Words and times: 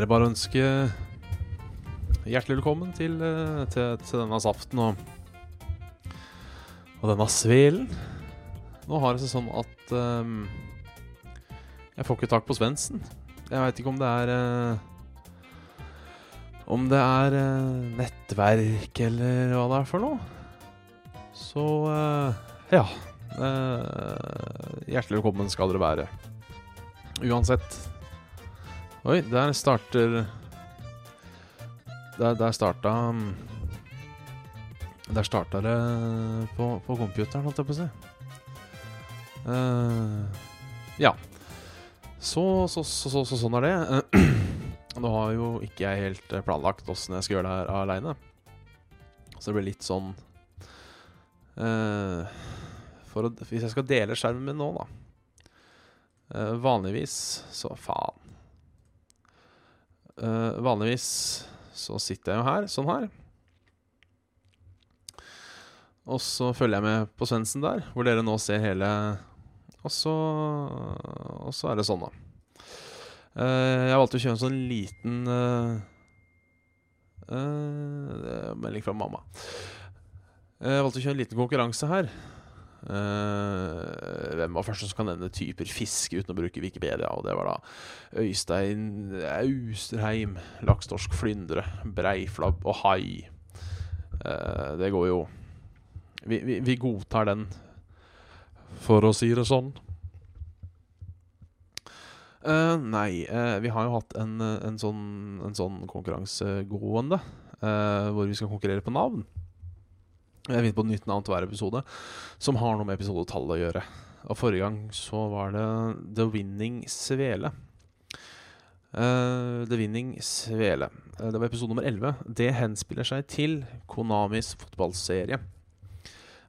Er 0.00 0.06
det 0.06 0.14
bare 0.14 0.24
å 0.24 0.30
ønske 0.30 0.60
hjertelig 2.24 2.54
velkommen 2.54 2.94
til, 2.96 3.18
eh, 3.20 3.66
til, 3.68 3.98
til 4.00 4.22
denne 4.22 4.38
saften 4.40 4.80
og, 4.80 5.02
og 7.02 7.10
denne 7.10 7.26
svelen. 7.28 7.84
Nå 8.88 9.00
har 9.02 9.12
det 9.12 9.20
seg 9.20 9.34
sånn 9.34 9.50
at 9.60 9.92
um, 9.92 10.38
jeg 11.98 12.08
får 12.08 12.16
ikke 12.16 12.30
tak 12.32 12.48
på 12.48 12.56
Svendsen. 12.56 13.04
Jeg 13.50 13.60
veit 13.60 13.84
ikke 13.84 13.92
om 13.92 14.00
det 14.00 14.08
er 14.22 14.32
uh, 14.32 14.80
Om 16.72 16.88
det 16.88 17.04
er 17.04 17.36
uh, 17.36 17.84
nettverk 18.00 19.04
eller 19.10 19.52
hva 19.52 19.68
det 19.68 19.82
er 19.82 19.92
for 19.92 20.06
noe. 20.06 20.16
Så 21.36 21.68
uh, 21.92 22.32
ja. 22.72 22.88
hjertelig 24.88 25.20
velkommen 25.20 25.52
skal 25.52 25.76
dere 25.76 25.86
være. 25.90 26.10
Uansett. 27.20 27.89
Oi, 29.00 29.22
der 29.24 29.54
starter 29.56 30.26
Der, 32.18 32.34
der 32.36 32.52
starta 32.52 32.90
um, 33.08 33.34
Der 35.08 35.24
starta 35.24 35.62
det 35.64 35.76
på, 36.56 36.66
på 36.86 36.96
computeren, 36.96 37.46
holdt 37.46 37.58
jeg 37.58 37.66
på 37.66 37.72
å 37.72 37.78
si. 37.78 37.86
Uh, 39.48 40.28
ja. 41.00 41.14
Så, 42.20 42.68
så, 42.68 42.84
så, 42.84 43.08
så, 43.08 43.24
så 43.24 43.40
sånn 43.40 43.56
er 43.58 43.66
det. 43.66 43.72
Nå 45.02 45.14
har 45.16 45.32
jo 45.32 45.48
ikke 45.64 45.86
jeg 45.86 46.04
helt 46.04 46.36
eh, 46.36 46.44
planlagt 46.44 46.88
åssen 46.92 47.16
jeg 47.16 47.24
skal 47.24 47.38
gjøre 47.38 47.48
det 47.48 47.56
her 47.56 47.74
aleine. 47.80 48.14
Så 49.38 49.48
det 49.48 49.56
blir 49.56 49.70
litt 49.72 49.86
sånn 49.86 50.12
uh, 51.56 52.28
å, 53.16 53.28
Hvis 53.48 53.64
jeg 53.64 53.72
skal 53.72 53.88
dele 53.88 54.18
skjermen 54.18 54.52
min 54.52 54.60
nå, 54.60 54.74
da 54.76 54.84
uh, 56.36 56.56
Vanligvis 56.60 57.14
så 57.48 57.72
Faen. 57.80 58.19
Eh, 60.18 60.60
vanligvis 60.64 61.06
så 61.76 61.98
sitter 62.02 62.34
jeg 62.34 62.40
jo 62.40 62.46
her, 62.48 62.66
sånn 62.70 62.90
her. 62.90 63.06
Og 66.10 66.18
så 66.24 66.50
følger 66.56 66.80
jeg 66.80 66.86
med 66.88 67.12
på 67.20 67.28
Svendsen 67.28 67.62
der, 67.62 67.84
hvor 67.94 68.06
dere 68.06 68.24
nå 68.24 68.34
ser 68.40 68.62
hele 68.64 68.88
Og 69.84 69.92
så 69.94 70.10
Og 70.10 71.52
så 71.54 71.70
er 71.70 71.78
det 71.78 71.86
sånn, 71.86 72.02
da. 72.02 72.10
Uh, 73.30 73.86
jeg 73.86 73.98
valgte 74.00 74.18
å 74.18 74.22
kjøre 74.24 74.34
en 74.34 74.40
sånn 74.40 74.56
liten 74.66 75.20
uh, 75.30 75.78
Melding 78.58 78.82
fra 78.82 78.96
mamma. 78.96 79.20
Jeg 80.58 80.82
valgte 80.82 80.98
å 80.98 81.04
kjøre 81.04 81.14
en 81.14 81.20
liten 81.20 81.38
konkurranse 81.38 81.86
her. 81.86 82.10
Eh, 82.80 84.36
hvem 84.40 84.54
var 84.56 84.64
første 84.64 84.88
som 84.88 85.02
kan 85.02 85.10
nevne 85.10 85.28
typer 85.34 85.68
fiske 85.68 86.16
uten 86.16 86.32
å 86.32 86.38
bruke 86.38 86.62
Wikipedia? 86.64 87.10
Og 87.12 87.26
det 87.26 87.34
var 87.36 87.50
da 87.50 88.22
Øystein 88.22 89.12
Austerheim, 89.20 90.38
lakstorsk, 90.64 91.12
flyndre, 91.16 91.66
breiflabb 91.84 92.64
og 92.64 92.80
hai. 92.84 93.28
Uh, 94.20 94.76
det 94.76 94.90
går 94.92 95.06
jo 95.08 95.20
vi, 96.28 96.42
vi, 96.44 96.58
vi 96.60 96.74
godtar 96.76 97.24
den, 97.30 97.46
for 98.84 99.06
å 99.08 99.14
si 99.16 99.30
det 99.36 99.46
sånn. 99.48 99.70
Uh, 102.44 102.76
nei, 102.80 103.24
vi 103.64 103.72
har 103.72 103.86
jo 103.86 103.94
hatt 103.96 104.16
en, 104.20 104.36
en, 104.40 104.76
sånn, 104.80 105.04
en 105.44 105.56
sånn 105.56 105.80
konkurranse 105.88 106.62
gående, 106.68 107.20
hvor 107.60 108.28
vi 108.28 108.36
skal 108.36 108.48
konkurrere 108.52 108.84
på 108.84 108.92
navn. 108.92 109.24
Jeg 110.50 110.64
finner 110.64 110.76
på 110.76 110.84
et 110.86 110.92
nytt 110.92 111.08
navn 111.10 111.24
til 111.24 111.34
hver 111.34 111.46
episode, 111.46 111.82
som 112.42 112.58
har 112.60 112.76
noe 112.76 112.88
med 112.88 112.98
episodetallet 112.98 113.56
å 113.56 113.60
gjøre. 113.60 113.82
Og 114.28 114.36
Forrige 114.36 114.66
gang 114.66 114.78
så 114.94 115.22
var 115.32 115.54
det 115.54 115.66
The 116.18 116.26
Winning 116.32 116.82
Svele. 116.90 117.52
Uh, 118.90 119.62
The 119.70 119.78
Winning 119.78 120.16
Svele. 120.24 120.90
Uh, 121.20 121.30
det 121.30 121.38
var 121.38 121.46
episode 121.46 121.70
nummer 121.72 121.86
11. 121.86 122.26
Det 122.26 122.50
henspiller 122.58 123.06
seg 123.06 123.26
til 123.30 123.60
Konamis 123.90 124.52
fotballserie. 124.60 125.38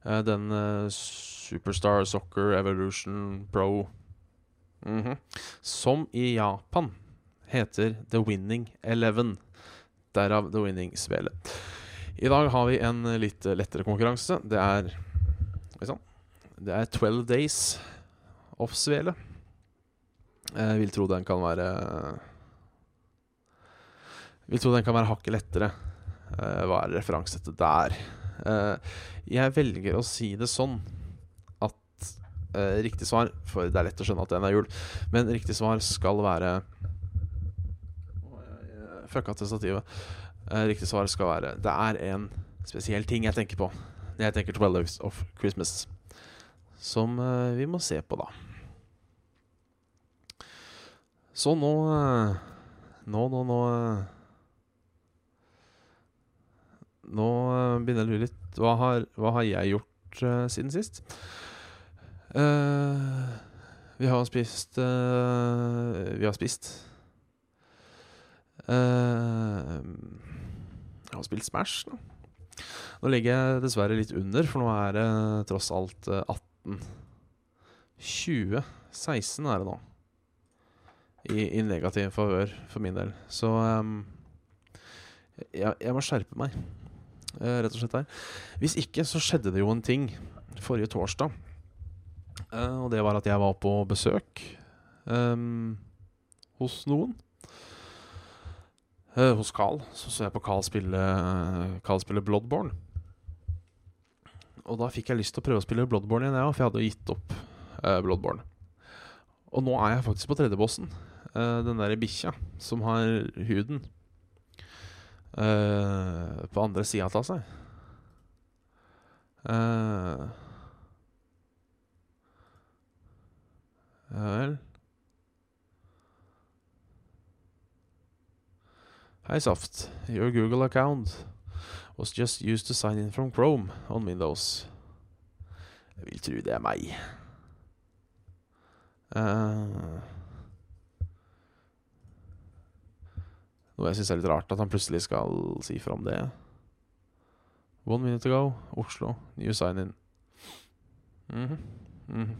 Uh, 0.02 0.20
den 0.26 0.50
Superstar 0.90 2.04
Soccer 2.10 2.56
Evolution 2.58 3.46
Pro 3.54 3.86
Mhm. 4.86 5.16
Som 5.60 6.06
i 6.12 6.34
Japan 6.34 6.90
heter 7.46 7.96
The 8.10 8.18
Winning 8.18 8.76
Eleven. 8.82 9.36
Derav 10.12 10.52
The 10.52 10.58
Winning 10.58 10.96
Svele. 10.96 11.30
I 12.16 12.28
dag 12.28 12.48
har 12.48 12.66
vi 12.68 12.78
en 12.84 13.02
litt 13.20 13.44
lettere 13.56 13.84
konkurranse. 13.86 14.40
Det 14.44 14.58
er 14.60 14.92
Det 16.62 16.70
er 16.70 16.84
12 16.86 17.24
Days 17.26 17.56
of 18.62 18.74
Svele. 18.78 19.14
Jeg 20.52 20.78
vil 20.78 20.92
tro 20.94 21.08
den 21.10 21.24
kan 21.26 21.40
være 21.42 21.66
Vil 24.52 24.60
tro 24.62 24.70
den 24.74 24.84
kan 24.84 24.94
være 24.94 25.08
hakket 25.08 25.32
lettere. 25.34 25.70
Eh, 26.36 26.62
Hva 26.68 26.84
er 26.84 26.94
referanse 26.98 27.40
til 27.42 27.56
der? 27.58 27.96
Eh, 28.46 28.76
Jeg 29.32 29.54
velger 29.56 29.96
å 29.98 30.04
si 30.06 30.36
det 30.36 30.46
sånn 30.50 30.78
at 31.62 32.12
eh, 32.54 32.78
riktig 32.84 33.08
svar 33.08 33.32
For 33.48 33.66
det 33.70 33.80
er 33.80 33.88
lett 33.88 34.00
å 34.00 34.06
skjønne 34.06 34.22
at 34.22 34.34
den 34.36 34.44
er 34.46 34.54
jul, 34.54 34.68
men 35.12 35.30
riktig 35.32 35.56
svar 35.56 35.80
skal 35.82 36.22
være 36.22 36.60
Fucka 39.12 39.34
til 39.36 39.48
stativet. 39.50 39.84
Eh, 40.52 40.66
riktig 40.68 40.88
svar 40.88 41.08
skal 41.08 41.30
være 41.30 41.54
Det 41.64 41.72
er 41.72 41.98
en 42.12 42.28
spesiell 42.68 43.06
ting 43.08 43.24
jeg 43.24 43.36
tenker 43.36 43.56
på 43.56 43.70
når 44.12 44.26
jeg 44.26 44.34
tenker 44.36 44.52
12 44.52 44.74
Days 44.74 44.98
of 45.00 45.22
Christmas. 45.40 45.88
Som 46.76 47.16
eh, 47.18 47.56
vi 47.56 47.64
må 47.66 47.78
se 47.80 47.96
på, 48.04 48.18
da. 48.20 48.26
Så 51.32 51.54
nå 51.56 51.72
eh, 51.94 52.34
Nå, 53.06 53.22
nå, 53.32 53.40
nå 53.48 53.56
Nå 57.12 57.30
begynner 57.82 58.04
jeg 58.04 58.06
å 58.06 58.10
lure 58.12 58.24
litt. 58.26 58.38
Hva 58.56 58.76
har, 58.78 59.08
hva 59.16 59.32
har 59.38 59.44
jeg 59.44 59.72
gjort 59.72 60.20
uh, 60.22 60.46
siden 60.52 60.70
sist? 60.72 61.02
Uh, 62.36 63.32
vi 63.98 64.08
har 64.08 64.22
spist 64.28 64.78
uh, 64.80 65.98
Vi 66.16 66.24
har 66.24 66.36
spist 66.36 66.70
Eh, 68.68 69.80
Jeg 71.12 71.18
har 71.20 71.28
spilt 71.28 71.44
Smash. 71.44 71.84
Da. 71.90 71.98
Nå 73.02 73.10
ligger 73.12 73.34
jeg 73.34 73.62
dessverre 73.66 73.96
litt 73.98 74.14
under, 74.16 74.46
for 74.48 74.62
nå 74.62 74.70
er 74.72 74.96
det 74.96 75.06
tross 75.50 75.68
alt 75.74 76.08
eh, 76.08 76.24
18 76.24 76.78
20 78.02 78.62
16 78.92 79.48
er 79.48 79.62
det 79.62 79.68
nå. 79.68 79.74
I, 81.32 81.44
i 81.58 81.62
negativ 81.62 82.10
favør 82.16 82.50
for 82.70 82.82
min 82.82 82.96
del. 82.96 83.12
Så 83.30 83.46
um, 83.46 84.00
jeg, 85.54 85.70
jeg 85.70 85.94
må 85.94 86.02
skjerpe 86.02 86.38
meg, 86.38 86.56
uh, 87.38 87.60
rett 87.62 87.70
og 87.70 87.78
slett 87.78 88.00
her. 88.00 88.08
Hvis 88.62 88.76
ikke 88.80 89.04
så 89.06 89.22
skjedde 89.22 89.52
det 89.54 89.62
jo 89.62 89.70
en 89.72 89.84
ting 89.84 90.08
forrige 90.62 90.90
torsdag. 90.92 91.32
Uh, 92.50 92.84
og 92.84 92.90
det 92.92 93.04
var 93.04 93.20
at 93.20 93.28
jeg 93.28 93.38
var 93.40 93.54
på 93.62 93.76
besøk 93.88 94.42
um, 95.06 95.76
hos 96.60 96.82
noen. 96.90 97.14
Eh, 99.16 99.34
hos 99.36 99.52
Carl. 99.52 99.82
Så 99.92 100.10
så 100.10 100.24
jeg 100.24 100.32
på 100.32 100.40
Carl 100.40 100.62
spille, 100.64 101.02
Carl 101.84 102.00
spille 102.00 102.24
Bloodborne. 102.24 102.72
Og 104.64 104.78
da 104.80 104.88
fikk 104.92 105.10
jeg 105.10 105.18
lyst 105.18 105.34
til 105.36 105.42
å 105.42 105.46
prøve 105.48 105.60
å 105.60 105.64
spille 105.64 105.84
Bloodborne 105.90 106.28
igjen, 106.28 106.38
jeg 106.38 106.48
òg, 106.48 106.54
for 106.54 106.62
jeg 106.62 106.70
hadde 106.70 106.82
jo 106.82 106.90
gitt 106.90 107.12
opp 107.12 107.34
uh, 107.82 107.98
Bloodborne. 108.04 108.44
Og 109.52 109.66
nå 109.66 109.74
er 109.76 109.96
jeg 109.96 110.06
faktisk 110.06 110.30
på 110.30 110.38
tredjebossen. 110.38 110.86
Uh, 111.34 111.60
den 111.66 111.80
derre 111.80 111.98
bikkja 112.00 112.32
som 112.62 112.84
har 112.86 113.26
huden 113.50 113.82
uh, 115.36 116.46
på 116.48 116.64
andre 116.64 116.86
sida 116.88 117.10
av 117.10 117.26
seg. 117.26 117.42
Uh, 119.42 120.30
ja 124.12 124.36
vel. 124.38 124.60
Hei, 129.28 129.38
Soft. 129.38 129.88
Your 130.08 130.32
Google 130.32 130.64
account 130.64 131.24
was 131.96 132.10
just 132.10 132.42
used 132.42 132.66
to 132.66 132.74
sign 132.74 132.98
in 132.98 133.12
from 133.12 133.30
Chrome 133.30 133.70
on 133.88 134.04
Windows. 134.04 134.68
Jeg 135.96 136.04
vil 136.06 136.18
tro 136.18 136.40
det 136.42 136.52
er 136.52 136.58
meg. 136.58 136.88
Uh, 139.14 140.00
noe 143.78 143.92
jeg 143.92 144.00
syns 144.00 144.10
er 144.10 144.18
litt 144.18 144.30
rart, 144.32 144.50
at 144.50 144.58
han 144.58 144.72
plutselig 144.72 145.04
skal 145.06 145.62
si 145.62 145.78
fra 145.78 145.94
om 145.94 146.02
det. 146.02 146.18
One 147.86 148.02
minute 148.02 148.26
ago, 148.26 148.56
Oslo, 148.74 149.14
new 149.36 149.54
sign 149.54 149.78
in. 149.84 149.94
Mhm, 151.30 151.58
mhm. 152.08 152.34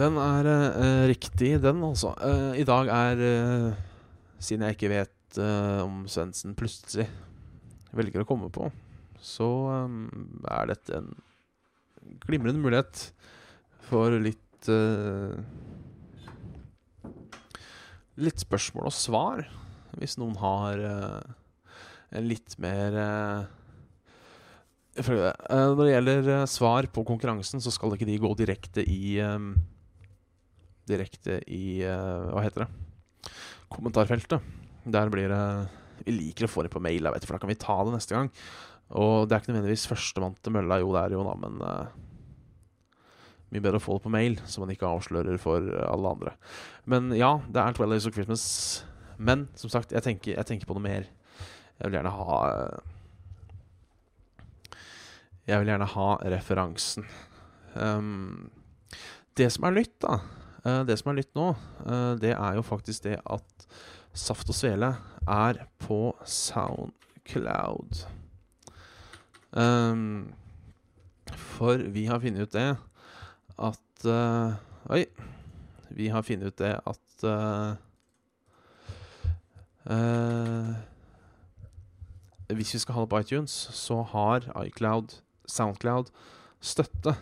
Den 0.00 0.16
er 0.16 0.46
uh, 0.48 1.06
riktig, 1.10 1.58
den, 1.60 1.82
altså. 1.84 2.14
Uh, 2.16 2.56
I 2.56 2.64
dag 2.64 2.88
er 2.94 3.20
uh, 3.20 3.80
Siden 4.40 4.64
jeg 4.64 4.78
ikke 4.78 4.94
vet 4.94 5.16
om 5.38 6.06
Svendsen 6.10 6.56
plutselig 6.58 7.04
velger 7.94 8.24
å 8.24 8.26
komme 8.26 8.48
på, 8.50 8.64
så 9.22 9.46
um, 9.84 10.08
er 10.42 10.72
dette 10.72 10.96
en 10.96 11.12
glimrende 12.24 12.58
mulighet 12.58 13.04
for 13.86 14.16
litt 14.18 14.66
Litt 18.18 18.42
spørsmål 18.42 18.90
og 18.90 18.96
svar, 18.96 19.44
hvis 20.02 20.18
noen 20.18 20.34
har 20.42 20.82
en 20.82 22.26
litt 22.26 22.58
mer 22.60 22.98
Når 24.98 25.84
det 25.84 25.92
gjelder 25.94 26.32
svar 26.50 26.90
på 26.90 27.06
konkurransen, 27.06 27.62
så 27.62 27.70
skal 27.70 27.94
ikke 27.94 28.10
de 28.10 28.18
gå 28.18 28.34
direkte 28.42 28.82
i 28.82 29.14
um, 29.22 29.54
Direkte 30.90 31.40
i 31.50 31.80
Hva 31.84 32.42
heter 32.44 32.66
det? 32.66 33.32
Kommentarfeltet. 33.70 34.42
Der 34.90 35.12
blir 35.12 35.30
det 35.30 35.44
Vi 36.06 36.16
liker 36.16 36.46
å 36.46 36.50
få 36.50 36.64
det 36.64 36.72
på 36.72 36.82
mail, 36.82 37.04
jeg 37.04 37.14
vet, 37.14 37.26
for 37.28 37.36
da 37.36 37.42
kan 37.42 37.50
vi 37.50 37.58
ta 37.60 37.76
det 37.84 37.92
neste 37.92 38.16
gang. 38.16 38.30
Og 38.96 39.28
det 39.28 39.36
er 39.36 39.42
ikke 39.42 39.52
nødvendigvis 39.52 39.88
førstemann 39.90 40.38
til 40.40 40.54
mølla, 40.54 40.80
jo 40.80 40.94
det 40.96 41.02
er 41.02 41.14
jo 41.14 41.24
da, 41.26 41.34
men 41.38 41.58
mye 43.50 43.62
bedre 43.62 43.80
å 43.80 43.82
få 43.82 43.98
det 43.98 44.04
på 44.06 44.12
mail, 44.14 44.38
så 44.46 44.62
man 44.62 44.72
ikke 44.72 44.88
avslører 44.88 45.38
for 45.42 45.66
alle 45.84 46.14
andre. 46.14 46.32
Men 46.88 47.10
ja, 47.12 47.36
det 47.50 47.60
er 47.60 47.72
'Twelve 47.74 47.92
Days 47.92 48.06
of 48.06 48.14
Christmas'. 48.14 48.82
Men 49.18 49.48
som 49.54 49.70
sagt, 49.70 49.92
jeg 49.92 50.02
tenker, 50.02 50.36
jeg 50.36 50.46
tenker, 50.46 50.66
på 50.66 50.74
noe 50.74 50.82
mer. 50.82 51.04
Jeg 51.78 51.90
vil 51.90 51.98
gjerne 51.98 52.10
ha 52.10 52.80
Jeg 55.46 55.58
vil 55.58 55.66
gjerne 55.66 55.86
ha 55.86 56.16
referansen. 56.16 57.04
Um, 57.74 58.50
det 59.36 59.52
som 59.52 59.64
er 59.64 59.70
nytt, 59.70 60.00
da 60.00 60.20
Det 60.60 60.96
som 61.00 61.08
er 61.10 61.16
nytt 61.16 61.30
nå, 61.38 61.46
uh, 61.86 62.14
det 62.20 62.34
er 62.34 62.58
jo 62.58 62.62
faktisk 62.66 63.06
det 63.06 63.14
at 63.24 63.66
Saft 64.12 64.50
og 64.50 64.56
Svele 64.58 64.90
er 65.28 65.62
på 65.80 66.16
Soundcloud. 66.26 68.02
Um, 69.52 70.32
for 71.36 71.76
vi 71.76 72.04
har 72.06 72.20
funnet 72.22 72.42
ut 72.42 72.52
det 72.52 72.76
at 73.58 74.04
uh, 74.06 74.54
Oi. 74.90 75.04
Vi 75.90 76.08
har 76.08 76.22
funnet 76.22 76.46
ut 76.46 76.58
det 76.58 76.74
at 76.86 77.24
uh, 77.24 77.74
uh, 79.90 80.74
Hvis 82.54 82.74
vi 82.74 82.78
skal 82.78 82.94
ha 82.94 83.00
det 83.00 83.08
på 83.08 83.18
iTunes, 83.18 83.50
så 83.72 84.02
har 84.02 84.64
iCloud, 84.64 85.20
Soundcloud, 85.46 86.10
støtte 86.60 87.14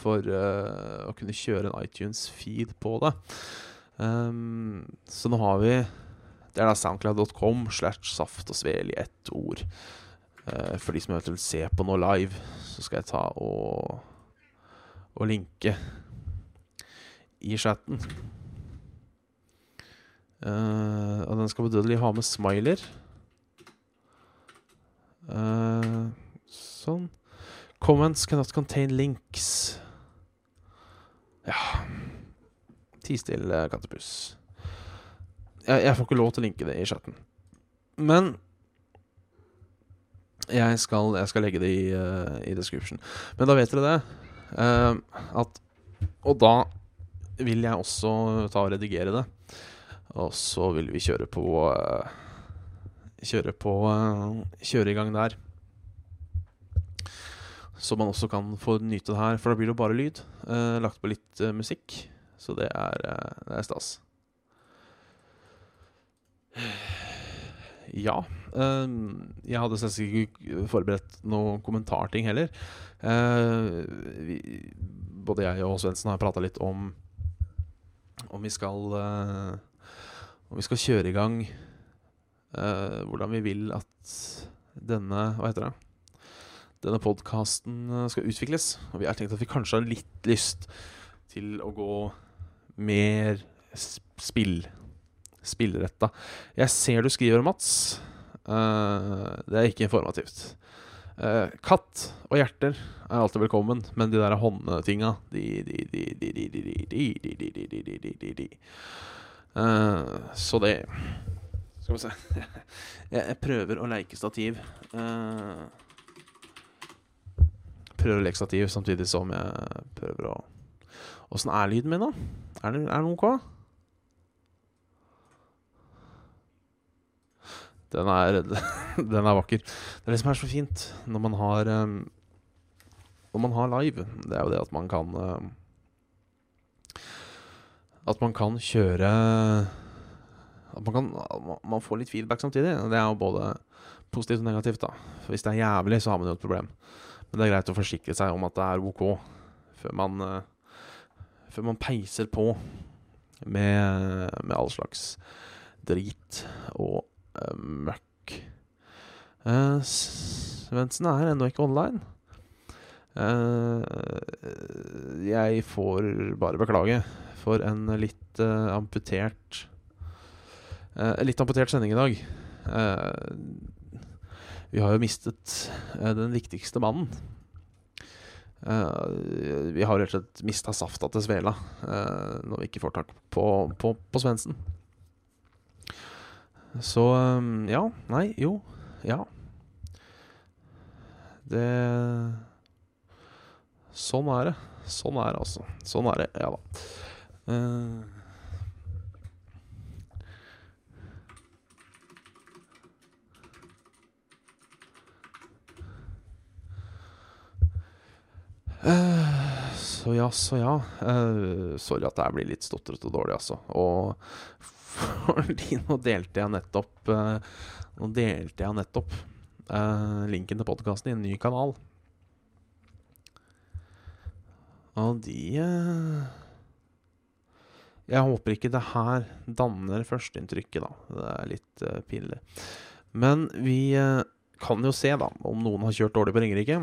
for 0.00 0.26
å 0.26 1.14
kunne 1.18 1.36
kjøre 1.36 1.70
en 1.70 1.80
iTunes-feed 1.84 2.74
på 2.82 2.96
det. 3.04 3.14
Um, 4.00 4.86
så 5.04 5.28
nå 5.28 5.36
har 5.36 5.58
vi 5.60 5.72
Det 6.50 6.62
er 6.62 6.70
da 6.70 6.74
soundcloud.com 6.74 7.66
slash 7.70 8.14
saft 8.16 8.48
og 8.50 8.56
svel 8.58 8.94
i 8.94 9.00
ett 9.00 9.30
ord. 9.30 9.62
for 10.80 10.96
de 10.96 11.00
som 11.00 11.12
eventuelt 11.14 11.40
ser 11.40 11.68
på 11.76 11.84
noe 11.86 12.00
live, 12.00 12.34
så 12.64 12.82
skal 12.82 13.02
jeg 13.02 13.10
ta 13.12 13.20
og 13.38 14.00
og 15.20 15.26
linke 15.28 15.76
i 17.40 17.56
chatten. 17.56 18.00
Uh, 20.46 21.20
og 21.28 21.36
den 21.36 21.48
skal 21.48 21.64
bedødelig 21.68 21.98
ha 22.00 22.12
med 22.16 22.24
smiler. 22.24 22.80
Uh, 25.28 26.08
sånn. 26.48 27.10
Comments 27.80 28.24
cannot 28.28 28.52
contain 28.56 28.92
links. 28.96 29.80
Ja 31.50 31.58
Ti 33.00 33.16
stille, 33.18 33.64
kattepuss. 33.72 34.36
Jeg, 35.64 35.82
jeg, 35.86 35.94
får 35.96 36.06
ikke 36.06 36.18
lov 36.18 36.32
til 36.34 36.42
å 36.42 36.44
linke 36.44 36.66
det 36.68 36.76
i 36.76 36.86
chatten. 36.88 37.16
Men 38.00 38.34
jeg 40.50 40.78
skal, 40.82 41.14
jeg 41.16 41.30
skal 41.30 41.44
legge 41.46 41.62
det 41.62 41.70
i, 41.72 41.82
uh, 41.96 42.36
i 42.44 42.52
description. 42.58 43.00
Men 43.38 43.48
da 43.48 43.56
vet 43.56 43.72
dere 43.72 43.86
det. 43.86 43.96
Uh, 44.52 45.24
at, 45.40 45.60
og 46.28 46.38
da 46.42 46.54
vil 47.40 47.64
jeg 47.64 47.82
også 47.82 48.12
ta 48.52 48.66
og 48.66 48.74
redigere 48.74 49.14
det. 49.16 49.24
Og 50.20 50.34
så 50.36 50.68
vil 50.76 50.92
vi 50.92 51.02
kjøre 51.02 51.28
på 51.30 51.46
uh, 51.70 52.18
Kjøre 53.20 53.52
på 53.52 53.72
Kjøre 54.64 54.92
i 54.92 54.96
gang 54.96 55.10
der. 55.12 55.34
Så 57.80 57.96
man 57.96 58.10
også 58.12 58.28
kan 58.28 58.52
få 58.60 58.76
nyte 58.84 59.14
det 59.14 59.18
her. 59.18 59.38
For 59.40 59.52
da 59.52 59.58
blir 59.58 59.70
det 59.72 59.78
bare 59.78 59.96
lyd. 59.96 60.20
lagt 60.84 61.00
på 61.00 61.08
litt 61.08 61.42
musikk. 61.56 61.96
Så 62.40 62.54
det 62.56 62.68
er, 62.72 62.96
det 63.48 63.56
er 63.58 63.66
stas. 63.66 63.98
Ja. 67.90 68.20
Um, 68.54 69.32
jeg 69.42 69.58
hadde 69.58 69.78
selvsagt 69.80 70.14
ikke 70.20 70.60
forberedt 70.70 71.16
noen 71.26 71.58
kommentarting 71.66 72.22
heller. 72.28 72.46
Uh, 73.02 73.82
vi, 74.28 74.36
både 75.26 75.48
jeg 75.48 75.64
og 75.66 75.80
Svendsen 75.82 76.12
har 76.12 76.20
prata 76.22 76.42
litt 76.42 76.60
om 76.62 76.92
om 78.30 78.42
vi 78.44 78.50
skal 78.52 78.92
Om 78.94 80.58
vi 80.58 80.62
skal 80.62 80.78
kjøre 80.78 81.08
i 81.08 81.14
gang 81.14 81.38
hvordan 82.52 83.30
vi 83.32 83.40
vil 83.42 83.70
at 83.74 84.12
denne 84.74 85.22
Hva 85.38 85.48
heter 85.48 85.66
det? 85.66 85.89
denne 86.84 87.00
podkasten 87.02 88.08
skal 88.12 88.28
utvikles. 88.28 88.74
Og 88.94 89.02
vi 89.02 89.08
har 89.08 89.18
tenkt 89.18 89.34
at 89.36 89.42
vi 89.42 89.48
kanskje 89.48 89.80
har 89.80 89.88
litt 89.88 90.28
lyst 90.28 90.68
til 91.32 91.58
å 91.64 91.72
gå 91.74 91.96
mer 92.80 93.42
spill. 93.76 94.62
Spillretta. 95.40 96.10
Jeg 96.58 96.72
ser 96.72 97.04
du 97.04 97.08
skriver, 97.12 97.40
Mats. 97.44 98.00
Det 98.44 99.56
er 99.56 99.68
ikke 99.68 99.86
informativt. 99.86 100.42
Katt 101.64 102.06
og 102.28 102.36
hjerter 102.36 102.76
er 102.76 103.18
alltid 103.18 103.42
velkommen, 103.44 103.82
men 103.96 104.12
de 104.12 104.20
der 104.20 104.36
håndtinga 104.40 105.14
Så 110.36 110.60
det 110.62 110.74
Skal 111.80 111.96
vi 111.96 112.00
se. 112.04 112.12
Jeg 113.10 113.40
prøver 113.42 113.80
å 113.80 113.88
leike 113.90 114.16
stativ. 114.16 114.60
Uh, 114.94 115.64
prøver 118.00 118.20
å 118.20 118.24
leke 118.24 118.40
stativ 118.40 118.70
samtidig 118.72 119.06
som 119.08 119.30
jeg 119.34 119.84
prøver 120.00 120.32
å 120.32 120.38
Åssen 121.30 121.52
er 121.54 121.68
lyden 121.70 121.92
min, 121.92 122.02
da? 122.02 122.08
Er 122.66 122.72
det, 122.74 122.80
er 122.90 123.04
den 123.04 123.12
OK? 123.12 123.22
Den 127.94 128.10
er, 128.10 128.40
den 129.12 129.20
er 129.26 129.36
vakker. 129.38 129.62
Det 129.62 130.06
er 130.06 130.14
det 130.14 130.20
som 130.22 130.32
er 130.32 130.38
så 130.38 130.48
fint 130.50 130.86
når 131.10 131.22
man 131.26 131.36
har 131.38 131.70
um, 131.84 131.94
Når 133.30 133.42
man 133.46 133.54
har 133.54 133.72
live, 133.76 134.06
det 134.26 134.36
er 134.36 134.42
jo 134.42 134.52
det 134.52 134.60
at 134.62 134.74
man 134.74 134.90
kan 134.90 135.14
uh, 135.14 135.38
At 138.10 138.20
man 138.22 138.34
kan 138.34 138.58
kjøre 138.58 139.10
At 140.74 140.82
man 140.86 140.94
kan 140.94 141.10
Man 141.62 141.82
får 141.82 142.02
litt 142.02 142.10
feedback 142.10 142.42
samtidig. 142.42 142.74
Det 142.90 142.98
er 142.98 143.06
jo 143.06 143.18
både 143.18 143.54
positivt 144.10 144.42
og 144.42 144.50
negativt, 144.50 144.82
da. 144.82 144.90
For 145.22 145.30
hvis 145.30 145.46
det 145.46 145.52
er 145.52 145.62
jævlig, 145.62 146.02
så 146.02 146.10
har 146.10 146.18
man 146.18 146.26
jo 146.30 146.34
et 146.34 146.42
problem. 146.42 146.66
Men 147.30 147.38
det 147.38 147.46
er 147.46 147.52
greit 147.54 147.70
å 147.70 147.76
forsikre 147.76 148.16
seg 148.16 148.34
om 148.34 148.46
at 148.48 148.56
det 148.58 148.66
er 148.66 148.86
OK 148.90 149.04
før 149.80 149.96
man, 149.96 150.20
uh, 150.20 150.76
før 151.54 151.70
man 151.70 151.80
peiser 151.80 152.28
på 152.30 152.50
med, 153.46 154.28
med 154.44 154.56
all 154.56 154.70
slags 154.72 155.14
drit 155.88 156.42
og 156.76 157.04
uh, 157.38 157.54
møkk. 157.56 158.36
Uh, 159.46 159.80
Svendsen 159.86 161.08
er 161.10 161.32
ennå 161.32 161.48
ikke 161.50 161.64
online. 161.64 162.02
Uh, 163.16 163.82
jeg 165.26 165.64
får 165.66 166.12
bare 166.40 166.60
beklage 166.60 167.00
for 167.40 167.62
en 167.66 167.88
litt 167.98 168.40
amputert 168.40 169.66
Litt 171.24 171.38
amputert 171.40 171.70
sending 171.70 171.92
i 171.94 171.96
dag. 171.96 172.16
Vi 174.70 174.80
har 174.82 174.94
jo 174.94 175.02
mistet 175.02 175.54
den 175.98 176.34
viktigste 176.34 176.82
mannen. 176.82 177.08
vi 178.60 179.86
har 179.88 179.98
rett 179.98 180.12
og 180.12 180.20
slett 180.20 180.42
mista 180.44 180.72
safta 180.76 181.08
til 181.08 181.24
Svela 181.24 181.54
når 182.44 182.60
vi 182.60 182.68
ikke 182.68 182.82
får 182.84 182.92
tak 182.98 183.14
på, 183.32 183.44
på, 183.80 183.94
på 184.12 184.22
Svendsen. 184.22 184.54
Så 186.78 187.02
um, 187.14 187.66
ja. 187.68 187.82
Nei, 188.10 188.30
jo. 188.38 188.60
Ja. 189.02 189.24
Det 191.50 191.66
Sånn 193.90 194.30
er 194.32 194.52
det. 194.52 194.54
Sånn 194.90 195.18
er 195.20 195.34
det, 195.34 195.42
altså. 195.42 195.66
Sånn 195.86 196.08
er 196.12 196.22
det. 196.22 196.28
Ja 196.38 196.52
da. 196.54 196.60
Uh, 197.50 198.19
så 209.76 210.14
ja, 210.14 210.30
så 210.30 210.56
ja. 210.56 210.74
Uh, 211.02 211.76
sorry 211.76 212.06
at 212.08 212.20
jeg 212.22 212.36
blir 212.36 212.48
litt 212.48 212.64
stotrete 212.64 213.08
og 213.08 213.14
dårlig, 213.18 213.36
altså. 213.36 213.58
Og 213.76 214.16
fordi 215.26 215.76
nå 215.82 215.98
delte 216.00 216.42
jeg 216.42 216.54
nettopp 216.56 217.12
uh, 217.12 217.36
Nå 218.00 218.08
delte 218.16 218.64
jeg 218.64 218.76
nettopp 218.78 219.18
linken 220.26 220.58
til 220.58 220.66
podkasten 220.66 221.12
i 221.12 221.12
en 221.14 221.20
ny 221.22 221.36
kanal. 221.38 221.76
Og 224.98 225.20
de 225.22 225.42
eh, 225.62 226.24
Jeg 228.10 228.24
håper 228.26 228.56
ikke 228.56 228.72
det 228.74 228.80
her 228.88 229.28
danner 229.46 230.02
førsteinntrykket, 230.08 230.82
da. 230.82 230.90
Det 231.12 231.28
er 231.36 231.52
litt 231.52 231.84
pinlig. 232.10 232.40
Men 233.14 233.46
vi 233.62 233.94
kan 234.58 234.82
jo 234.82 234.90
se, 234.96 235.12
da, 235.22 235.30
om 235.46 235.62
noen 235.62 235.86
har 235.86 235.94
kjørt 236.00 236.18
dårlig 236.18 236.34
på 236.34 236.42
Ringerike. 236.42 236.80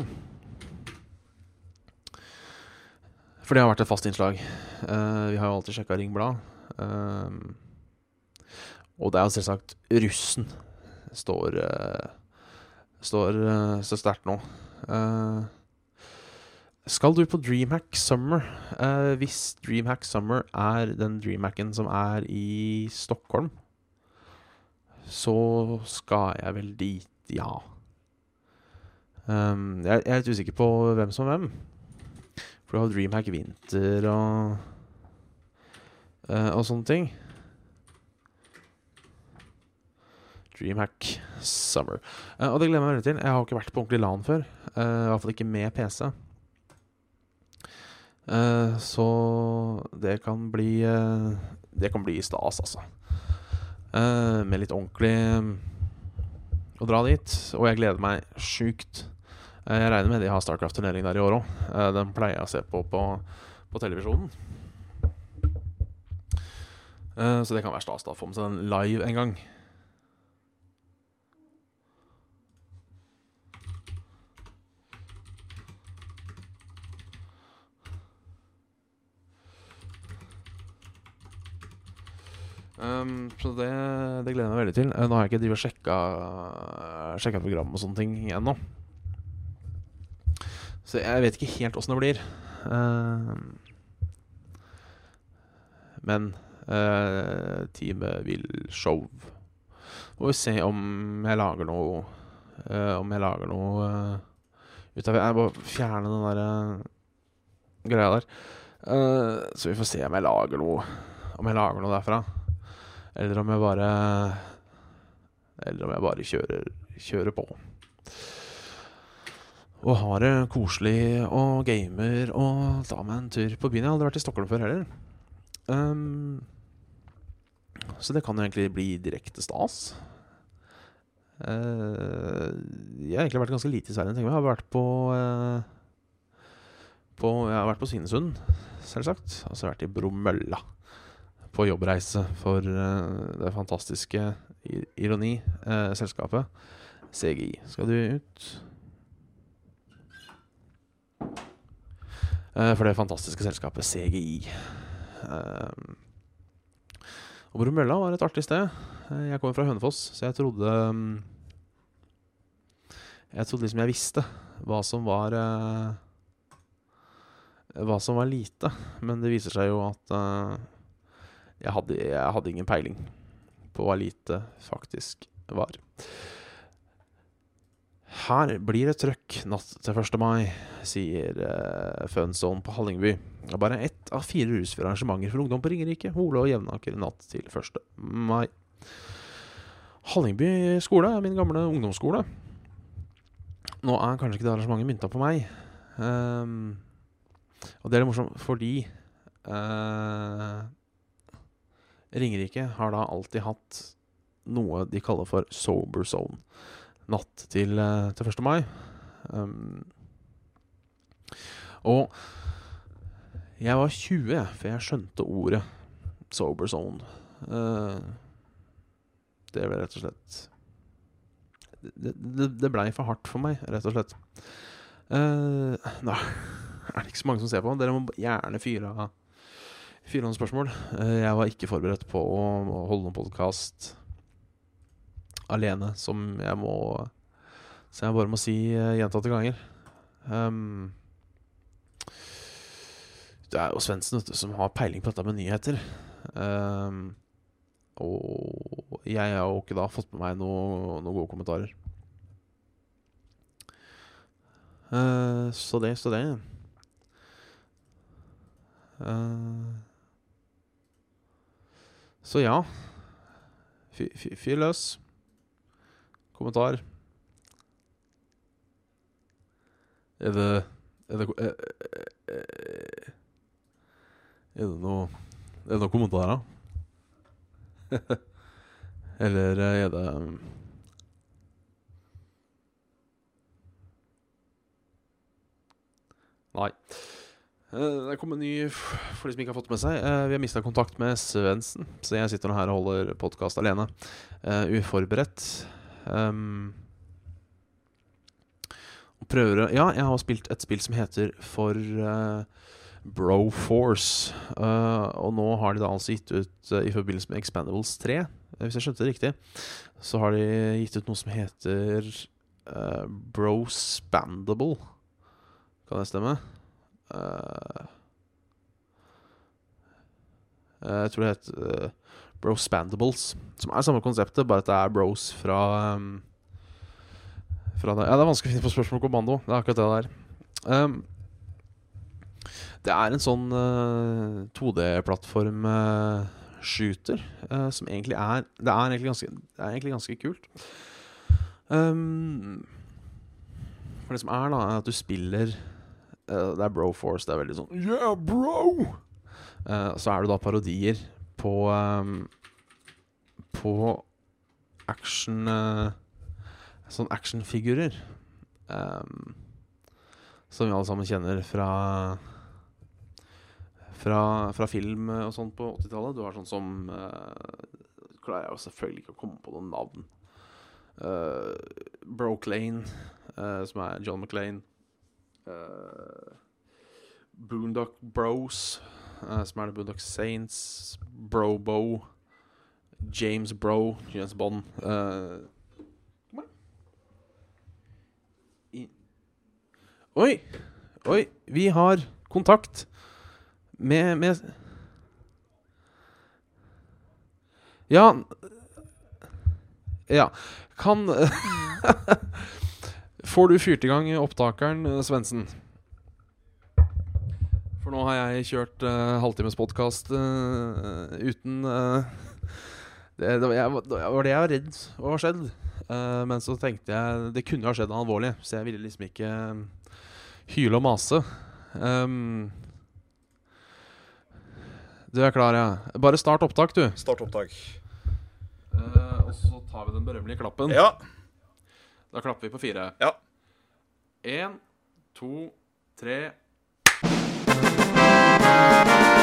For 3.48 3.56
det 3.56 3.62
har 3.64 3.70
vært 3.70 3.80
et 3.80 3.88
fast 3.88 4.04
innslag. 4.04 4.36
Uh, 4.84 5.32
vi 5.32 5.38
har 5.40 5.48
jo 5.48 5.54
alltid 5.56 5.78
sjekka 5.78 5.96
Ringblad. 5.96 6.36
Uh, 6.76 7.32
og 9.00 9.14
det 9.14 9.20
er 9.20 9.24
jo 9.24 9.32
selvsagt 9.38 9.76
russen 10.04 10.50
står 11.16 11.56
Står 12.98 13.36
så 13.86 13.96
sterkt 13.96 14.26
nå. 14.26 14.34
skal 16.90 17.14
du 17.14 17.22
på 17.30 17.38
Dreamhack 17.38 17.94
Summer? 17.94 18.42
hvis 19.20 19.54
Dreamhack 19.62 20.02
Summer 20.04 20.42
er 20.50 20.90
den 20.98 21.20
Dreamhacken 21.22 21.70
som 21.72 21.86
er 21.86 22.26
i 22.26 22.88
Stockholm, 22.90 23.52
så 25.06 25.78
skal 25.86 26.34
jeg 26.42 26.54
vel 26.58 26.74
dit, 26.80 27.08
ja. 27.30 27.62
Um, 29.28 29.84
jeg, 29.84 30.02
jeg, 30.02 30.10
er 30.10 30.22
litt 30.22 30.34
usikker 30.34 30.58
på 30.58 30.68
hvem 30.98 31.14
som 31.14 31.28
er 31.28 31.36
hvem. 31.36 31.50
For 32.68 32.76
du 32.76 32.82
har 32.82 32.90
Dreamhack 32.92 33.30
Winter 33.32 34.06
og 34.12 34.58
uh, 36.28 36.50
Og 36.52 36.66
sånne 36.68 36.84
ting. 36.84 37.08
Dreamhack 40.58 41.14
Summer. 41.40 42.02
Uh, 42.36 42.50
og 42.50 42.60
det 42.60 42.68
gleder 42.68 42.82
jeg 42.82 42.84
meg 42.84 42.92
veldig 42.92 43.06
til. 43.06 43.22
Jeg 43.22 43.32
har 43.32 43.46
ikke 43.46 43.60
vært 43.62 43.72
på 43.72 43.84
ordentlig 43.84 44.02
LAN 44.02 44.26
før. 44.26 44.44
Uh, 44.74 44.82
I 44.82 45.08
hvert 45.08 45.24
fall 45.24 45.34
ikke 45.36 45.48
med 45.56 45.76
PC. 45.78 46.10
så 48.84 49.04
det 49.96 50.18
kan 50.20 50.50
bli 50.52 50.82
Det 51.72 51.88
kan 51.92 52.02
bli 52.04 52.20
stas, 52.20 52.60
altså. 52.60 52.82
Uh, 53.96 54.44
med 54.44 54.60
litt 54.60 54.74
ordentlig 54.76 55.14
å 56.76 56.88
dra 56.90 57.00
dit. 57.06 57.38
Og 57.56 57.64
jeg 57.70 57.80
gleder 57.80 58.02
meg 58.02 58.26
sjukt. 58.36 59.06
Uh, 59.68 59.76
jeg 59.76 59.92
regner 59.92 60.08
med 60.08 60.22
de 60.24 60.30
har 60.32 60.40
Starcraft-turnering 60.40 61.04
der 61.04 61.18
i 61.18 61.20
år 61.20 61.38
òg. 61.38 61.52
Uh, 61.68 61.90
den 61.92 62.14
pleier 62.16 62.38
jeg 62.38 62.46
å 62.46 62.52
se 62.54 62.64
på 62.64 62.82
på, 62.88 63.04
på 63.72 63.84
televisjonen. 63.84 64.30
så 67.18 67.50
det 67.50 67.64
kan 67.64 67.72
være 67.74 67.82
stas 67.82 68.04
å 68.06 68.12
få 68.14 68.28
med 68.30 68.36
seg 68.36 68.44
den 68.46 68.68
live 68.70 69.02
en 69.02 69.16
gang. 69.16 69.30
Um, 82.78 83.30
så 83.42 83.50
det, 83.58 83.66
det, 84.22 84.32
gleder 84.32 84.46
jeg 84.46 84.52
meg 84.52 84.60
veldig 84.62 84.76
til. 84.78 84.90
Nå 84.94 85.16
har 85.16 85.26
jeg 85.26 85.32
ikke 85.32 85.42
drivet 85.42 85.62
sjekka, 85.64 85.96
sjekka 87.18 87.42
program 87.42 87.74
og 87.74 87.82
sånne 87.82 87.98
ting 87.98 88.18
ennå. 88.30 88.54
Så 90.88 91.02
jeg 91.02 91.20
vet 91.20 91.36
ikke 91.36 91.54
helt 91.58 91.76
åssen 91.76 91.92
det 91.92 92.00
blir. 92.00 92.20
Uh, 92.64 93.36
men 96.08 96.30
uh, 96.64 97.66
teamet 97.76 98.24
vil 98.24 98.46
show. 98.72 99.02
Må 100.18 100.30
vi 100.30 100.36
se 100.36 100.54
om 100.64 101.26
jeg 101.28 101.38
lager 101.38 101.68
noe 101.68 102.00
uh, 102.00 102.94
Om 102.98 103.12
jeg 103.14 103.22
lager 103.22 103.50
noe 103.50 103.90
ut 104.98 105.10
av 105.10 105.18
Jeg 105.20 105.36
må 105.36 105.44
fjerne 105.62 106.10
den 106.10 106.24
der 106.26 106.40
greia 107.88 108.16
der. 108.16 108.26
så 109.54 109.68
vi 109.70 109.76
får 109.78 109.88
se 109.92 110.00
om 110.04 110.16
jeg 110.16 110.24
lager 110.26 110.60
noe 110.60 110.82
Om 111.38 111.48
jeg 111.48 111.56
lager 111.56 111.84
noe 111.84 111.94
derfra. 111.94 112.18
Eller 113.14 113.38
om 113.38 113.52
jeg 113.54 113.62
bare 113.62 113.92
Eller 115.68 115.86
om 115.86 115.94
jeg 115.94 116.06
bare 116.08 116.28
kjører, 116.32 116.68
kjører 116.98 117.36
på. 117.36 117.46
Og 119.86 119.94
har 119.94 120.22
det 120.24 120.32
koselig 120.50 121.22
og 121.30 121.62
gamer 121.68 122.32
og 122.34 122.86
tar 122.88 123.04
meg 123.06 123.14
en 123.20 123.30
tur 123.30 123.52
på 123.60 123.70
byen. 123.70 123.84
Jeg 123.84 123.88
har 123.88 123.94
aldri 123.94 124.08
vært 124.08 124.18
i 124.18 124.22
Stockholm 124.24 124.48
før 124.50 124.64
heller. 124.64 124.86
Um, 125.70 126.40
så 128.02 128.16
det 128.16 128.24
kan 128.26 128.34
jo 128.34 128.42
egentlig 128.42 128.72
bli 128.74 128.88
direkte 129.02 129.44
stas. 129.44 129.94
Uh, 131.38 132.50
jeg 133.06 133.14
har 133.14 133.22
egentlig 133.22 133.44
vært 133.44 133.54
ganske 133.54 133.70
lite 133.70 133.92
i 133.92 133.94
Sverige. 133.94 134.18
Jeg 134.18 134.34
har 134.34 134.42
vært 134.42 134.66
på, 134.72 134.82
uh, 135.14 135.62
på 137.20 137.34
Jeg 137.46 137.58
har 137.60 137.70
vært 137.70 137.82
på 137.84 137.90
Svinesund, 137.92 138.42
selvsagt. 138.82 139.44
Og 139.46 139.54
så 139.54 139.62
har 139.62 139.70
jeg 139.70 139.76
vært 139.76 139.86
i 139.86 139.92
Bromølla 140.00 140.62
på 141.54 141.68
jobbreise 141.70 142.24
for 142.42 142.66
uh, 142.66 143.38
det 143.38 143.54
fantastiske 143.54 144.32
ironi, 144.98 145.36
uh, 145.68 145.94
selskapet 145.94 146.50
CGI. 147.14 147.54
Skal 147.70 147.86
du 147.86 147.94
ut? 148.18 148.48
For 152.58 152.88
det 152.88 152.96
fantastiske 152.98 153.44
selskapet 153.46 153.86
CGI. 153.86 154.40
og 157.52 157.60
Bromølla 157.62 157.98
var 158.00 158.16
et 158.16 158.24
artig 158.26 158.42
sted. 158.42 158.66
jeg 159.30 159.40
kommer 159.40 159.54
fra 159.54 159.66
Hønefoss, 159.68 160.00
så 160.16 160.26
jeg 160.26 160.34
trodde 160.34 160.66
um, 160.90 161.22
Jeg 163.30 163.46
trodde 163.46 163.62
liksom 163.62 163.82
jeg 163.84 163.92
visste 163.92 164.24
hva 164.66 164.80
som 164.82 165.06
var 165.06 165.36
Hva 167.78 168.00
som 168.02 168.18
var 168.18 168.26
lite. 168.26 168.72
Men 169.06 169.22
det 169.22 169.30
viser 169.30 169.54
seg 169.54 169.70
jo 169.70 169.78
at 169.86 170.18
jeg 171.62 171.74
hadde, 171.74 171.94
jeg 171.98 172.34
hadde 172.34 172.50
ingen 172.50 172.66
peiling 172.66 172.98
på 173.74 173.86
hva 173.86 173.94
lite 173.98 174.42
faktisk 174.66 175.28
var. 175.54 175.78
Her 178.08 178.54
blir 178.64 178.88
det 178.88 178.96
trøkk 179.02 179.42
natt 179.50 179.74
til 179.84 179.98
1. 180.00 180.16
mai, 180.20 180.48
sier 180.86 181.36
uh, 181.44 182.06
Funzone 182.08 182.64
på 182.64 182.72
Hallingby. 182.72 183.12
Det 183.44 183.52
er 183.52 183.60
bare 183.60 183.80
ett 183.84 184.12
av 184.16 184.24
fire 184.24 184.48
rusfrie 184.54 184.86
arrangementer 184.86 185.32
for 185.32 185.44
ungdom 185.44 185.60
på 185.64 185.72
Ringerike, 185.72 186.12
Hole 186.16 186.40
og 186.40 186.48
Jevnaker 186.48 186.96
natt 186.96 187.28
til 187.28 187.44
1. 187.44 187.80
mai. 188.00 188.46
Hallingby 190.14 190.78
skole 190.84 191.10
er 191.12 191.24
min 191.24 191.36
gamle 191.36 191.66
ungdomsskole. 191.68 192.22
Nå 193.84 193.98
er 194.00 194.16
kanskje 194.18 194.38
ikke 194.38 194.48
det 194.48 194.54
arrangementet 194.54 194.88
mynta 194.88 195.12
på 195.12 195.20
meg. 195.20 195.44
Um, 196.00 196.78
og 197.82 197.90
det 197.90 197.98
er 197.98 198.04
litt 198.04 198.08
morsomt 198.08 198.40
fordi 198.40 198.72
uh, 199.50 200.64
Ringerike 202.14 202.64
har 202.78 202.94
da 202.94 203.04
alltid 203.04 203.44
hatt 203.44 203.84
noe 204.48 204.86
de 204.88 205.02
kaller 205.04 205.28
for 205.28 205.44
sober 205.52 206.08
zone. 206.08 206.40
Natt 207.08 207.46
til, 207.48 207.78
eh, 207.80 208.10
til 208.12 208.28
1. 208.28 208.42
mai. 208.44 208.58
Um, 209.32 209.86
og 211.88 212.12
jeg 213.60 213.76
var 213.76 213.88
20 213.88 214.44
før 214.60 214.70
jeg 214.74 214.84
skjønte 214.84 215.24
ordet 215.24 215.62
sober 216.32 216.68
zone. 216.68 217.04
Uh, 217.48 217.96
det 219.54 219.64
ble 219.64 219.78
rett 219.78 219.94
og 219.96 220.02
slett 220.02 220.38
Det, 221.78 222.10
det, 222.12 222.48
det 222.58 222.70
blei 222.74 222.88
for 222.92 223.06
hardt 223.06 223.28
for 223.30 223.40
meg, 223.40 223.60
rett 223.70 223.86
og 223.88 223.94
slett. 223.94 224.12
Uh, 225.08 225.78
da 226.04 226.18
er 226.92 227.00
det 227.00 227.12
ikke 227.12 227.22
så 227.22 227.30
mange 227.30 227.44
som 227.44 227.52
ser 227.52 227.64
på. 227.64 227.76
Dere 227.80 227.94
må 227.96 228.04
gjerne 228.18 228.60
fyre 228.62 228.92
av 228.92 229.14
Fire 230.08 230.30
spørsmål. 230.32 230.70
Uh, 230.96 231.18
jeg 231.20 231.36
var 231.36 231.50
ikke 231.50 231.68
forberedt 231.68 232.06
på 232.08 232.20
å 232.20 232.44
holde 232.88 233.04
noen 233.04 233.16
podkast 233.16 233.92
alene, 235.48 235.92
som 235.96 236.38
jeg 236.40 236.58
må 236.60 236.74
Som 237.90 238.08
jeg 238.08 238.16
bare 238.18 238.28
må 238.28 238.36
si 238.36 238.54
uh, 238.76 238.92
gjentatte 238.98 239.30
ganger. 239.32 239.56
Um, 240.28 240.92
det 243.48 243.60
er 243.62 243.72
jo 243.72 243.80
Svendsen 243.80 244.20
som 244.20 244.52
har 244.58 244.74
peiling 244.76 245.00
på 245.00 245.08
dette 245.08 245.24
med 245.24 245.38
nyheter. 245.38 245.78
Um, 246.36 247.16
og 247.96 249.00
jeg 249.08 249.32
har 249.32 249.48
jo 249.48 249.62
ikke 249.62 249.78
da 249.78 249.88
fått 249.90 250.12
med 250.12 250.20
meg 250.20 250.36
noen 250.38 251.00
noe 251.02 251.16
gode 251.16 251.30
kommentarer. 251.32 251.72
Uh, 254.92 255.48
så 255.56 255.80
det, 255.80 255.96
så 256.00 256.12
det. 256.12 256.22
Uh, 259.00 259.80
så 262.22 262.44
ja. 262.44 262.60
Fyr 263.96 264.60
løs. 264.60 264.98
Kommentar. 266.38 266.78
Er 270.20 270.32
det 270.34 270.48
Er 271.08 271.16
det 271.22 271.26
Er, 271.38 271.54
er 274.58 274.66
det 274.66 274.78
noe 274.82 275.04
Er 275.08 275.74
det 275.74 275.80
noen 275.82 275.92
kommentarer? 275.92 276.40
Eller 279.24 279.58
er 279.66 279.88
det 279.94 280.04
Nei. 286.58 286.70
Eh, 287.72 287.96
Det 288.08 288.16
kom 288.20 288.32
en 288.34 288.40
ny 288.42 288.52
For 288.72 289.28
de 289.28 289.34
som 289.34 289.42
ikke 289.44 289.52
har 289.52 289.58
fått 289.60 289.70
med 289.72 289.80
seg. 289.82 289.98
eh, 289.98 290.26
Vi 290.28 290.36
har 290.36 290.42
mista 290.42 290.62
kontakt 290.64 290.98
med 290.98 291.18
Svendsen, 291.20 291.86
så 292.02 292.16
jeg 292.18 292.30
sitter 292.34 292.48
nå 292.50 292.56
her 292.58 292.70
og 292.72 292.82
holder 292.84 293.14
podkast 293.20 293.58
alene. 293.60 293.88
Eh, 294.42 294.78
uforberedt. 294.80 295.44
Um, 296.08 296.72
prøver 299.28 299.64
å 299.64 299.68
Ja, 299.72 299.90
jeg 299.96 300.06
har 300.08 300.20
spilt 300.20 300.48
et 300.52 300.64
spill 300.64 300.80
som 300.82 300.96
heter 300.96 301.32
for 301.44 301.76
uh, 301.76 302.44
Broforce. 303.04 304.34
Uh, 304.56 305.08
og 305.20 305.34
nå 305.36 305.48
har 305.60 305.74
de 305.74 305.82
da 305.82 305.90
altså 305.92 306.16
gitt 306.16 306.32
ut, 306.32 306.54
uh, 306.72 306.82
i 306.82 306.94
forbindelse 306.94 307.30
med 307.30 307.40
Expandables 307.40 307.96
3, 308.02 308.18
eh, 308.24 308.64
hvis 308.64 308.78
jeg 308.78 308.88
skjønte 308.88 309.04
det 309.04 309.12
riktig, 309.12 309.32
så 310.00 310.20
har 310.22 310.36
de 310.36 310.44
gitt 310.82 310.98
ut 310.98 311.10
noe 311.10 311.20
som 311.20 311.32
heter 311.32 312.08
uh, 312.72 313.04
Brospandable. 313.08 314.78
Kan 315.88 316.02
det 316.02 316.08
stemme? 316.10 316.34
Jeg 320.78 321.12
tror 321.14 321.24
det 321.24 321.30
uh, 321.56 321.88
Brospandables. 322.44 323.22
Som 323.58 323.70
er 323.74 323.82
samme 323.86 324.04
konseptet, 324.04 324.48
bare 324.48 324.60
at 324.62 324.68
det 324.68 324.76
er 324.76 324.94
bros 324.94 325.22
fra 325.40 325.58
um, 325.96 326.08
Fra 327.78 327.92
det. 327.94 328.04
Ja, 328.08 328.14
det 328.18 328.24
er 328.24 328.32
vanskelig 328.32 328.50
å 328.50 328.52
finne 328.56 328.66
på 328.66 328.74
spørsmål 328.74 329.04
kommando. 329.04 329.34
Det 329.44 329.52
er 329.52 329.60
akkurat 329.60 329.78
det 329.78 329.94
der. 329.94 330.06
Um, 330.66 330.94
det 332.86 332.92
er 332.94 333.08
en 333.12 333.22
sånn 333.22 333.46
2D-plattform-shooter 334.56 337.18
som 337.74 337.86
egentlig 337.90 338.16
er 338.16 338.40
Det 338.54 338.72
er 338.72 338.86
egentlig 338.86 339.10
ganske, 339.10 339.28
er 339.58 339.70
egentlig 339.74 339.96
ganske 339.96 340.14
kult. 340.22 340.44
Um, 341.68 342.64
for 344.06 344.12
det 344.16 344.22
som 344.22 344.32
er, 344.32 344.46
da, 344.54 344.58
er 344.64 344.76
at 344.80 344.88
du 344.88 344.94
spiller 344.96 345.48
uh, 346.32 346.52
Det 346.56 346.64
er 346.64 346.72
Broforce. 346.72 347.26
Det 347.28 347.34
er 347.34 347.42
veldig 347.42 347.58
sånn 347.58 347.72
Yeah, 347.76 348.14
bro! 348.16 348.96
Eh, 349.68 349.92
så 350.00 350.14
er 350.14 350.24
det 350.24 350.30
da 350.30 350.38
parodier 350.40 350.96
på 351.38 351.54
ehm, 351.72 352.20
På 353.54 353.72
action 354.88 355.48
uh, 355.48 355.90
Sånn 356.88 357.10
actionfigurer. 357.12 357.92
Um, 358.68 359.34
som 360.48 360.68
vi 360.68 360.72
alle 360.72 360.88
sammen 360.88 361.08
kjenner 361.08 361.42
fra 361.44 361.70
Fra, 363.98 364.20
fra 364.54 364.68
film 364.70 365.10
og 365.10 365.34
sånn 365.34 365.50
på 365.56 365.72
80-tallet. 365.82 366.16
Du 366.16 366.22
har 366.24 366.36
sånn 366.36 366.48
som 366.48 366.70
uh, 366.88 368.14
Klarer 368.24 368.46
jeg 368.46 368.54
jo 368.54 368.62
selvfølgelig 368.66 369.04
ikke 369.04 369.16
å 369.16 369.20
komme 369.24 369.42
på 369.44 369.52
noen 369.56 369.70
navn. 369.72 370.08
Uh, 370.98 371.54
Lane 372.48 372.82
uh, 373.38 373.64
som 373.68 373.82
er 373.84 374.02
John 374.04 374.20
McLean. 374.20 374.62
Uh, 375.48 376.34
Boondock 377.38 377.94
Bros, 378.02 378.80
som 379.44 379.62
er 379.62 379.66
The 379.66 379.72
Boondock 379.74 380.00
Saints. 380.00 380.98
Brobo. 381.30 382.00
James 383.20 383.52
Bro, 383.54 383.96
James 384.14 384.34
Bond. 384.34 384.62
I- 388.72 388.88
Oi! 390.16 390.40
Oi, 391.06 391.26
vi 391.46 391.68
har 391.68 392.00
kontakt 392.28 392.86
med, 393.72 394.18
med 394.18 394.36
Ja 397.88 398.14
Ja. 400.08 400.30
Kan 400.78 401.08
Får 403.24 403.48
du 403.48 403.58
fyrt 403.58 403.84
i 403.84 403.88
gang 403.88 404.18
opptakeren, 404.18 404.86
eh, 404.86 405.00
Svendsen? 405.02 405.46
For 407.88 407.96
nå 407.96 408.02
har 408.04 408.16
jeg 408.34 408.44
kjørt 408.50 408.82
uh, 408.84 409.16
halvtimes 409.22 409.54
podkast 409.56 410.10
uten 410.12 411.62
uh, 411.64 412.04
det, 413.16 413.30
det, 413.40 413.46
var, 413.46 413.52
jeg, 413.56 413.80
det 413.88 414.00
var 414.12 414.26
det 414.26 414.32
jeg 414.34 414.42
var 414.42 414.50
redd 414.52 414.80
var 415.00 415.22
skjedd. 415.22 415.38
Uh, 415.88 416.24
men 416.28 416.42
så 416.44 416.58
tenkte 416.60 416.92
jeg 416.92 417.30
det 417.32 417.42
kunne 417.48 417.64
ha 417.64 417.72
skjedd 417.72 417.88
noe 417.88 418.02
alvorlig, 418.02 418.34
så 418.44 418.58
jeg 418.58 418.66
ville 418.66 418.82
liksom 418.82 419.06
ikke 419.06 419.30
eh, 419.30 419.94
hyle 420.52 420.76
og 420.76 420.84
mase. 420.84 421.22
Um, 421.80 422.50
du 425.08 425.22
er 425.24 425.32
klar, 425.32 425.56
ja. 425.56 425.70
Bare 425.96 426.20
start 426.20 426.44
opptak, 426.44 426.74
du. 426.76 426.82
Start 426.92 427.22
opptak. 427.24 427.54
Uh, 428.74 429.30
og 429.30 429.32
så 429.32 429.62
tar 429.72 429.88
vi 429.88 429.94
den 429.96 430.04
berømmelige 430.04 430.42
klappen. 430.42 430.76
Ja. 430.76 430.90
Da 432.12 432.20
klapper 432.20 432.50
vi 432.50 432.52
på 432.52 432.60
fire. 432.66 432.90
Ja. 433.00 433.14
Én, 434.28 434.60
to, 435.16 435.48
tre. 435.96 436.18
Yes, 438.48 439.17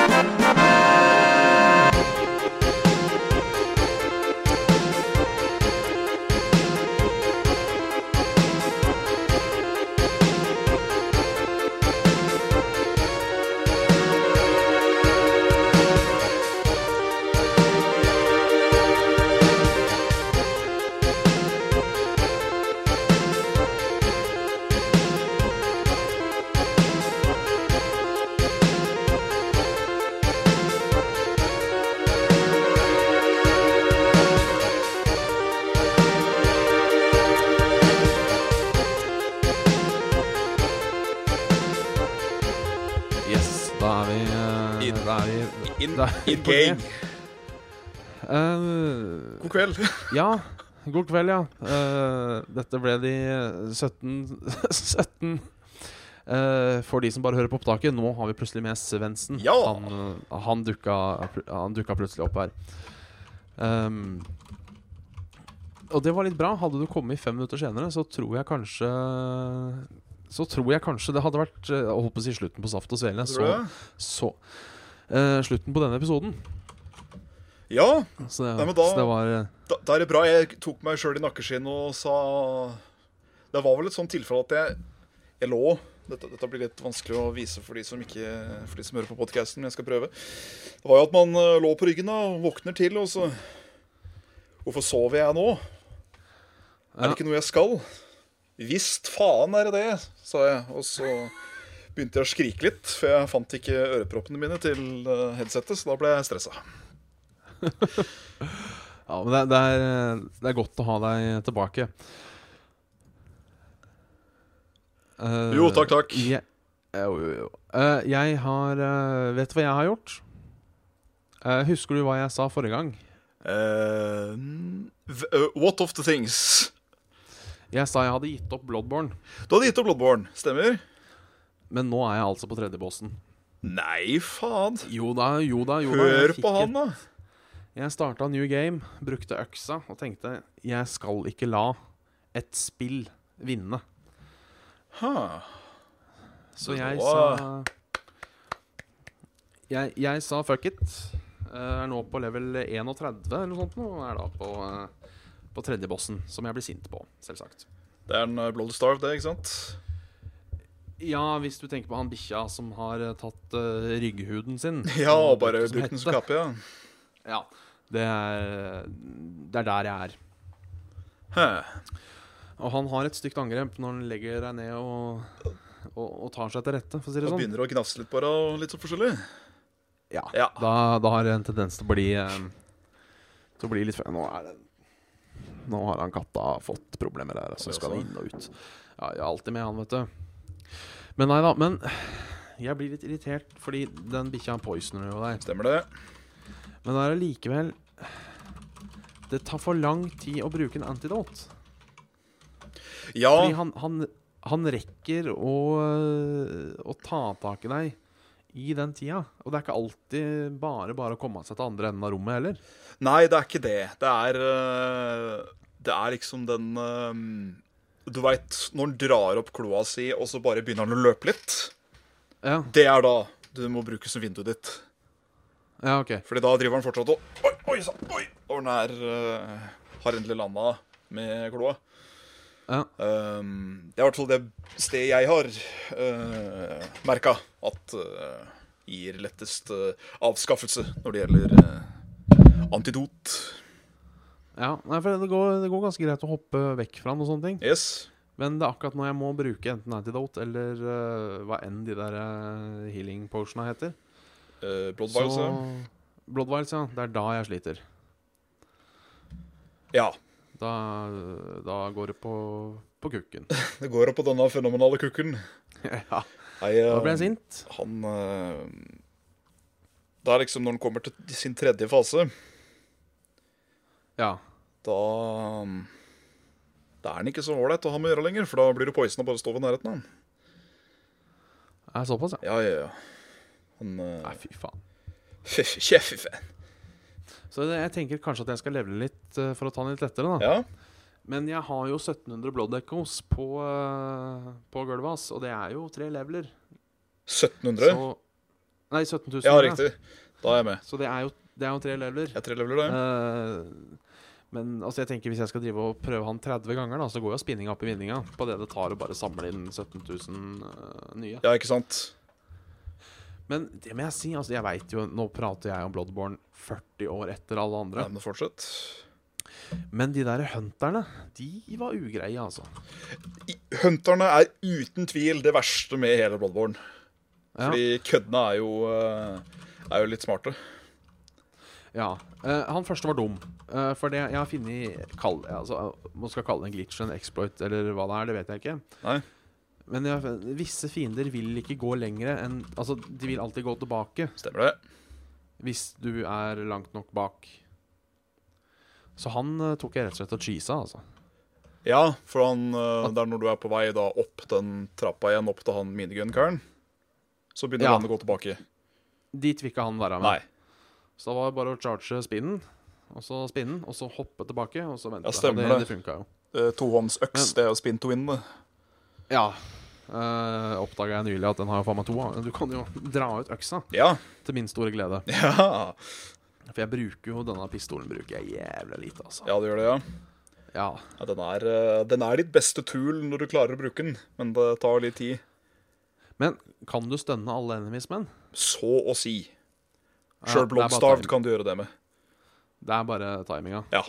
det. 46.05 46.37
game. 46.45 46.79
Eh, 48.29 49.39
God 49.41 49.51
kveld. 49.51 49.81
Ja, 50.19 50.39
god 50.85 51.09
kveld, 51.09 51.31
ja. 51.31 51.41
Uh, 51.61 52.41
dette 52.57 52.79
ble 52.81 52.95
de 53.03 53.13
17 53.73 54.15
17 54.71 55.35
uh, 55.35 56.81
For 56.87 57.03
de 57.05 57.11
som 57.13 57.25
bare 57.25 57.37
hører 57.37 57.51
på 57.51 57.59
opptaket, 57.59 57.93
nå 57.95 58.13
har 58.17 58.31
vi 58.31 58.37
plutselig 58.37 58.63
med 58.65 58.79
Svendsen. 58.79 59.41
Ja. 59.43 59.55
Han, 59.67 59.85
eh, 59.91 60.39
han, 60.47 60.65
dukka, 60.65 60.97
han 61.49 61.77
dukka 61.77 61.97
plutselig 61.97 62.27
opp 62.27 62.39
her. 62.41 62.55
Um, 63.55 64.19
og 65.93 66.01
det 66.03 66.11
var 66.15 66.25
litt 66.27 66.37
bra. 66.37 66.55
Hadde 66.59 66.81
du 66.81 66.89
kommet 66.89 67.21
fem 67.21 67.37
minutter 67.37 67.61
senere, 67.61 67.91
så 67.93 68.03
tror 68.03 68.33
jeg 68.35 68.47
kanskje 68.49 68.87
Så 70.33 70.43
tror 70.49 70.73
jeg 70.73 70.83
kanskje 70.83 71.13
det 71.15 71.21
hadde 71.23 71.39
vært 71.39 71.69
Å 71.69 71.77
Jeg 71.77 71.93
holdt 71.93 72.15
på 72.17 72.19
å 72.19 72.25
si 72.25 72.33
slutten 72.35 72.65
på 72.65 72.71
Saft 72.73 72.95
og 72.97 72.99
Svele. 72.99 73.23
Så, 73.29 73.51
så 74.01 74.31
eh, 75.09 75.39
Slutten 75.45 75.73
på 75.75 75.81
denne 75.83 75.97
episoden. 75.99 76.33
Ja, 77.69 78.03
Så, 78.29 78.45
Nei, 78.45 78.65
men 78.65 78.75
da- 78.77 78.85
så 78.91 78.95
det 78.99 79.07
var 79.09 79.27
eh, 79.39 79.45
da, 79.69 79.75
da 79.83 79.95
er 79.95 80.03
det 80.03 80.09
bra. 80.11 80.21
Jeg 80.29 80.59
tok 80.61 80.83
meg 80.85 80.99
sjøl 81.01 81.17
i 81.17 81.23
nakkeskinnet 81.23 81.65
og 81.89 81.95
sa 81.97 82.13
Det 83.51 83.63
var 83.65 83.77
vel 83.79 83.87
et 83.89 83.95
sånt 83.95 84.11
tilfelle 84.13 84.43
at 84.45 84.53
jeg, 84.53 84.75
jeg 85.41 85.49
lå 85.49 85.77
dette, 86.05 86.27
dette 86.29 86.47
blir 86.51 86.61
litt 86.61 86.81
vanskelig 86.85 87.15
å 87.17 87.31
vise 87.33 87.63
for 87.65 87.73
de 87.73 87.81
som, 87.83 87.97
ikke, 88.03 88.27
for 88.69 88.77
de 88.77 88.83
som 88.85 88.99
hører 88.99 89.09
på 89.09 89.15
podkasten, 89.17 89.57
men 89.63 89.71
jeg 89.71 89.73
skal 89.79 89.87
prøve. 89.87 90.09
Det 90.13 90.85
var 90.85 90.99
jo 91.01 91.07
at 91.07 91.15
man 91.15 91.33
eh, 91.41 91.55
lå 91.63 91.71
på 91.79 91.87
ryggen 91.89 92.05
da, 92.11 92.17
og 92.29 92.43
våkner 92.45 92.75
til, 92.77 92.97
og 93.01 93.07
så 93.09 93.31
Hvorfor 94.65 94.81
sover 94.85 95.19
jeg 95.23 95.33
nå? 95.37 95.47
Er 96.97 97.07
det 97.09 97.15
ikke 97.17 97.25
noe 97.27 97.35
jeg 97.39 97.45
skal? 97.49 97.73
Visst 98.57 99.09
faen 99.13 99.53
er 99.57 99.67
det 99.67 99.73
det, 99.75 99.97
sa 100.25 100.45
jeg. 100.45 100.61
Og 100.73 100.85
så 100.87 101.09
begynte 101.95 102.19
jeg 102.19 102.27
å 102.27 102.31
skrike 102.31 102.67
litt, 102.67 102.83
for 102.99 103.11
jeg 103.11 103.31
fant 103.31 103.55
ikke 103.57 103.75
øreproppene 103.99 104.41
mine 104.41 104.59
til 104.63 104.79
eh, 105.07 105.37
headsetet, 105.39 105.79
så 105.79 105.91
da 105.91 105.97
ble 106.01 106.13
jeg 106.17 106.29
stressa. 106.29 106.55
Ja, 109.05 109.19
men 109.21 109.29
det, 109.35 109.39
det, 109.51 109.57
er, 109.61 110.21
det 110.41 110.47
er 110.49 110.55
godt 110.57 110.79
å 110.81 110.85
ha 110.87 110.93
deg 111.03 111.43
tilbake. 111.45 111.85
Uh, 115.21 115.53
Jo, 115.53 115.67
takk, 115.69 115.91
takk. 115.91 116.15
Jeg, 116.17 116.41
jo, 116.97 117.19
jo, 117.21 117.35
jo. 117.43 117.49
Uh, 117.69 118.01
jeg 118.09 118.39
har 118.41 118.81
uh, 118.81 119.29
Vet 119.37 119.53
du 119.53 119.59
hva 119.59 119.67
jeg 119.67 119.77
har 119.77 119.89
gjort? 119.91 120.15
Eh, 121.45 121.61
husker 121.69 121.93
du 121.93 122.01
hva 122.07 122.17
jeg 122.17 122.33
sa 122.33 122.47
forrige 122.49 122.73
gang? 122.73 122.87
Eh, 123.45 124.31
eh, 124.33 125.43
what 125.53 125.81
of 125.83 125.93
the 125.93 126.01
things? 126.05 126.71
Jeg 127.73 127.85
sa 127.91 128.05
jeg 128.05 128.15
hadde 128.15 128.31
gitt 128.31 128.55
opp 128.55 128.63
Bloodborne. 128.65 129.13
Du 129.45 129.53
hadde 129.53 129.69
gitt 129.69 129.81
opp 129.81 129.85
Bloodborne, 129.91 130.31
stemmer? 130.33 130.79
Men 131.73 131.89
nå 131.89 132.01
er 132.07 132.19
jeg 132.19 132.27
altså 132.29 132.49
på 132.49 132.57
tredje 132.59 132.79
bossen. 132.81 133.15
Nei, 133.65 134.19
faen. 134.21 134.77
Jo 134.93 135.13
da, 135.17 135.35
jo 135.41 135.63
da. 135.65 135.79
jo 135.81 135.95
da 135.95 136.05
Hør 136.05 136.35
på 136.37 136.53
han, 136.53 136.75
da. 136.75 136.85
Jeg 137.75 137.91
starta 137.91 138.27
new 138.31 138.45
game, 138.47 138.85
brukte 139.03 139.35
øksa 139.35 139.81
og 139.91 139.97
tenkte 139.99 140.37
jeg 140.63 140.87
skal 140.87 141.25
ikke 141.27 141.49
la 141.49 141.73
et 142.35 142.53
spill 142.55 143.03
vinne. 143.35 143.81
Ha. 145.01 145.41
Så 146.55 146.77
jeg 146.77 147.01
sa 147.03 147.63
Jeg, 149.67 149.91
jeg 149.99 150.23
sa 150.23 150.39
fuck 150.45 150.69
it. 150.69 150.83
Eh, 151.51 151.83
er 151.83 151.89
nå 151.91 152.01
på 152.11 152.21
level 152.23 152.61
31 152.61 153.25
eller 153.31 153.49
noe 153.51 153.65
sånt. 153.65 153.79
Nå 153.79 153.89
er 154.05 154.19
da 154.19 154.27
på, 154.31 154.51
eh, 154.69 155.15
på 155.55 155.63
tredje 155.65 155.89
bossen, 155.89 156.21
som 156.31 156.47
jeg 156.47 156.55
blir 156.55 156.65
sint 156.65 156.87
på, 156.91 157.01
selvsagt. 157.23 157.67
Det 158.05 158.15
er 158.15 158.27
en 158.27 158.37
uh, 158.37 158.51
Blood 158.53 158.71
Starve, 158.75 159.01
det, 159.01 159.15
ikke 159.17 159.31
sant? 159.33 159.81
Ja, 161.03 161.23
hvis 161.43 161.57
du 161.59 161.67
tenker 161.67 161.89
på 161.91 161.97
han 161.99 162.09
bikkja 162.11 162.45
som 162.51 162.69
har 162.77 163.01
eh, 163.03 163.15
tatt 163.19 163.55
uh, 163.57 163.87
rygghuden 163.99 164.59
sin. 164.61 164.83
Ja, 165.01 165.15
og 165.17 165.39
bare 165.41 165.65
brukt 165.67 165.91
den 165.91 165.99
som 166.01 166.15
kappe, 166.15 166.37
ja. 166.37 166.45
Ja, 167.25 167.41
det 167.91 168.03
er, 168.05 168.85
det 168.87 169.59
er 169.61 169.67
der 169.67 169.89
jeg 169.89 170.07
er. 170.07 170.15
Hæ. 171.35 171.47
Og 172.63 172.71
han 172.71 172.87
har 172.93 173.09
et 173.09 173.17
stygt 173.17 173.37
angrep 173.41 173.79
når 173.81 173.91
han 173.91 174.03
legger 174.07 174.39
deg 174.45 174.53
ned 174.61 174.71
og, 174.77 175.25
og, 175.91 176.05
og 176.05 176.29
tar 176.31 176.53
seg 176.53 176.63
til 176.63 176.77
rette, 176.77 177.01
for 177.01 177.11
å 177.11 177.15
si 177.15 177.23
det 177.23 177.27
sånn. 177.31 177.41
begynner 177.41 177.65
å 177.65 177.67
gnafse 177.73 177.99
litt 177.99 178.11
på 178.13 178.21
deg 178.23 178.37
og 178.45 178.61
litt 178.61 178.71
så 178.71 178.79
forskjellig. 178.79 179.11
Ja, 180.13 180.23
Ja. 180.37 180.47
Da, 180.61 180.71
da 181.01 181.11
har 181.11 181.25
det 181.25 181.33
en 181.33 181.43
tendens 181.43 181.79
til 181.79 181.87
å 181.87 181.89
bli 181.89 182.11
eh, 182.13 182.35
Til 183.57 183.67
å 183.67 183.71
bli 183.71 183.81
litt 183.87 183.97
Nå 184.05 184.21
er 184.29 184.43
det 184.45 184.53
Nå 185.73 185.79
har 185.89 186.03
han 186.03 186.13
katta 186.13 186.59
fått 186.61 186.99
problemer 187.01 187.33
der, 187.35 187.55
så 187.57 187.71
altså, 187.71 187.73
skal 187.79 187.95
han 187.95 188.03
inn 188.05 188.19
og 188.21 188.29
ut. 188.29 188.47
Ja, 188.99 189.09
jeg 189.09 189.17
er 189.17 189.25
alltid 189.25 189.55
med 189.55 189.65
han, 189.65 189.79
vet 189.81 189.95
du. 189.95 190.24
Men 191.19 191.31
nei 191.31 191.39
da. 191.45 191.53
Men 191.59 191.79
jeg 192.61 192.77
blir 192.79 192.93
litt 192.93 193.03
irritert, 193.07 193.55
fordi 193.61 193.85
den 194.11 194.31
bikkja 194.33 194.57
poisoner 194.63 195.09
jo 195.11 195.23
deg. 195.23 195.41
Stemmer 195.43 195.69
det? 195.69 195.79
Men 196.85 196.93
det 196.93 197.01
er 197.01 197.15
allikevel 197.15 197.71
Det 199.31 199.41
tar 199.47 199.59
for 199.61 199.77
lang 199.77 200.05
tid 200.21 200.43
å 200.45 200.51
bruke 200.53 200.77
en 200.79 200.87
antidote. 200.87 201.49
Ja. 203.17 203.31
Fordi 203.31 203.55
han, 203.57 203.71
han, 203.81 204.05
han 204.49 204.71
rekker 204.75 205.31
å, 205.33 205.55
å 206.81 206.95
ta 207.05 207.21
tak 207.41 207.65
i 207.65 207.71
deg 207.71 207.93
i 208.55 208.71
den 208.77 208.93
tida. 208.95 209.21
Og 209.43 209.51
det 209.51 209.59
er 209.59 209.65
ikke 209.65 209.75
alltid 209.75 210.57
bare 210.61 210.95
bare 210.97 211.17
å 211.17 211.19
komme 211.19 211.43
seg 211.45 211.57
til 211.57 211.67
andre 211.67 211.91
enden 211.91 212.05
av 212.07 212.13
rommet 212.15 212.37
heller. 212.37 212.59
Nei, 213.03 213.25
det 213.27 213.37
er 213.37 213.47
ikke 213.49 213.63
det. 213.65 213.81
Det 213.99 214.11
er 214.11 214.39
øh, 214.39 215.53
Det 215.85 215.93
er 215.93 216.15
liksom 216.15 216.45
den 216.47 216.71
øh, 216.79 217.13
Du 218.05 218.19
veit, 218.21 218.57
når 218.73 218.85
han 218.85 218.97
drar 219.01 219.39
opp 219.41 219.49
kloa 219.55 219.81
si, 219.87 220.11
og 220.13 220.27
så 220.29 220.41
bare 220.43 220.61
begynner 220.65 220.85
han 220.85 220.93
å 220.93 221.05
løpe 221.07 221.31
litt, 221.31 221.55
Ja, 222.45 222.59
det 222.61 222.85
er 222.85 223.01
da 223.01 223.15
du 223.55 223.63
må 223.71 223.81
bruke 223.85 224.09
som 224.11 224.21
vinduet 224.21 224.51
ditt. 224.51 224.73
ja 225.81 225.99
ok. 226.03 226.19
Fordi 226.27 226.43
da 226.43 226.51
driver 226.59 226.77
han 226.77 226.85
fortsatt 226.85 227.09
og 227.15 227.45
Oi, 227.47 227.53
oi 227.73 227.79
sann! 227.81 227.97
Oi! 228.13 228.27
Og 228.49 228.59
han 228.59 228.69
er 228.69 228.93
uh, 229.01 229.65
Har 230.03 230.17
endelig 230.19 230.37
landa 230.37 230.75
med 231.15 231.49
kloa. 231.53 231.73
Ja. 232.67 232.83
Um, 232.97 233.91
det 233.93 234.01
er 234.01 234.03
i 234.03 234.07
hvert 234.07 234.17
fall 234.19 234.29
det 234.29 234.39
stedet 234.75 235.09
jeg 235.11 235.29
har 235.29 235.49
uh, 235.97 236.85
merka 237.05 237.35
at 237.65 237.93
uh, 237.97 238.45
gir 238.89 239.17
lettest 239.21 239.69
uh, 239.73 239.93
avskaffelse 240.25 240.85
når 241.03 241.13
det 241.13 241.23
gjelder 241.23 241.55
antidot. 242.73 243.35
Ja 244.55 244.75
nei, 244.87 244.99
for 245.03 245.19
det 245.19 245.29
går, 245.31 245.47
det 245.63 245.69
går 245.71 245.87
ganske 245.87 246.03
greit 246.05 246.23
å 246.23 246.29
hoppe 246.31 246.61
vekk 246.79 247.01
fra 247.03 247.15
noen 247.15 247.27
sånne 247.29 247.49
ting. 247.49 247.57
Yes. 247.63 248.07
Men 248.39 248.57
det 248.59 248.67
er 248.67 248.73
akkurat 248.73 248.95
når 248.99 249.09
jeg 249.09 249.17
må 249.19 249.31
bruke 249.35 249.71
enten 249.71 249.95
antidote 249.95 250.43
eller 250.43 250.79
uh, 250.83 251.43
hva 251.47 251.59
enn 251.63 251.83
de 251.87 251.95
der 251.95 252.17
øh, 252.19 252.87
healing 252.91 253.29
potiona 253.31 253.69
heter. 253.69 253.93
Uh, 254.59 254.91
Blood 254.97 255.13
Vials, 255.15 255.37
ja. 255.39 255.49
Blood 256.27 256.51
Vials, 256.51 256.73
ja. 256.75 256.81
Det 256.91 257.05
er 257.05 257.13
da 257.15 257.25
jeg 257.37 257.49
sliter. 257.51 257.81
ja. 259.95 260.11
Da, 260.55 260.71
da 261.67 261.77
går 261.91 262.13
det 262.13 262.15
på, 262.23 262.33
på 263.03 263.09
kukken. 263.11 263.43
Det 263.81 263.89
går 263.91 264.13
opp 264.13 264.21
på 264.21 264.23
denne 264.23 264.45
fenomenale 264.47 264.95
kukken. 265.01 265.33
ja, 265.83 266.21
Nei, 266.61 266.69
da 266.79 267.01
ble 267.03 267.11
jeg 267.11 267.19
sint. 267.25 267.57
han 267.75 268.05
Det 270.23 270.31
er 270.31 270.43
liksom 270.45 270.63
når 270.63 270.77
han 270.77 270.79
kommer 270.85 271.03
til 271.03 271.35
sin 271.35 271.57
tredje 271.59 271.89
fase, 271.91 272.23
Ja. 274.19 274.37
da 274.87 274.97
um, 275.61 275.81
Da 277.03 277.11
er 277.11 277.21
han 277.21 277.29
ikke 277.29 277.43
så 277.45 277.55
ålreit 277.57 277.85
å 277.85 277.91
ha 277.93 277.99
med 277.99 278.09
å 278.09 278.13
gjøre 278.15 278.25
lenger, 278.29 278.47
for 278.49 278.61
da 278.61 278.75
blir 278.77 278.89
du 278.89 278.95
poisona 278.95 279.25
bare 279.27 279.39
å 279.39 279.43
stå 279.43 279.53
ved 279.55 279.65
nærheten 279.65 279.91
av. 279.91 280.01
Det 281.85 282.01
er 282.01 282.09
såpass, 282.09 282.35
ja. 282.37 282.41
Ja, 282.49 282.57
ja, 282.63 282.85
ja. 282.85 282.89
Han 283.81 283.95
uh, 283.99 284.17
Nei, 284.23 284.35
fy 284.41 284.51
faen. 284.57 284.83
Kjeffe. 285.87 286.33
Så 287.53 287.67
jeg 287.69 287.91
tenker 287.95 288.19
kanskje 288.23 288.43
at 288.47 288.55
jeg 288.55 288.63
skal 288.63 288.75
levele 288.75 289.05
litt 289.05 289.37
øh, 289.39 289.53
for 289.55 289.69
å 289.69 289.71
ta 289.71 289.85
den 289.85 289.95
litt 289.95 290.03
lettere, 290.03 290.33
da. 290.35 290.43
Ja. 290.43 290.89
Men 291.31 291.47
jeg 291.49 291.61
har 291.65 291.87
jo 291.89 291.95
1700 291.97 292.53
blood 292.53 292.75
echoes 292.77 293.21
på, 293.31 293.45
øh, 293.63 294.49
på 294.73 294.83
gulvet 294.85 295.13
hans, 295.13 295.29
og 295.33 295.41
det 295.45 295.53
er 295.55 295.73
jo 295.77 295.85
tre 295.93 296.09
leveler. 296.13 296.49
1700? 297.25 297.95
Så 297.95 298.11
Nei, 298.93 299.01
17 299.01 299.31
000. 299.33 299.45
Ja, 299.47 299.55
riktig. 299.63 299.89
Da 300.43 300.51
er 300.51 300.59
jeg 300.59 300.67
med. 300.67 300.83
Så 300.85 300.99
det 301.01 301.07
er 301.09 301.25
jo, 301.25 301.31
det 301.55 301.67
er 301.67 301.71
jo 301.75 301.83
tre 301.83 301.95
leveler. 301.99 302.33
Er 302.35 302.43
tre 302.43 302.57
leveler, 302.57 302.81
det. 302.83 302.89
Uh, 302.91 304.05
men 304.55 304.75
altså 304.85 305.03
jeg 305.03 305.09
tenker 305.11 305.31
hvis 305.31 305.41
jeg 305.43 305.51
skal 305.51 305.63
drive 305.63 305.87
og 305.89 306.01
prøve 306.03 306.27
han 306.27 306.39
30 306.39 306.77
ganger, 306.77 307.01
da 307.01 307.07
så 307.11 307.21
går 307.23 307.35
jo 307.35 307.41
spinninga 307.41 307.73
opp 307.73 307.83
i 307.83 307.89
vinninga 307.89 308.21
på 308.37 308.47
det 308.47 308.59
det 308.61 308.69
tar 308.71 308.93
å 308.93 308.99
bare 308.99 309.17
samle 309.17 309.49
inn 309.51 309.65
17 309.71 310.03
000 310.03 310.61
uh, 310.63 311.15
nye. 311.19 311.39
Ja, 311.39 311.55
ikke 311.55 311.71
sant? 311.71 312.01
Men 313.51 313.67
det 313.83 313.93
må 313.93 314.05
jeg 314.07 314.15
si, 314.15 314.33
altså 314.37 314.55
jeg 314.55 314.65
vet 314.65 314.93
jo 314.95 315.03
Nå 315.05 315.27
prater 315.29 315.69
jeg 315.69 315.85
om 315.85 315.91
Bloodborne 315.93 316.39
40 316.65 317.11
år 317.13 317.33
etter 317.35 317.61
alle 317.61 317.81
andre. 317.85 318.05
Ja, 318.05 318.13
men 318.13 318.23
fortsett. 318.23 318.65
Men 319.93 320.13
de 320.15 320.23
der 320.25 320.43
hunterne, 320.55 321.03
de 321.37 321.77
var 321.79 321.93
ugreie, 321.97 322.41
altså. 322.41 322.65
Hunterne 323.83 324.27
er 324.39 324.49
uten 324.65 325.07
tvil 325.09 325.43
det 325.45 325.53
verste 325.55 325.99
med 326.01 326.17
hele 326.19 326.39
Bloodborne. 326.41 326.77
Ja. 327.55 327.69
Fordi 327.69 327.99
køddene 328.05 328.41
er 328.49 328.57
jo, 328.59 328.71
uh, 328.89 329.61
er 329.91 330.03
jo 330.03 330.09
litt 330.11 330.25
smarte. 330.25 330.55
Ja. 331.95 332.09
Uh, 332.43 332.63
han 332.69 332.85
første 332.85 333.07
var 333.09 333.17
dum. 333.17 333.37
Uh, 333.69 333.93
for 333.97 334.11
det 334.13 334.19
jeg 334.21 334.35
har 334.37 334.49
funnet 334.49 335.15
kall, 335.21 335.39
altså, 335.49 335.93
Man 336.13 336.31
skal 336.31 336.45
kalle 336.45 336.65
det 336.65 336.71
en 336.73 336.75
glitch, 336.75 336.99
en 337.01 337.13
exploit 337.15 337.63
eller 337.65 337.89
hva 337.95 338.05
det 338.11 338.17
er, 338.19 338.29
det 338.29 338.35
vet 338.37 338.51
jeg 338.51 338.61
ikke. 338.61 338.75
Nei. 339.05 339.15
Men 339.95 340.09
jeg, 340.09 340.33
visse 340.57 340.89
fiender 340.89 341.29
vil 341.33 341.61
ikke 341.61 341.77
gå 341.77 341.91
lenger 342.01 342.39
enn 342.41 342.59
Altså, 342.73 342.95
de 342.97 343.29
vil 343.29 343.41
alltid 343.41 343.65
gå 343.67 343.75
tilbake. 343.83 344.29
Stemmer 344.37 344.67
det? 344.67 344.93
Hvis 345.65 345.83
du 346.01 346.23
er 346.27 346.61
langt 346.67 346.91
nok 346.97 347.11
bak. 347.15 347.47
Så 349.15 349.31
han 349.31 349.55
uh, 349.61 349.75
tok 349.79 349.95
jeg 349.95 350.07
rett 350.07 350.17
og 350.17 350.21
slett 350.23 350.35
og 350.35 350.45
cheesa, 350.45 350.79
altså. 350.83 351.03
Ja, 351.85 352.01
for 352.25 352.41
han, 352.47 352.71
det 352.73 353.21
er 353.21 353.27
når 353.29 353.41
du 353.43 353.45
er 353.51 353.59
på 353.61 353.69
vei 353.69 353.83
da 353.93 354.07
opp 354.09 354.41
den 354.49 354.87
trappa 354.97 355.29
igjen, 355.29 355.45
opp 355.51 355.59
til 355.61 355.75
han 355.77 355.91
minigun-karen, 355.93 356.57
så 357.53 357.69
begynner 357.69 357.91
Ja. 357.91 357.93
han 357.99 358.07
å 358.07 358.09
gå 358.09 358.17
tilbake. 358.23 358.55
Dit 359.29 359.61
vil 359.61 359.69
ikke 359.69 359.85
han 359.85 360.01
være 360.01 360.17
med. 360.17 360.25
Nei. 360.25 360.54
Så 361.17 361.31
da 361.31 361.35
var 361.37 361.51
det 361.51 361.55
bare 361.57 361.75
å 361.75 361.79
charge 361.81 362.19
spinnen, 362.25 362.59
og 363.15 363.23
så 363.23 363.45
spinnen, 363.51 363.81
og 363.87 363.95
så 363.95 364.09
hoppe 364.11 364.45
tilbake, 364.47 364.83
og 364.83 364.99
så 364.99 365.11
vente. 365.13 365.29
Ja, 365.29 365.35
stemmer 365.35 365.69
og 365.69 365.79
det. 365.79 365.87
det. 365.87 365.97
Det 366.03 366.13
jo. 366.17 366.25
Uh, 366.55 366.71
Tohåndsøks, 366.75 367.33
Men- 367.39 367.55
det 367.55 367.63
er 367.63 367.69
jo 367.71 367.75
spin 367.79 367.97
to 367.99 368.11
win. 368.11 368.25
det. 368.25 368.39
Ja. 369.31 369.47
Uh, 370.05 370.77
Oppdaga 370.83 371.17
jeg 371.23 371.25
nylig 371.31 371.49
at 371.49 371.57
den 371.57 371.67
har 371.71 371.81
jo 371.81 371.87
faen 371.87 371.97
meg 371.97 372.05
to. 372.05 372.41
Du 372.45 372.51
kan 372.53 372.71
jo 372.71 372.83
dra 373.01 373.29
ut 373.39 373.49
øksa, 373.49 373.83
Ja. 373.95 374.15
til 374.43 374.53
min 374.55 374.67
store 374.67 374.91
glede. 374.91 375.23
Ja. 375.31 375.91
For 376.73 376.81
jeg 376.81 376.89
bruker 376.89 377.29
jo 377.29 377.43
denne 377.45 377.67
pistolen 377.69 378.09
bruker 378.09 378.39
jeg 378.39 378.57
jævlig 378.57 378.97
lite, 378.99 379.21
altså. 379.23 379.45
ja, 379.45 379.59
du 379.61 379.67
gjør 379.69 379.77
det, 379.77 379.85
ja. 379.85 379.99
Ja. 380.75 380.87
ja 381.19 381.25
den, 381.29 381.39
er, 381.39 381.65
uh, 381.65 382.03
den 382.03 382.23
er 382.25 382.37
ditt 382.41 382.51
beste 382.51 382.81
tool 382.83 383.21
når 383.23 383.43
du 383.43 383.47
klarer 383.47 383.75
å 383.75 383.79
bruke 383.79 384.03
den, 384.03 384.17
men 384.37 384.53
det 384.57 384.79
tar 384.81 384.99
litt 384.99 385.15
tid. 385.21 385.39
Men 386.41 386.57
kan 386.89 387.05
du 387.07 387.15
stønne 387.17 387.47
alle 387.53 387.77
enemies 387.79 388.09
menn? 388.09 388.25
Så 388.51 389.05
å 389.05 389.13
si. 389.15 389.45
Sjøl 390.51 390.67
timing. 390.69 391.27
kan 391.29 391.45
du 391.45 391.51
gjøre 391.51 391.65
det 391.67 391.77
med. 391.79 391.93
Det 392.85 392.95
er 392.95 393.07
bare 393.07 393.29
timinga. 393.47 393.83
Ja. 393.93 394.03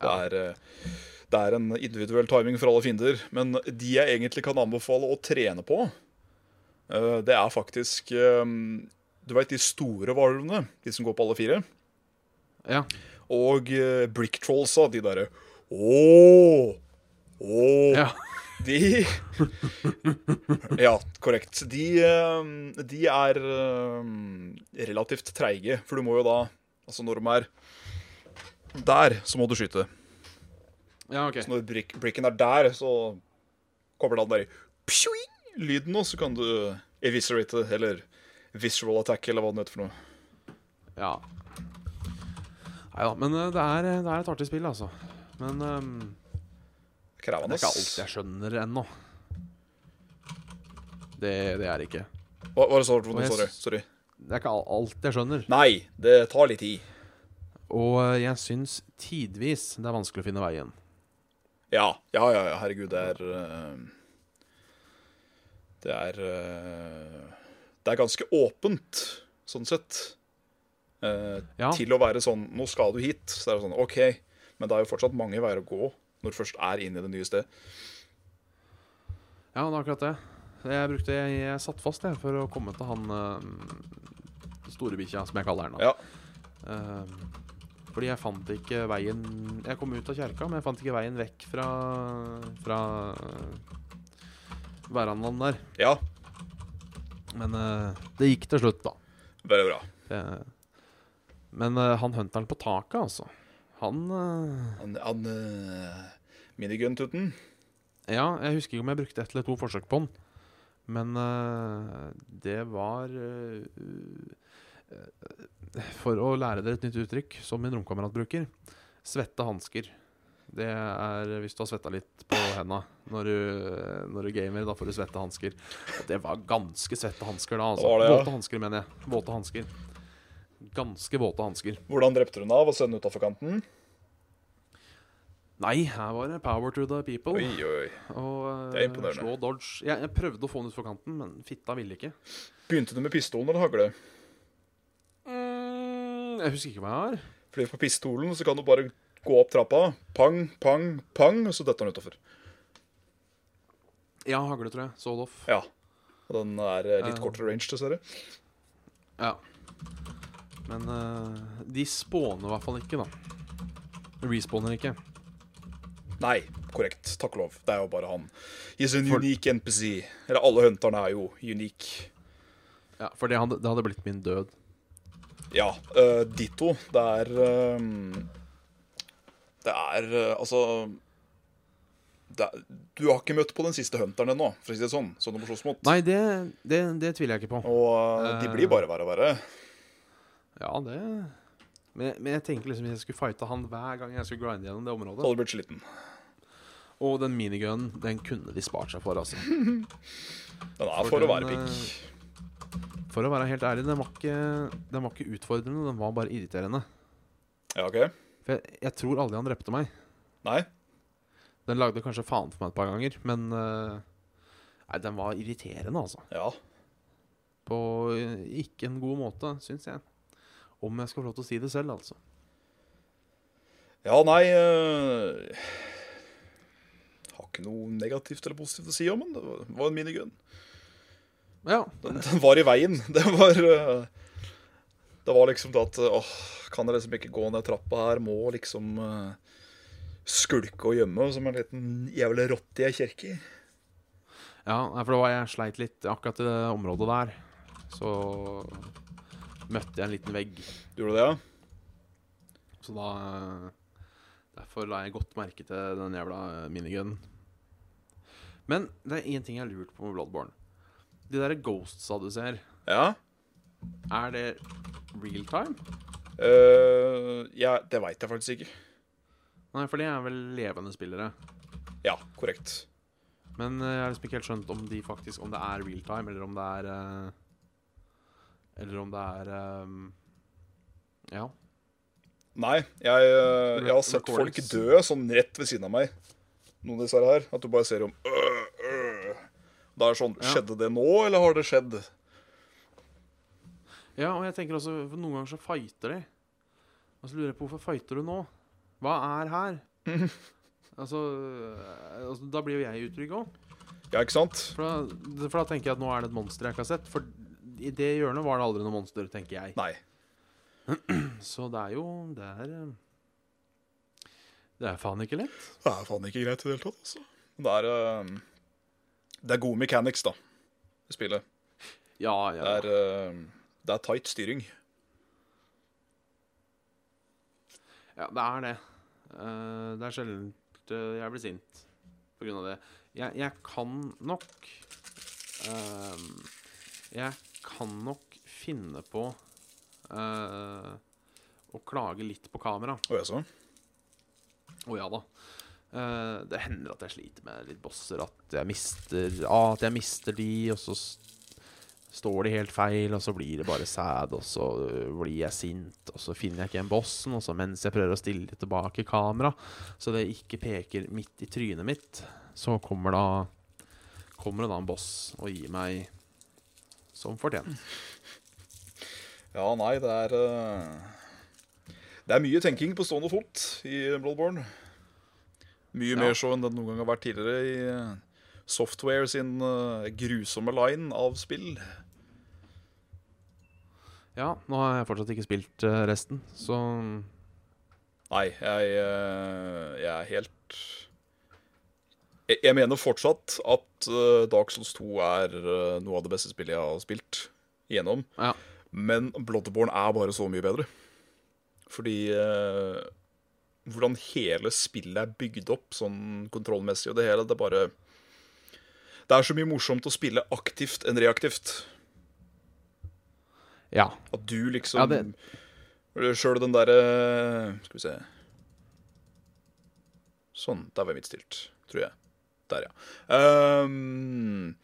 Det 0.00 0.12
er, 0.24 0.36
uh, 0.54 0.92
det 1.30 1.40
er 1.40 1.56
en 1.58 1.68
individuell 1.76 2.30
timing 2.30 2.56
for 2.60 2.70
alle 2.70 2.84
fiender, 2.84 3.20
men 3.36 3.58
de 3.66 3.96
jeg 3.98 4.14
egentlig 4.14 4.44
kan 4.46 4.58
anbefale 4.60 5.10
å 5.10 5.18
trene 5.20 5.64
på, 5.66 5.82
uh, 5.84 7.18
det 7.26 7.36
er 7.36 7.52
faktisk 7.52 8.14
um, 8.16 8.88
Du 9.28 9.36
veit 9.36 9.52
de 9.52 9.60
store 9.60 10.16
varulvene, 10.16 10.64
de 10.82 10.94
som 10.96 11.04
går 11.06 11.16
på 11.18 11.26
alle 11.26 11.36
fire? 11.38 11.60
Ja. 12.68 12.84
Og 13.30 13.68
brick 14.12 14.40
trollsa, 14.42 14.88
de 14.90 15.00
derre 15.04 15.28
Ååå! 15.70 16.74
Ååå! 17.40 17.94
ja. 17.94 18.08
De 18.66 19.04
Ja, 20.78 20.94
korrekt. 21.22 21.62
De, 21.70 21.84
eh, 22.04 22.50
de 22.84 23.06
er 23.08 23.40
eh, 23.40 24.10
relativt 24.90 25.32
treige, 25.36 25.80
for 25.86 26.00
du 26.00 26.06
må 26.06 26.18
jo 26.20 26.26
da 26.26 26.38
Altså, 26.90 27.04
når 27.06 27.20
de 27.20 27.30
er 27.36 27.44
der, 28.82 29.14
så 29.22 29.38
må 29.38 29.46
du 29.46 29.54
skyte. 29.54 29.84
Ja, 31.06 31.28
OK. 31.28 31.38
Så 31.44 31.52
når 31.52 31.62
brick, 31.66 31.94
bricken 32.02 32.26
er 32.26 32.34
der, 32.34 32.72
så 32.74 33.14
kommer 34.00 34.18
den 34.18 34.32
der 34.32 34.44
psjoing, 34.90 35.30
lyden, 35.62 35.94
og 35.94 36.06
så 36.08 36.18
kan 36.18 36.34
du 36.34 36.42
eviscerate, 37.02 37.62
eller 37.70 38.02
visual 38.58 38.98
attack, 39.04 39.28
eller 39.30 39.44
hva 39.44 39.52
det 39.54 39.62
heter 39.62 39.76
for 39.76 39.84
noe. 39.84 40.56
Ja. 40.98 41.12
Nei 42.90 43.06
da, 43.06 43.14
men 43.22 43.38
eh, 43.38 43.52
det 43.54 43.62
er, 43.68 43.90
det 44.02 44.10
er 44.10 44.24
et 44.24 44.32
artig 44.34 44.50
spill, 44.50 44.66
altså. 44.66 44.90
Men 45.38 45.62
ehm, 47.28 47.50
det 47.50 47.58
er 47.58 47.60
ikke 47.60 47.72
alt 47.74 47.98
jeg 48.00 48.12
skjønner 48.14 48.56
ennå. 48.64 48.84
Det, 51.20 51.34
det 51.60 51.68
er 51.68 51.82
det 51.82 51.88
ikke. 51.90 52.04
Hva 52.56 52.66
hva 52.70 52.80
sa 52.86 52.96
du 53.00 53.10
Sorry. 53.12 53.46
Sorry. 53.52 53.80
det 54.16 54.36
er 54.36 54.40
ikke 54.40 54.54
alt 54.76 55.04
jeg 55.04 55.16
skjønner. 55.16 55.44
Nei, 55.52 55.82
det 56.00 56.16
tar 56.32 56.48
litt 56.48 56.62
tid. 56.64 56.80
Og 57.70 58.00
eh, 58.02 58.22
jeg 58.24 58.40
syns 58.40 58.80
tidvis 59.00 59.74
det 59.78 59.86
er 59.86 59.96
vanskelig 59.96 60.24
å 60.24 60.28
finne 60.30 60.42
veien. 60.42 60.72
Ja, 61.70 61.92
ja, 62.16 62.24
ja, 62.34 62.44
ja 62.50 62.56
herregud, 62.58 62.90
det 62.90 63.02
er 63.12 63.20
eh, 63.30 63.82
Det 65.84 65.92
er 65.94 66.16
eh, 66.18 67.20
Det 67.84 67.92
er 67.92 68.00
ganske 68.00 68.26
åpent, 68.34 69.04
sånn 69.46 69.68
sett. 69.68 70.16
Ja. 71.00 71.70
Til 71.72 71.94
å 71.94 71.96
være 71.96 72.20
sånn 72.20 72.42
Nå 72.52 72.66
skal 72.68 72.90
du 72.92 72.98
hit. 73.00 73.22
Så 73.32 73.46
det 73.46 73.54
er 73.54 73.62
sånn 73.62 73.78
OK, 73.80 73.96
men 74.60 74.68
det 74.68 74.76
er 74.76 74.82
jo 74.84 74.90
fortsatt 74.90 75.14
mange 75.16 75.40
veier 75.40 75.62
å 75.62 75.64
gå 75.64 75.86
når 76.20 76.32
du 76.34 76.38
først 76.38 76.58
er 76.60 76.82
inne 76.84 77.00
i 77.00 77.04
det 77.06 77.12
nye 77.12 77.26
stedet. 77.26 77.48
Ja, 79.54 79.64
det 79.64 79.72
er 79.72 79.80
akkurat 79.80 80.04
det. 80.04 80.14
Jeg 80.70 80.88
brukte 80.92 81.14
Jeg, 81.16 81.36
jeg 81.40 81.60
satt 81.64 81.80
fast 81.80 82.04
jeg, 82.04 82.18
for 82.20 82.36
å 82.42 82.48
komme 82.52 82.74
til 82.76 82.86
han 82.86 83.06
uh, 83.08 84.70
storebikkja, 84.70 85.24
som 85.26 85.40
jeg 85.40 85.48
kaller 85.48 85.70
han. 85.70 85.80
Ja. 85.82 85.94
Uh, 86.68 87.40
fordi 87.90 88.06
jeg 88.10 88.20
fant 88.20 88.50
ikke 88.52 88.84
veien 88.86 89.22
Jeg 89.64 89.78
kom 89.80 89.94
ut 89.96 90.10
av 90.12 90.14
kjerka, 90.14 90.46
men 90.46 90.60
jeg 90.60 90.66
fant 90.66 90.82
ikke 90.82 90.94
veien 90.94 91.16
vekk 91.18 91.46
fra 91.50 91.64
Fra 92.62 92.76
verandaen 94.90 95.38
der. 95.38 95.58
ja, 95.78 95.92
Men 97.38 97.54
eh, 97.54 98.00
det 98.18 98.30
gikk 98.32 98.48
til 98.50 98.62
slutt, 98.64 98.80
da. 98.82 98.90
veldig 99.46 99.66
bra. 99.68 99.76
Det, 100.08 100.22
men 101.62 101.78
eh, 101.78 101.92
han 102.02 102.16
hunteren 102.16 102.48
på 102.50 102.58
taket, 102.58 102.98
altså 103.00 103.28
Han 103.80 104.02
eh, 104.12 104.56
Han, 104.80 104.96
han 105.00 105.28
uh, 105.28 106.02
Minigun-tutten. 106.60 107.30
Ja, 108.10 108.34
jeg 108.42 108.58
husker 108.58 108.76
ikke 108.76 108.84
om 108.84 108.92
jeg 108.92 109.00
brukte 109.04 109.22
ett 109.22 109.32
eller 109.34 109.46
to 109.46 109.56
forsøk 109.60 109.86
på 109.88 110.02
den. 110.02 110.10
Men 110.90 111.14
uh, 111.16 112.10
det 112.42 112.64
var 112.70 113.12
eh, 113.14 113.62
eh, 114.90 115.88
For 116.00 116.18
å 116.18 116.32
lære 116.38 116.64
dere 116.66 116.80
et 116.80 116.86
nytt 116.88 116.98
uttrykk, 117.04 117.38
som 117.46 117.62
min 117.62 117.76
romkamerat 117.76 118.14
bruker 118.14 118.48
svette 119.06 119.46
hansker. 119.46 119.86
Det 120.50 120.66
er 120.66 121.30
hvis 121.44 121.54
du 121.54 121.62
har 121.62 121.68
svetta 121.70 121.92
litt 121.94 122.24
på 122.26 122.38
henda 122.56 122.80
når 123.12 123.28
du, 123.28 123.36
når 124.10 124.26
du 124.26 124.32
gamer. 124.34 124.66
Da 124.66 124.74
får 124.74 124.90
du 124.90 124.94
svette 124.96 125.22
hansker. 125.22 125.54
Og 125.94 126.08
det 126.10 126.18
var 126.24 126.42
ganske 126.48 126.98
svette 126.98 127.28
hansker 127.28 127.62
da. 127.62 127.68
Altså. 127.76 127.92
Våte 128.02 128.34
hansker, 128.34 128.62
mener 128.62 128.82
jeg. 128.82 129.06
Våte 129.14 129.36
hansker. 129.36 129.70
Ganske 130.76 131.18
våte 131.18 131.42
hansker. 131.42 131.78
Hvordan 131.90 132.14
drepte 132.16 132.38
du 132.40 132.44
den 132.44 132.54
av? 132.54 132.70
Og 132.70 132.76
sendte 132.76 133.00
utafor 133.02 133.24
kanten? 133.24 133.62
Nei, 135.60 135.82
her 135.92 136.14
var 136.16 136.30
det 136.30 136.38
power 136.40 136.72
to 136.72 136.86
the 136.88 137.02
people. 137.04 137.34
Oi, 137.36 137.48
oi. 137.66 137.88
Og 138.16 138.70
Det 138.72 138.78
er 138.78 138.84
eh, 138.86 138.88
imponerende. 138.88 139.20
slå 139.20 139.34
dodge. 139.36 139.82
Jeg, 139.84 139.98
jeg 140.06 140.12
prøvde 140.16 140.46
å 140.46 140.48
få 140.48 140.62
den 140.62 140.70
utfor 140.70 140.86
kanten, 140.86 141.18
men 141.20 141.34
fitta 141.44 141.76
ville 141.76 141.98
ikke. 141.98 142.14
Begynte 142.70 142.96
du 142.96 143.02
med 143.04 143.12
pistolen 143.12 143.50
eller 143.50 143.66
hagle? 143.66 143.90
Mm, 145.28 146.40
jeg 146.40 146.54
husker 146.54 146.72
ikke 146.72 146.84
hva 146.86 146.94
jeg 146.94 147.02
har. 147.10 147.26
Fordi 147.52 147.68
på 147.74 147.80
pistolen 147.82 148.32
så 148.38 148.46
kan 148.46 148.56
du 148.56 148.64
bare 148.64 148.86
gå 149.26 149.36
opp 149.36 149.52
trappa. 149.52 149.82
Pang, 150.16 150.46
pang, 150.64 150.86
pang, 151.18 151.42
og 151.50 151.52
så 151.52 151.66
detter 151.68 151.90
den 151.90 151.98
utafor. 151.98 152.16
Ja, 154.28 154.40
hagle, 154.48 154.72
tror 154.72 154.86
jeg. 154.86 154.96
Sold 155.02 155.26
off. 155.26 155.36
Ja. 155.50 155.60
Og 156.30 156.40
den 156.40 156.56
er 156.62 156.88
eh, 156.88 157.04
litt 157.04 157.18
uh, 157.18 157.24
kortere 157.26 157.50
range, 157.50 157.68
dessverre. 157.68 158.00
Ja. 159.20 159.34
Men 160.68 160.84
uh, 160.88 161.64
de 161.66 161.84
spåner 161.88 162.46
i 162.46 162.52
hvert 162.52 162.66
fall 162.66 162.78
ikke, 162.82 163.00
da. 163.00 163.06
Respawner 164.28 164.76
ikke. 164.76 164.92
Nei, 166.20 166.38
korrekt. 166.74 167.14
Takk 167.20 167.36
og 167.38 167.46
lov. 167.46 167.54
Det 167.64 167.72
er 167.74 167.80
jo 167.80 167.90
bare 167.92 168.10
han. 168.10 168.26
He's 168.78 168.94
an 168.98 169.08
For- 169.08 169.22
unique 169.24 169.48
NPC. 169.56 170.02
Eller 170.28 170.44
alle 170.44 170.66
hunterne 170.68 171.00
er 171.06 171.14
jo 171.14 171.30
unique. 171.40 172.10
Ja, 173.00 173.08
For 173.16 173.32
det 173.32 173.38
hadde, 173.40 173.56
det 173.62 173.70
hadde 173.70 173.84
blitt 173.86 174.02
min 174.04 174.20
død. 174.22 174.50
Ja, 175.56 175.70
uh, 175.96 176.22
ditto. 176.28 176.74
Det 176.92 177.06
er 177.22 177.30
um, 177.80 178.12
Det 179.64 179.72
er 179.72 180.04
uh, 180.12 180.34
altså 180.36 180.60
det 182.30 182.46
er, 182.46 182.60
Du 182.94 183.08
har 183.08 183.18
ikke 183.18 183.34
møtt 183.34 183.50
på 183.56 183.64
den 183.66 183.74
siste 183.74 183.98
hunteren 183.98 184.30
ennå, 184.36 184.52
for 184.62 184.74
å 184.74 184.76
si 184.76 184.84
det 184.84 184.92
sånn. 184.92 185.08
Sånn 185.18 185.34
du 185.34 185.40
må 185.42 185.48
slåss 185.48 185.64
mot. 185.66 185.80
Nei, 185.88 185.96
det, 186.06 186.20
det, 186.62 186.84
det 187.02 187.14
tviler 187.18 187.38
jeg 187.38 187.46
ikke 187.48 187.56
på. 187.56 187.64
Og 187.72 188.28
uh, 188.28 188.36
de 188.44 188.52
blir 188.52 188.68
bare 188.70 188.86
verre 188.92 189.08
og 189.08 189.10
verre. 189.16 189.32
Ja, 190.60 190.72
det 190.84 190.98
men 191.90 192.06
jeg, 192.06 192.20
men 192.22 192.32
jeg 192.36 192.42
tenker 192.46 192.70
liksom 192.70 192.86
jeg 192.86 193.00
skulle 193.02 193.18
fighte 193.18 193.46
han 193.50 193.64
hver 193.66 193.96
gang 193.98 194.12
jeg 194.14 194.28
skulle 194.28 194.44
grinde 194.44 194.68
gjennom 194.68 194.84
det 194.86 194.92
Så 194.92 194.98
området 195.00 195.24
hadde 195.24 195.34
du 195.34 195.40
blitt 195.40 195.52
sliten. 195.56 195.80
Og 197.02 197.16
den 197.22 197.34
minigunen, 197.34 197.88
den 198.02 198.20
kunne 198.22 198.52
de 198.54 198.62
spart 198.62 198.92
seg 198.92 199.02
for, 199.02 199.18
altså. 199.18 199.40
Den 200.76 200.84
er 200.86 201.06
For 201.08 201.14
for 201.16 201.24
å 201.24 201.28
være 201.30 201.48
pikk. 201.48 201.64
eh, 201.64 203.06
For 203.10 203.26
å 203.26 203.30
være 203.32 203.48
helt 203.48 203.64
ærlig, 203.66 203.86
den 203.88 203.96
var 203.98 204.10
ikke, 204.12 204.34
den 204.92 205.02
var 205.06 205.14
ikke 205.14 205.32
utfordrende, 205.34 205.86
den 205.88 205.98
var 205.98 206.12
bare 206.14 206.30
irriterende. 206.36 206.82
Ja, 207.74 207.86
OK? 207.88 207.96
For 208.44 208.54
jeg, 208.58 208.76
jeg 208.84 208.94
tror 209.00 209.22
aldri 209.24 209.40
han 209.40 209.48
drepte 209.48 209.74
meg. 209.74 209.88
Nei? 210.46 210.58
Den 211.68 211.80
lagde 211.80 212.04
kanskje 212.04 212.24
faen 212.28 212.52
for 212.52 212.62
meg 212.66 212.70
et 212.74 212.76
par 212.78 212.90
ganger, 212.92 213.16
men 213.26 213.48
eh, 213.56 213.96
Nei, 214.90 215.00
den 215.08 215.18
var 215.18 215.34
irriterende, 215.38 216.04
altså. 216.04 216.22
Ja. 216.34 216.48
På 217.66 217.80
eh, 218.14 218.44
ikke 218.62 218.88
en 218.92 219.00
god 219.02 219.20
måte, 219.24 219.56
syns 219.64 219.88
jeg. 219.88 220.04
Om 220.80 221.02
jeg 221.02 221.10
skal 221.12 221.20
få 221.22 221.26
lov 221.28 221.36
til 221.36 221.44
å 221.44 221.48
si 221.50 221.58
det 221.60 221.70
selv, 221.72 221.92
altså. 221.96 222.16
Ja, 224.06 224.16
nei 224.24 224.46
øh, 224.48 225.42
Har 227.36 227.48
ikke 227.50 227.64
noe 227.66 227.90
negativt 227.92 228.46
eller 228.46 228.56
positivt 228.56 228.88
å 228.88 228.94
si 228.96 229.08
om 229.12 229.20
den. 229.20 229.34
Det 229.36 229.42
var- 229.76 229.90
en 229.90 229.98
minigun. 229.98 230.30
Ja. 231.68 231.82
Den, 232.02 232.16
den 232.24 232.40
var 232.40 232.56
i 232.56 232.64
veien. 232.64 232.96
Det 233.16 233.24
var 233.36 233.52
øh, 233.60 234.06
Det 235.26 235.34
var 235.36 235.50
liksom 235.50 235.72
det 235.74 235.82
at 235.84 235.98
åh, 236.08 236.30
kan 236.72 236.88
jeg 236.88 236.96
liksom 236.96 237.14
ikke 237.18 237.32
gå 237.34 237.50
ned 237.52 237.64
trappa 237.66 238.06
her? 238.08 238.22
Må 238.24 238.38
liksom 238.56 238.96
øh, 238.98 239.34
skulke 240.24 240.88
og 240.88 240.96
gjemme 240.96 241.28
som 241.34 241.46
en 241.50 241.58
liten 241.60 241.84
jævla 242.16 242.48
rotte 242.54 242.86
jeg 242.86 242.96
kjerke 242.96 243.20
kirke. 243.20 243.40
ja 244.64 244.78
for 245.04 245.12
det 245.12 245.20
var 245.20 245.30
jeg 245.34 245.52
sleit 245.52 245.78
litt 245.80 246.08
akkurat 246.08 246.40
i 246.40 246.46
det 246.48 246.58
området 246.72 247.10
der. 247.12 247.36
Så 247.92 248.10
møtte 249.74 249.96
jeg 250.00 250.06
en 250.06 250.14
liten 250.14 250.34
vegg. 250.36 250.60
Gjorde 250.96 251.12
du 251.12 251.18
det, 251.18 251.26
ja? 251.26 251.36
Så 252.84 252.94
da 252.96 253.08
eh, 253.28 253.68
Derfor 254.60 254.88
la 254.90 255.04
jeg 255.04 255.14
godt 255.14 255.36
merke 255.38 255.64
til 255.64 255.96
den 256.00 256.16
jævla 256.18 256.40
eh, 256.64 256.68
minigunnen. 256.72 257.16
Men 258.70 258.88
det 259.08 259.20
er 259.20 259.28
én 259.30 259.44
ting 259.46 259.56
jeg 259.58 259.64
har 259.64 259.70
lurt 259.72 259.92
på 259.96 260.04
med 260.06 260.14
Bloodborne. 260.18 260.52
De 261.30 261.38
der 261.40 261.54
ghostsa 261.62 262.18
du 262.22 262.28
ser, 262.34 262.58
Ja? 262.90 263.14
er 264.12 264.30
det 264.34 264.46
real 265.22 265.46
time? 265.48 265.72
Uh, 266.40 267.46
ja 267.56 267.78
det 267.88 268.00
veit 268.02 268.20
jeg 268.20 268.30
faktisk 268.30 268.52
ikke. 268.58 268.68
Nei, 269.76 269.86
for 269.88 270.00
det 270.00 270.06
er 270.10 270.22
vel 270.24 270.38
levende 270.58 270.92
spillere. 270.92 271.30
Ja, 272.04 272.16
korrekt. 272.36 272.86
Men 273.58 273.78
jeg 273.80 274.02
har 274.02 274.10
liksom 274.10 274.26
ikke 274.26 274.38
helt 274.38 274.48
skjønt 274.48 274.70
om 274.72 274.82
de 274.88 275.00
faktisk 275.04 275.42
Om 275.44 275.50
det 275.52 275.58
er 275.60 275.82
real 275.84 276.00
time, 276.06 276.30
eller 276.32 276.44
om 276.46 276.54
det 276.56 276.66
er 276.78 276.86
eh, 276.94 277.39
Eller 278.80 279.00
om 279.02 279.10
det 279.12 279.20
er 279.20 279.50
um, 279.84 279.96
Ja. 281.32 281.46
Nei, 282.60 282.78
jeg, 282.98 283.26
eh, 283.30 283.76
jeg 283.86 283.92
har 283.94 284.02
sett 284.04 284.26
folk 284.28 284.56
dø 284.72 284.98
sånn 285.06 285.22
rett 285.32 285.56
ved 285.60 285.68
siden 285.70 285.86
av 285.86 285.92
meg. 285.94 286.10
Noen 286.82 286.98
av 286.98 287.04
disse 287.06 287.20
her. 287.22 287.44
At 287.54 287.62
du 287.62 287.68
bare 287.70 287.86
ser 287.86 288.02
om 288.08 288.10
øh, 288.26 288.64
øh. 288.90 289.44
Da 290.00 290.08
er 290.08 290.16
det 290.16 290.20
sånn 290.20 290.34
Ja. 290.40 290.48
Skjedde 290.50 290.76
det 290.80 290.88
nå, 290.92 291.04
eller 291.28 291.44
har 291.44 291.54
det 291.56 291.64
skjedd? 291.68 291.98
Ja, 294.18 294.32
og 294.34 294.44
jeg 294.44 294.56
tenker 294.58 294.76
også 294.76 294.92
for 295.08 295.20
Noen 295.20 295.38
ganger 295.38 295.52
så 295.54 295.60
fighter 295.62 296.16
de. 296.16 296.20
Og 297.20 297.30
så 297.30 297.36
lurer 297.38 297.52
jeg 297.52 297.58
på 297.60 297.68
hvorfor 297.68 297.84
fighter 297.92 298.18
du 298.20 298.24
nå? 298.26 298.40
Hva 299.04 299.14
er 299.40 299.52
her? 299.54 299.78
altså, 301.00 301.20
eh, 301.70 302.26
altså 302.26 302.48
Da 302.52 302.62
blir 302.66 302.80
jo 302.80 302.86
jeg 302.88 303.10
utrygg 303.10 303.36
òg. 303.38 303.60
Ja, 304.10 304.24
ikke 304.24 304.34
sant? 304.34 304.58
For, 304.74 304.82
da- 304.82 305.46
for 305.46 305.60
da 305.62 305.66
tenker 305.70 305.92
jeg 305.92 305.96
at 305.96 306.02
nå 306.02 306.10
er 306.10 306.24
det 306.24 306.32
et 306.32 306.36
monster 306.36 306.66
jeg 306.66 306.74
ikke 306.74 306.82
har 306.82 306.90
sett. 306.96 307.08
For 307.12 307.24
i 307.80 307.90
det 307.96 308.10
hjørnet 308.20 308.44
var 308.44 308.60
det 308.60 308.66
aldri 308.68 308.84
noe 308.84 308.94
monster, 308.94 309.26
tenker 309.32 309.56
jeg. 309.56 309.74
Nei. 309.78 309.92
Så 311.52 311.68
det 311.70 311.80
er 311.80 311.92
jo 311.94 312.04
Det 312.34 312.42
er 312.64 312.70
Det 314.80 314.88
er 314.90 314.98
faen 315.00 315.20
ikke 315.24 315.38
lett. 315.40 315.58
Det 315.84 315.92
er 315.92 316.08
faen 316.08 316.26
ikke 316.28 316.42
greit 316.46 316.64
i 316.64 316.68
det 316.68 316.72
hele 316.74 316.82
tatt, 316.82 317.00
altså. 317.04 317.24
Det 317.60 317.72
er, 317.76 317.88
eh, 317.92 318.30
det 319.44 319.56
er 319.56 319.60
gode 319.60 319.76
mechanics, 319.82 320.22
da, 320.24 320.32
i 321.10 321.12
spillet. 321.16 321.44
Ja, 322.20 322.34
Det 322.52 322.60
ja. 322.60 322.76
er, 322.78 322.86
eh, 322.88 323.40
det 323.84 323.94
er 323.96 324.04
tight 324.06 324.28
styring. 324.28 324.62
ja 328.20 328.26
det 328.36 328.42
er 328.44 328.60
det. 328.64 328.72
Eh, 329.32 329.92
det 330.00 330.08
er 330.08 330.16
sjelden 330.16 330.48
jeg 330.90 331.30
blir 331.30 331.38
sint 331.44 331.82
på 332.40 332.44
grunn 332.48 332.56
av 332.58 332.64
det. 332.72 332.78
Jeg, 333.14 333.36
jeg 333.38 333.52
kan 333.62 333.92
nok 334.26 334.66
Jeg 337.14 337.30
kan 337.64 337.92
nok 338.04 338.38
finne 338.48 339.02
på 339.06 339.24
uh, 340.10 340.92
å 341.70 341.80
klage 341.86 342.26
litt 342.26 342.50
på 342.52 342.60
kamera. 342.62 342.96
Å 343.08 343.18
jaså? 343.18 343.42
Å 344.86 344.98
ja 344.98 345.08
da. 345.12 345.22
Uh, 345.90 346.46
det 346.46 346.62
hender 346.62 346.94
at 346.94 347.02
jeg 347.06 347.16
sliter 347.16 347.46
med 347.46 347.68
litt 347.70 347.82
bosser. 347.82 348.22
At 348.22 348.60
jeg 348.60 348.68
mister 348.68 349.42
ah, 349.48 349.74
At 349.74 349.84
jeg 349.86 349.94
mister 349.94 350.36
de, 350.36 350.52
og 350.74 350.78
så 350.80 350.96
står 352.10 352.46
de 352.46 352.54
helt 352.56 352.72
feil, 352.74 353.14
og 353.14 353.22
så 353.22 353.34
blir 353.36 353.60
det 353.60 353.66
bare 353.68 353.86
sæd, 353.86 354.34
og 354.34 354.42
så 354.42 354.66
øh, 354.82 355.12
blir 355.20 355.44
jeg 355.44 355.54
sint, 355.54 356.10
og 356.10 356.18
så 356.18 356.34
finner 356.34 356.64
jeg 356.64 356.70
ikke 356.70 356.78
igjen 356.80 356.90
bossen, 356.90 357.36
og 357.38 357.44
så 357.44 357.54
mens 357.54 357.84
jeg 357.86 357.94
prøver 357.94 358.16
å 358.16 358.18
stille 358.18 358.58
tilbake 358.58 359.06
kamera, 359.06 359.52
så 359.94 360.10
det 360.16 360.24
ikke 360.32 360.58
peker 360.58 361.06
midt 361.14 361.46
i 361.46 361.50
trynet 361.50 361.86
mitt, 361.86 362.22
så 362.54 362.80
kommer 362.82 363.14
da 363.14 363.24
Kommer 364.40 364.64
det 364.64 364.70
da 364.72 364.78
en 364.80 364.86
boss 364.88 365.34
og 365.36 365.50
gir 365.52 365.68
meg 365.68 366.06
som 367.20 367.36
fortjent. 367.40 367.76
Ja, 369.52 369.66
nei, 369.76 369.96
det 370.00 370.10
er 370.14 370.34
eh, 370.38 371.94
Det 372.24 372.36
er 372.36 372.42
mye 372.44 372.60
tenking 372.62 372.92
på 372.96 373.04
stående 373.06 373.28
fot 373.32 373.64
i 373.84 374.04
Bloodborne. 374.22 374.62
Mye 375.92 376.14
Ja. 376.14 376.20
mer 376.22 376.36
så 376.38 376.52
enn 376.54 376.62
det 376.62 376.70
noen 376.72 376.92
gang 376.92 377.00
har 377.02 377.08
vært 377.10 377.24
tidligere 377.26 377.64
i 377.66 377.72
eh, 377.90 378.12
Software 378.70 379.26
sin 379.26 379.56
eh, 379.66 380.06
grusomme 380.14 380.70
line 380.76 381.10
av 381.12 381.34
spill. 381.40 381.74
Ja, 384.38 384.54
nå 384.70 384.78
har 384.78 385.00
jeg 385.00 385.08
fortsatt 385.10 385.32
ikke 385.34 385.44
spilt 385.48 385.84
resten, 386.08 386.38
så 386.56 386.76
Nei, 388.30 388.44
jeg, 388.54 388.90
jeg 388.94 390.06
er 390.12 390.28
helt 390.30 390.76
jeg, 392.62 392.74
mener 392.74 392.98
fortsatt 392.98 393.58
at 393.68 394.08
eh, 394.10 394.46
Dark 394.50 394.72
Souls 394.74 394.92
2 394.96 395.20
er 395.26 395.54
eh, 395.60 396.00
noe 396.02 396.18
av 396.18 396.24
det 396.26 396.32
beste 396.32 396.50
spillet 396.52 396.74
jeg 396.74 396.82
har 396.82 397.00
spilt 397.04 397.44
igjennom. 397.90 398.24
ja. 398.38 398.54
Men 398.90 399.28
Bloodborne 399.46 399.92
er 399.94 400.10
bare 400.16 400.32
så 400.34 400.48
mye 400.50 400.64
bedre. 400.64 400.82
Fordi 401.94 402.14
eh, 402.34 402.96
hvordan 403.86 404.16
hele 404.32 404.72
spillet 404.74 405.20
er 405.22 405.30
bygd 405.38 405.70
opp 405.70 405.94
sånn 405.94 406.48
kontrollmessig 406.50 407.12
og 407.12 407.16
det 407.20 407.28
hele, 407.28 407.44
det 407.46 407.54
er 407.54 407.60
bare 407.60 407.82
Det 409.30 409.36
er 409.36 409.46
så 409.46 409.54
mye 409.54 409.68
morsomt 409.70 410.06
å 410.06 410.10
spille 410.10 410.42
aktivt 410.50 411.06
enn 411.06 411.18
reaktivt. 411.22 411.84
Ja. 413.94 414.08
At 414.34 414.42
du 414.50 414.70
liksom 414.74 415.00
Ja, 415.00 415.06
det- 415.06 416.34
Sjøl 416.36 416.58
den 416.58 416.72
derre 416.74 417.78
Skal 417.86 417.94
vi 417.94 418.02
se 418.02 418.16
Sånn. 420.60 420.88
Der 420.94 421.04
var 421.06 421.14
jeg 421.14 421.22
midtstilt, 421.22 421.68
tror 421.88 422.02
jeg. 422.08 422.12
Der, 422.70 422.86
ja. 422.88 423.82
Um, 423.84 424.76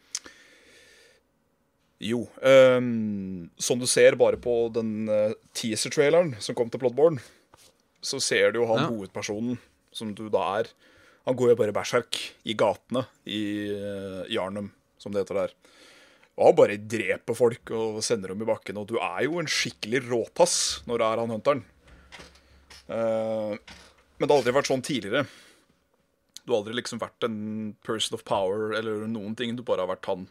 jo 2.03 2.27
Um, 2.45 3.49
Som 3.57 3.79
du 3.81 3.87
ser 3.89 4.15
bare 4.19 4.37
på 4.37 4.67
den 4.75 5.07
uh, 5.09 5.33
teaser-traileren 5.57 6.35
som 6.43 6.55
kom 6.57 6.69
til 6.69 6.81
Bloodborne, 6.83 7.17
så 8.05 8.19
ser 8.21 8.51
du 8.53 8.59
jo 8.61 8.67
han 8.69 8.83
Ja. 8.83 8.89
hovedpersonen, 8.91 9.57
som 9.91 10.13
du 10.13 10.27
da 10.29 10.59
er. 10.59 10.69
Han 11.25 11.35
går 11.35 11.49
jo 11.51 11.55
bare 11.59 11.73
berserk 11.73 12.19
i 12.45 12.53
gatene 12.53 13.07
i 13.25 13.41
uh, 13.73 14.21
Jarnum, 14.29 14.69
som 15.01 15.11
det 15.11 15.25
heter 15.25 15.41
der. 15.41 15.55
Og 16.37 16.51
han 16.51 16.55
bare 16.59 16.77
dreper 16.77 17.33
folk 17.35 17.71
og 17.73 17.97
sender 18.05 18.29
dem 18.29 18.45
i 18.45 18.47
bakken. 18.47 18.77
Og 18.77 18.85
du 18.91 18.99
er 19.01 19.23
jo 19.25 19.39
en 19.41 19.49
skikkelig 19.49 20.03
råtass 20.05 20.83
når 20.85 21.01
du 21.01 21.03
er 21.07 21.21
han 21.23 21.33
hunteren. 21.33 21.63
Uh, 22.87 23.57
men 24.17 24.23
det 24.23 24.29
har 24.31 24.37
aldri 24.37 24.53
vært 24.55 24.69
sånn 24.69 24.85
tidligere. 24.85 25.25
Du 26.47 26.53
har 26.53 26.61
aldri 26.61 26.77
liksom 26.77 27.01
vært 27.03 27.27
en 27.27 27.75
person 27.83 28.15
of 28.15 28.23
power 28.23 28.71
eller 28.77 29.03
noen 29.11 29.35
ting. 29.35 29.57
Du 29.57 29.65
bare 29.67 29.83
har 29.83 29.91
vært 29.91 30.07
han 30.07 30.29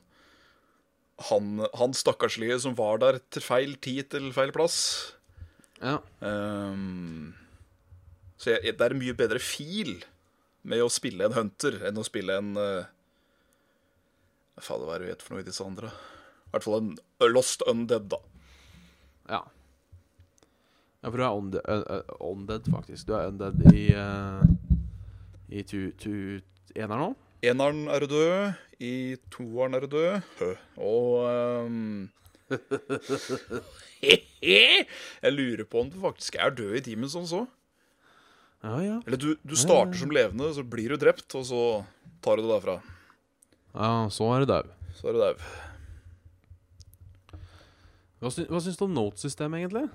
Han, 1.28 1.62
han 1.76 1.94
stakkarslige 1.96 2.58
som 2.60 2.74
var 2.76 2.98
der 3.00 3.18
til 3.32 3.44
feil 3.44 3.70
tid 3.80 4.10
til 4.12 4.32
feil 4.36 4.50
plass. 4.52 5.14
ja. 5.80 6.00
Um, 6.20 7.34
så 8.36 8.52
jeg, 8.52 8.74
det 8.76 8.84
er 8.84 8.94
mye 8.96 9.14
bedre 9.16 9.40
feel 9.40 9.94
med 10.60 10.82
å 10.84 10.90
spille 10.92 11.24
en 11.24 11.32
hunter 11.32 11.78
enn 11.88 11.96
å 11.96 12.04
spille 12.04 12.36
en 12.36 12.50
uh, 12.60 12.84
faen 14.60 14.84
hva 14.84 14.96
er 14.96 15.00
det 15.00 15.06
vi 15.06 15.14
heter 15.14 15.24
for 15.24 15.36
noe 15.36 15.44
i 15.44 15.48
disse 15.48 15.64
andre? 15.64 15.88
I 15.88 16.52
hvert 16.52 16.66
fall 16.66 16.76
en 16.82 17.32
Lost 17.32 17.64
Undead, 17.64 18.10
da. 18.12 18.20
Ja. 19.32 19.40
Ja, 21.00 21.08
for 21.08 21.16
du 21.16 21.58
er 21.62 22.12
undead 22.20 22.68
faktisk. 22.68 23.08
Du 23.08 23.16
er 23.16 23.32
undead 23.32 23.60
i 23.72 23.88
uh, 23.96 24.44
I 25.48 25.62
tu, 25.62 25.92
tu 26.00 26.12
eneren 26.74 27.02
nå? 27.02 27.10
Eneren 27.46 27.86
er 27.92 28.06
død, 28.10 28.56
i 28.82 28.94
toeren 29.32 29.76
er 29.78 29.86
død, 29.90 30.22
Hø. 30.40 30.48
og 30.82 31.66
um, 31.66 32.08
Jeg 34.06 35.32
lurer 35.32 35.64
på 35.68 35.82
om 35.84 35.90
du 35.90 35.98
faktisk 36.02 36.36
er 36.40 36.54
død 36.54 36.78
i 36.80 36.84
Demon's 36.88 37.16
også. 37.18 37.44
òg. 37.44 37.52
Ja, 38.66 38.76
ja. 38.82 38.96
Eller 39.06 39.20
du, 39.20 39.28
du 39.46 39.54
starter 39.58 39.98
som 40.00 40.10
levende, 40.10 40.48
så 40.54 40.64
blir 40.66 40.90
du 40.90 40.98
drept, 40.98 41.28
og 41.38 41.44
så 41.46 41.60
tar 42.24 42.38
du 42.40 42.46
det 42.46 42.52
derfra. 42.54 42.80
Ja, 43.76 43.90
så 44.10 44.30
er 44.34 44.42
du 44.42 44.50
dau. 44.50 44.64
Så 44.96 45.10
er 45.10 45.14
du 45.14 45.20
dau. 45.22 45.34
Hva, 48.16 48.32
sy 48.32 48.46
hva 48.48 48.62
syns 48.64 48.78
du 48.80 48.86
om 48.88 48.94
notesystemet, 48.96 49.60
egentlig? 49.60 49.86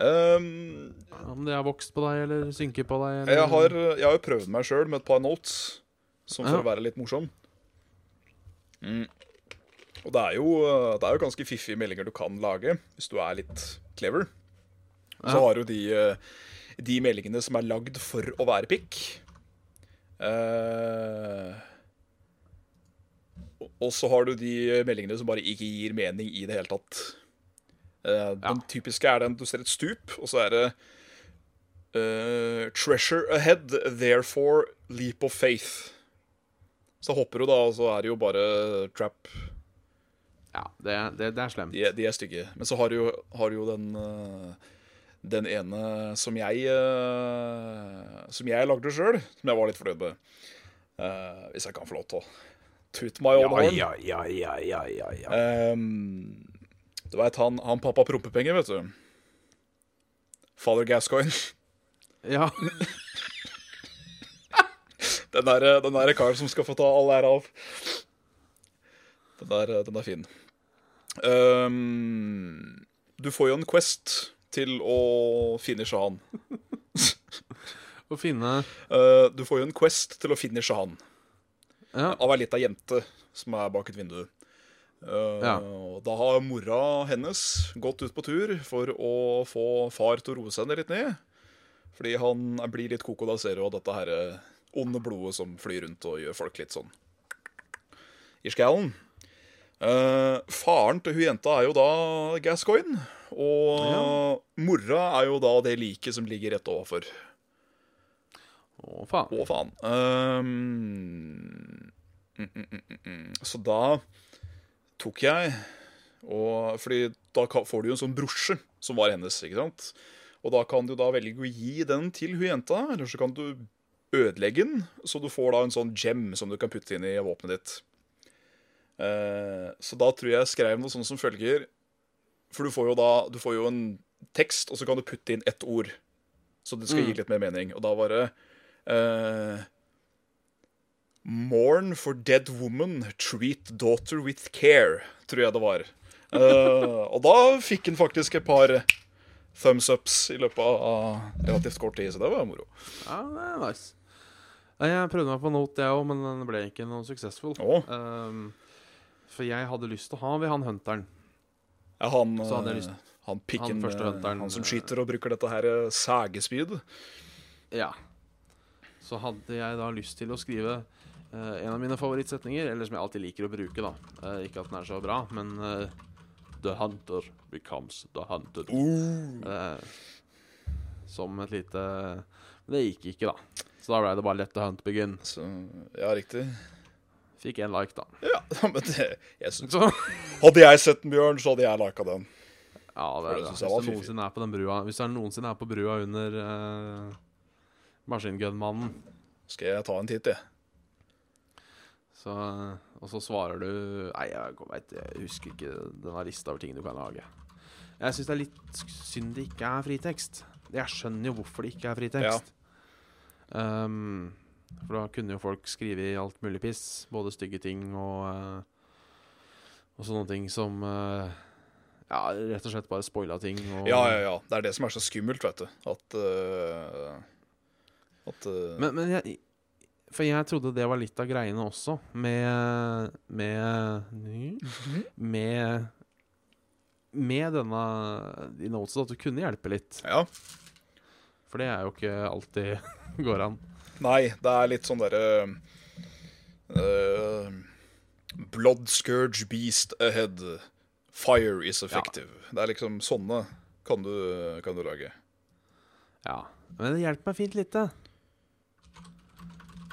Ehm, 0.00 0.94
Om 1.30 1.44
det 1.44 1.52
har 1.54 1.64
vokst 1.66 1.92
på 1.94 2.00
deg, 2.06 2.22
eller 2.24 2.50
synker 2.56 2.86
på 2.88 2.96
deg? 3.02 3.18
Eller? 3.22 3.34
Jeg 3.36 3.48
har, 3.52 3.74
jeg 4.00 4.06
har 4.06 4.16
jo 4.16 4.22
prøvd 4.24 4.48
meg 4.48 4.64
sjøl 4.64 4.88
med 4.88 5.00
et 5.02 5.08
par 5.10 5.20
notes, 5.20 5.80
som 6.26 6.46
for 6.46 6.56
Ja. 6.56 6.62
å 6.62 6.68
være 6.70 6.82
litt 6.86 6.96
morsom. 6.96 7.28
Mm. 8.80 9.06
Og 10.06 10.12
det 10.14 10.20
er, 10.22 10.34
jo, 10.38 10.46
det 10.96 11.04
er 11.04 11.12
jo 11.18 11.24
ganske 11.26 11.44
fiffige 11.44 11.76
meldinger 11.76 12.06
du 12.08 12.10
kan 12.16 12.38
lage, 12.40 12.78
hvis 12.96 13.10
du 13.12 13.18
er 13.20 13.34
litt 13.42 13.64
clever. 14.00 14.24
Så 15.20 15.34
Ja. 15.36 15.40
har 15.44 15.54
du 15.60 15.64
de, 15.68 15.92
eh, 15.92 16.16
de 16.80 17.00
meldingene 17.04 17.42
som 17.42 17.56
er 17.56 17.62
lagd 17.68 17.98
for 18.00 18.22
å 18.40 18.46
være 18.48 18.66
pikk. 18.66 19.20
Uh, 20.20 21.52
og 23.80 23.88
så 23.92 24.08
har 24.12 24.24
du 24.28 24.34
de 24.36 24.82
meldingene 24.84 25.16
som 25.16 25.26
bare 25.26 25.40
ikke 25.40 25.64
gir 25.64 25.94
mening 25.96 26.28
i 26.28 26.44
det 26.44 26.56
hele 26.56 26.68
tatt. 26.68 27.16
Eh, 28.04 28.32
den 28.40 28.62
typiske 28.68 29.08
er 29.08 29.20
den 29.24 29.36
du 29.36 29.44
ser 29.48 29.62
et 29.64 29.70
stup, 29.70 30.16
og 30.18 30.30
så 30.30 30.44
er 30.46 30.54
det 30.54 30.64
uh, 31.96 32.70
Treasure 32.72 33.26
ahead, 33.34 33.74
therefore 34.00 34.64
leap 34.88 35.24
of 35.24 35.32
faith. 35.32 35.92
Så 37.00 37.16
hopper 37.16 37.42
du, 37.42 37.48
da, 37.48 37.60
og 37.68 37.74
så 37.76 37.90
er 37.94 38.04
det 38.04 38.12
jo 38.12 38.18
bare 38.20 38.42
trap. 38.96 39.28
Ja, 40.54 40.66
det, 40.82 40.96
det, 41.18 41.32
det 41.36 41.44
er 41.44 41.52
slemt. 41.52 41.76
De, 41.76 41.86
de 41.96 42.06
er 42.08 42.16
stygge. 42.16 42.48
Men 42.56 42.68
så 42.68 42.76
har 42.80 42.90
du 42.90 42.98
jo, 42.98 43.08
har 43.36 43.50
du 43.50 43.60
jo 43.60 43.70
den 43.70 43.94
uh, 43.96 44.52
Den 45.20 45.44
ene 45.44 46.16
som 46.16 46.32
jeg 46.32 46.64
Som 48.32 48.48
jeg 48.48 48.68
lagde 48.68 48.88
sjøl, 48.88 49.18
som 49.40 49.50
jeg 49.52 49.58
var 49.58 49.68
litt 49.68 49.76
fornøyd 49.76 50.00
med. 50.00 50.30
Hvis 51.52 51.66
jeg 51.68 51.74
kan 51.76 51.88
få 51.88 51.98
lov 51.98 52.06
til 52.08 52.22
å 52.22 52.24
toot 52.96 53.20
my 53.20 53.36
own 53.36 53.52
horn. 53.52 53.74
ja, 53.74 53.92
ja, 54.00 54.24
ja, 54.26 54.56
ja, 54.58 54.82
ja, 54.88 55.10
ja. 55.22 55.30
Ehm, 55.36 56.46
du 57.10 57.18
veit 57.18 57.36
han, 57.40 57.58
han 57.66 57.82
pappa 57.82 58.04
prompepenger, 58.06 58.54
vet 58.60 58.70
du. 58.70 58.90
Father 60.60 60.84
Gascoigne. 60.84 61.32
ja. 62.36 62.50
Den 65.30 65.46
derre 65.46 65.76
den 65.80 65.94
der 65.94 66.10
karen 66.18 66.34
som 66.34 66.48
skal 66.50 66.66
få 66.66 66.74
ta 66.74 66.82
all 66.82 67.10
ære 67.14 67.28
av. 67.36 67.44
Den 69.38 69.50
der, 69.52 69.70
den 69.86 69.96
er 69.96 70.02
fin. 70.02 70.24
Um, 71.22 72.86
du 73.14 73.30
får 73.30 73.52
jo 73.52 73.58
en 73.60 73.66
quest 73.66 74.32
til 74.50 74.80
å 74.82 75.56
finishe 75.62 75.98
han. 75.98 76.18
Å 78.10 78.18
finne 78.18 78.56
uh, 78.90 79.30
du 79.30 79.44
får 79.46 79.60
jo 79.60 79.68
en 79.68 79.76
quest 79.76 80.18
til 80.18 80.34
å 80.34 80.38
finishe 80.38 80.74
han. 80.74 80.96
Ja. 81.94 82.16
Av 82.18 82.34
ei 82.34 82.40
lita 82.42 82.58
jente 82.58 83.04
som 83.30 83.54
er 83.54 83.70
bak 83.70 83.92
et 83.92 83.98
vindu. 83.98 84.24
Eh, 85.06 85.40
Ja. 85.42 85.56
og 85.58 86.02
Da 86.04 86.16
har 86.16 86.40
mora 86.40 87.04
hennes 87.06 87.72
gått 87.76 88.02
ut 88.02 88.14
på 88.14 88.22
tur 88.22 88.58
for 88.64 88.86
å 88.86 89.44
få 89.46 89.90
far 89.92 90.16
til 90.20 90.34
å 90.34 90.36
roe 90.42 90.50
seg 90.50 90.66
ned 90.68 90.78
litt 90.78 90.88
ned. 90.88 91.16
Fordi 91.96 92.16
han 92.18 92.56
blir 92.70 92.88
litt 92.90 93.02
koko 93.02 93.26
da 93.26 93.36
ser 93.36 93.56
du 93.56 93.68
dette 93.70 93.92
her 93.92 94.08
eh, 94.08 94.38
onde 94.76 95.00
blodet 95.02 95.34
som 95.34 95.56
flyr 95.56 95.82
rundt 95.82 96.04
og 96.04 96.20
gjør 96.20 96.34
folk 96.34 96.58
litt 96.58 96.70
sånn 96.72 96.90
i 98.44 98.50
skallen. 98.52 98.92
Uh, 99.80 100.36
faren 100.52 100.98
til 101.00 101.14
hun 101.16 101.22
jenta 101.24 101.54
er 101.58 101.64
jo 101.66 101.72
da 101.76 101.84
Gascoigne. 102.44 102.98
Og 103.32 104.40
mora 104.60 105.02
er 105.20 105.24
jo 105.30 105.38
da 105.40 105.52
det 105.64 105.78
liket 105.80 106.14
som 106.16 106.26
ligger 106.28 106.50
rett 106.56 106.68
overfor. 106.68 107.02
Å, 108.80 109.04
faen. 109.08 109.28
Å, 109.36 109.44
faen. 109.48 109.70
Mm, 109.84 111.90
mm, 112.40 112.50
mm, 112.56 112.66
mm. 113.04 113.28
Så 113.44 113.56
da 113.64 113.80
tok 115.00 115.24
jeg 115.24 115.52
og, 116.20 116.76
Fordi 116.80 117.08
da 117.36 117.46
får 117.48 117.82
du 117.82 117.90
jo 117.90 117.96
en 117.96 118.02
sånn 118.02 118.16
brosje 118.16 118.58
som 118.82 118.98
var 118.98 119.12
hennes, 119.14 119.38
ikke 119.44 119.56
sant? 119.56 119.92
Og 120.44 120.52
da 120.54 120.62
kan 120.68 120.88
du 120.88 120.94
da 120.96 121.10
velge 121.12 121.40
å 121.40 121.48
gi 121.48 121.84
den 121.88 122.10
til 122.16 122.34
hun 122.36 122.46
jenta, 122.46 122.82
eller 122.92 123.08
så 123.08 123.20
kan 123.20 123.32
du 123.36 123.44
ødelegge 124.16 124.66
den, 124.66 124.84
så 125.04 125.20
du 125.22 125.28
får 125.32 125.54
da 125.54 125.62
en 125.64 125.74
sånn 125.74 125.94
gem 125.94 126.30
som 126.36 126.50
du 126.50 126.56
kan 126.60 126.72
putte 126.72 126.96
inn 126.96 127.06
i 127.06 127.14
våpenet 127.22 127.56
ditt. 127.56 127.74
Eh, 129.00 129.68
så 129.80 129.96
da 130.00 130.10
tror 130.12 130.32
jeg 130.32 130.40
jeg 130.42 130.52
skrev 130.52 130.80
noe 130.80 130.92
sånn 130.92 131.06
som 131.08 131.16
følger 131.16 131.62
For 132.52 132.66
du 132.68 132.74
får 132.74 132.90
jo 132.90 132.94
da 132.98 133.12
Du 133.32 133.38
får 133.40 133.54
jo 133.56 133.62
en 133.70 133.78
tekst, 134.36 134.68
og 134.68 134.76
så 134.76 134.84
kan 134.84 134.98
du 134.98 135.06
putte 135.06 135.32
inn 135.32 135.44
ett 135.48 135.64
ord. 135.64 135.88
Så 136.66 136.76
det 136.76 136.90
skal 136.90 137.06
gi 137.06 137.14
litt 137.16 137.30
mer 137.32 137.40
mening. 137.40 137.70
Og 137.72 137.80
da 137.80 137.94
var 137.96 138.12
det 138.12 138.24
eh, 138.92 139.62
Mourn 141.30 141.92
for 141.94 142.14
dead 142.14 142.48
woman, 142.60 143.04
treat 143.22 143.70
daughter 143.78 144.18
with 144.24 144.48
care, 144.56 145.04
tror 145.30 145.44
jeg 145.44 145.54
det 145.54 145.62
var. 145.62 145.84
Uh, 146.34 147.06
og 147.10 147.20
da 147.22 147.36
fikk 147.62 147.86
han 147.90 147.98
faktisk 147.98 148.36
et 148.40 148.46
par 148.46 148.72
thumbs 149.60 149.88
ups 149.92 150.16
i 150.34 150.38
løpet 150.40 150.58
av 150.62 151.20
relativt 151.46 151.78
kort 151.82 151.96
tid, 151.98 152.10
så 152.14 152.22
det 152.22 152.30
var 152.32 152.46
moro. 152.48 152.66
Ja, 153.06 153.20
det 153.30 153.46
er 153.46 153.62
nice. 153.62 153.92
Jeg 154.80 155.10
prøvde 155.12 155.28
meg 155.34 155.42
på 155.42 155.50
Note, 155.52 155.84
jeg 155.84 155.92
òg, 155.92 156.06
men 156.08 156.22
den 156.24 156.46
ble 156.48 156.64
ikke 156.70 156.86
noe 156.88 157.04
successful. 157.04 157.54
Oh. 157.60 157.82
Um, 157.92 158.46
for 159.30 159.44
jeg 159.46 159.66
hadde 159.70 159.90
lyst 159.90 160.08
til 160.10 160.18
å 160.18 160.22
ha 160.24 160.36
ved 160.40 160.50
han 160.50 160.64
hunteren. 160.66 161.02
Ja, 162.00 162.08
han, 162.14 162.38
Så 162.40 162.56
hadde 162.56 162.72
jeg 162.72 162.80
eh, 162.80 162.86
lyst- 162.86 163.08
han 163.28 163.42
pikken, 163.46 163.82
han 163.82 163.90
eh, 163.92 164.06
hunteren, 164.08 164.40
han 164.46 164.50
som 164.54 164.64
eh, 164.64 164.70
skyter 164.70 165.02
og 165.02 165.10
bruker 165.10 165.34
dette 165.34 165.50
her 165.52 165.68
eh, 165.68 165.90
sagespyd. 165.92 166.78
Ja. 167.76 167.90
Så 169.04 169.20
hadde 169.20 169.58
jeg 169.58 169.76
da 169.78 169.90
lyst 169.92 170.16
til 170.18 170.32
å 170.32 170.38
skrive 170.40 170.78
eh, 170.80 170.99
en 171.38 171.72
av 171.72 171.80
mine 171.80 171.96
favorittsetninger, 171.96 172.72
eller 172.72 172.88
som 172.88 172.96
jeg 172.96 173.02
alltid 173.04 173.22
liker 173.22 173.46
å 173.46 173.50
bruke, 173.52 173.84
da. 173.84 173.92
Eh, 174.26 174.46
ikke 174.48 174.64
at 174.64 174.70
den 174.70 174.80
er 174.80 174.88
så 174.88 174.98
bra, 175.02 175.20
men 175.36 175.52
eh, 175.62 176.00
The 176.62 176.74
hunter 176.76 177.24
becomes 177.50 178.06
the 178.12 178.24
hunted. 178.28 178.68
Eh, 178.70 179.78
som 181.06 181.38
et 181.40 181.50
lite 181.50 181.84
Men 182.66 182.74
det 182.76 182.82
gikk 182.84 183.06
ikke, 183.14 183.30
da. 183.32 183.64
Så 183.80 183.94
da 183.94 184.02
ble 184.02 184.12
det 184.18 184.24
bare 184.26 184.38
let 184.42 184.52
the 184.54 184.66
hunt 184.66 184.82
begin. 184.84 185.16
Så, 185.26 185.46
ja, 185.98 186.12
riktig. 186.14 186.44
Fikk 187.40 187.62
én 187.64 187.72
like, 187.72 187.96
da. 187.96 188.04
Ja, 188.26 188.42
men 188.74 188.82
det, 188.84 189.08
jeg 189.40 189.56
synes, 189.56 189.78
Hadde 190.42 190.66
jeg 190.66 190.82
sett 190.82 191.02
den, 191.02 191.14
bjørn, 191.14 191.40
så 191.40 191.54
hadde 191.54 191.64
jeg 191.64 191.80
lika 191.80 192.06
den. 192.10 192.28
Ja, 192.90 193.08
det, 193.24 193.32
det 193.32 193.46
det, 193.46 193.54
hvis 193.54 193.64
fiffig. 193.64 193.94
noensinne 193.94 194.26
er 194.26 194.32
på 194.34 194.42
den 194.42 194.52
brua 194.52 194.80
Hvis 194.84 194.98
du 194.98 195.04
noensinne 195.08 195.52
er 195.54 195.56
på 195.56 195.68
brua 195.70 196.00
under 196.02 196.34
uh, 196.36 197.12
Maskingunmannen, 198.10 198.90
Skal 199.48 199.70
jeg 199.72 199.86
ta 199.86 199.96
en 199.96 200.10
titt, 200.10 200.28
jeg. 200.28 200.49
Så, 202.20 202.34
og 203.00 203.08
så 203.08 203.20
svarer 203.24 203.60
du 203.62 203.70
Nei, 204.10 204.26
jeg, 204.28 204.56
vet, 204.72 204.96
jeg 204.98 205.24
husker 205.24 205.54
ikke 205.54 205.74
denne 206.04 206.24
lista 206.28 206.52
over 206.52 206.60
ting 206.62 206.76
du 206.76 206.82
kan 206.84 206.98
lage. 206.98 207.24
Jeg 208.00 208.16
syns 208.16 208.28
det 208.28 208.34
er 208.34 208.42
litt 208.42 208.80
synd 209.10 209.34
det 209.36 209.46
ikke 209.48 209.68
er 209.68 209.86
fritekst. 209.86 210.42
Jeg 210.72 210.92
skjønner 210.92 211.30
jo 211.30 211.36
hvorfor 211.40 211.64
det 211.64 211.74
ikke 211.74 211.90
er 211.90 211.98
fritekst. 211.98 212.52
Um, 213.50 214.30
for 214.84 214.96
da 214.96 215.04
kunne 215.12 215.34
jo 215.34 215.42
folk 215.42 215.68
skrive 215.68 216.12
i 216.12 216.18
alt 216.20 216.38
mulig 216.44 216.60
piss. 216.62 217.06
Både 217.12 217.32
stygge 217.34 217.60
ting 217.62 217.88
og 217.98 218.28
eh, 218.30 218.60
Og 219.98 220.06
sånne 220.06 220.28
ting 220.30 220.46
som 220.52 220.84
eh, 220.86 221.32
Ja, 222.10 222.22
rett 222.52 222.64
og 222.68 222.72
slett 222.72 222.88
bare 222.90 223.04
spoila 223.06 223.40
ting. 223.42 223.58
Og, 223.80 223.88
Ja, 223.90 224.00
ja, 224.12 224.20
ja. 224.28 224.36
Det 224.46 224.58
er 224.60 224.68
det 224.68 224.74
som 224.76 224.86
er 224.86 224.94
så 224.94 225.02
skummelt, 225.02 225.44
vet 225.44 225.64
du. 225.64 225.66
At 225.90 226.16
uh, 226.16 227.18
At 228.30 228.48
uh... 228.48 228.76
Men, 228.80 228.94
men 228.96 229.16
jeg 229.18 229.40
For 230.10 230.26
jeg 230.26 230.46
trodde 230.50 230.72
det 230.74 230.86
var 230.90 230.98
litt 230.98 231.20
av 231.22 231.28
greiene 231.30 231.62
også, 231.62 231.96
med 232.18 233.14
Med 233.30 234.10
Med 235.14 235.86
Med 237.14 237.54
denne 237.54 237.84
i 238.58 238.70
Notes, 238.70 238.96
at 238.98 239.10
du 239.10 239.18
kunne 239.18 239.42
hjelpe 239.44 239.70
litt. 239.70 240.02
Ja. 240.04 240.24
For 241.50 241.62
det 241.62 241.70
er 241.70 241.86
jo 241.86 241.94
ikke 241.94 242.16
alltid 242.26 242.90
går 243.26 243.46
an. 243.48 243.58
Nei, 244.00 244.32
det 244.40 244.52
er 244.56 244.70
litt 244.70 244.86
sånn 244.88 245.02
derre 245.02 245.24
uh, 246.72 247.50
Blood 248.54 248.86
scourge 248.88 249.46
beast 249.50 249.94
ahead. 250.00 250.40
Fire 251.10 251.66
is 251.66 251.82
effective. 251.82 252.30
Det 252.50 252.62
er 252.62 252.70
liksom 252.70 253.00
sånne 253.04 253.42
kan 253.86 254.02
du, 254.06 254.14
kan 254.64 254.78
du 254.78 254.84
lage. 254.86 255.10
Ja. 256.24 256.44
Men 256.78 256.94
det 256.94 257.02
hjelper 257.02 257.32
meg 257.32 257.36
fint 257.36 257.56
lite. 257.58 257.88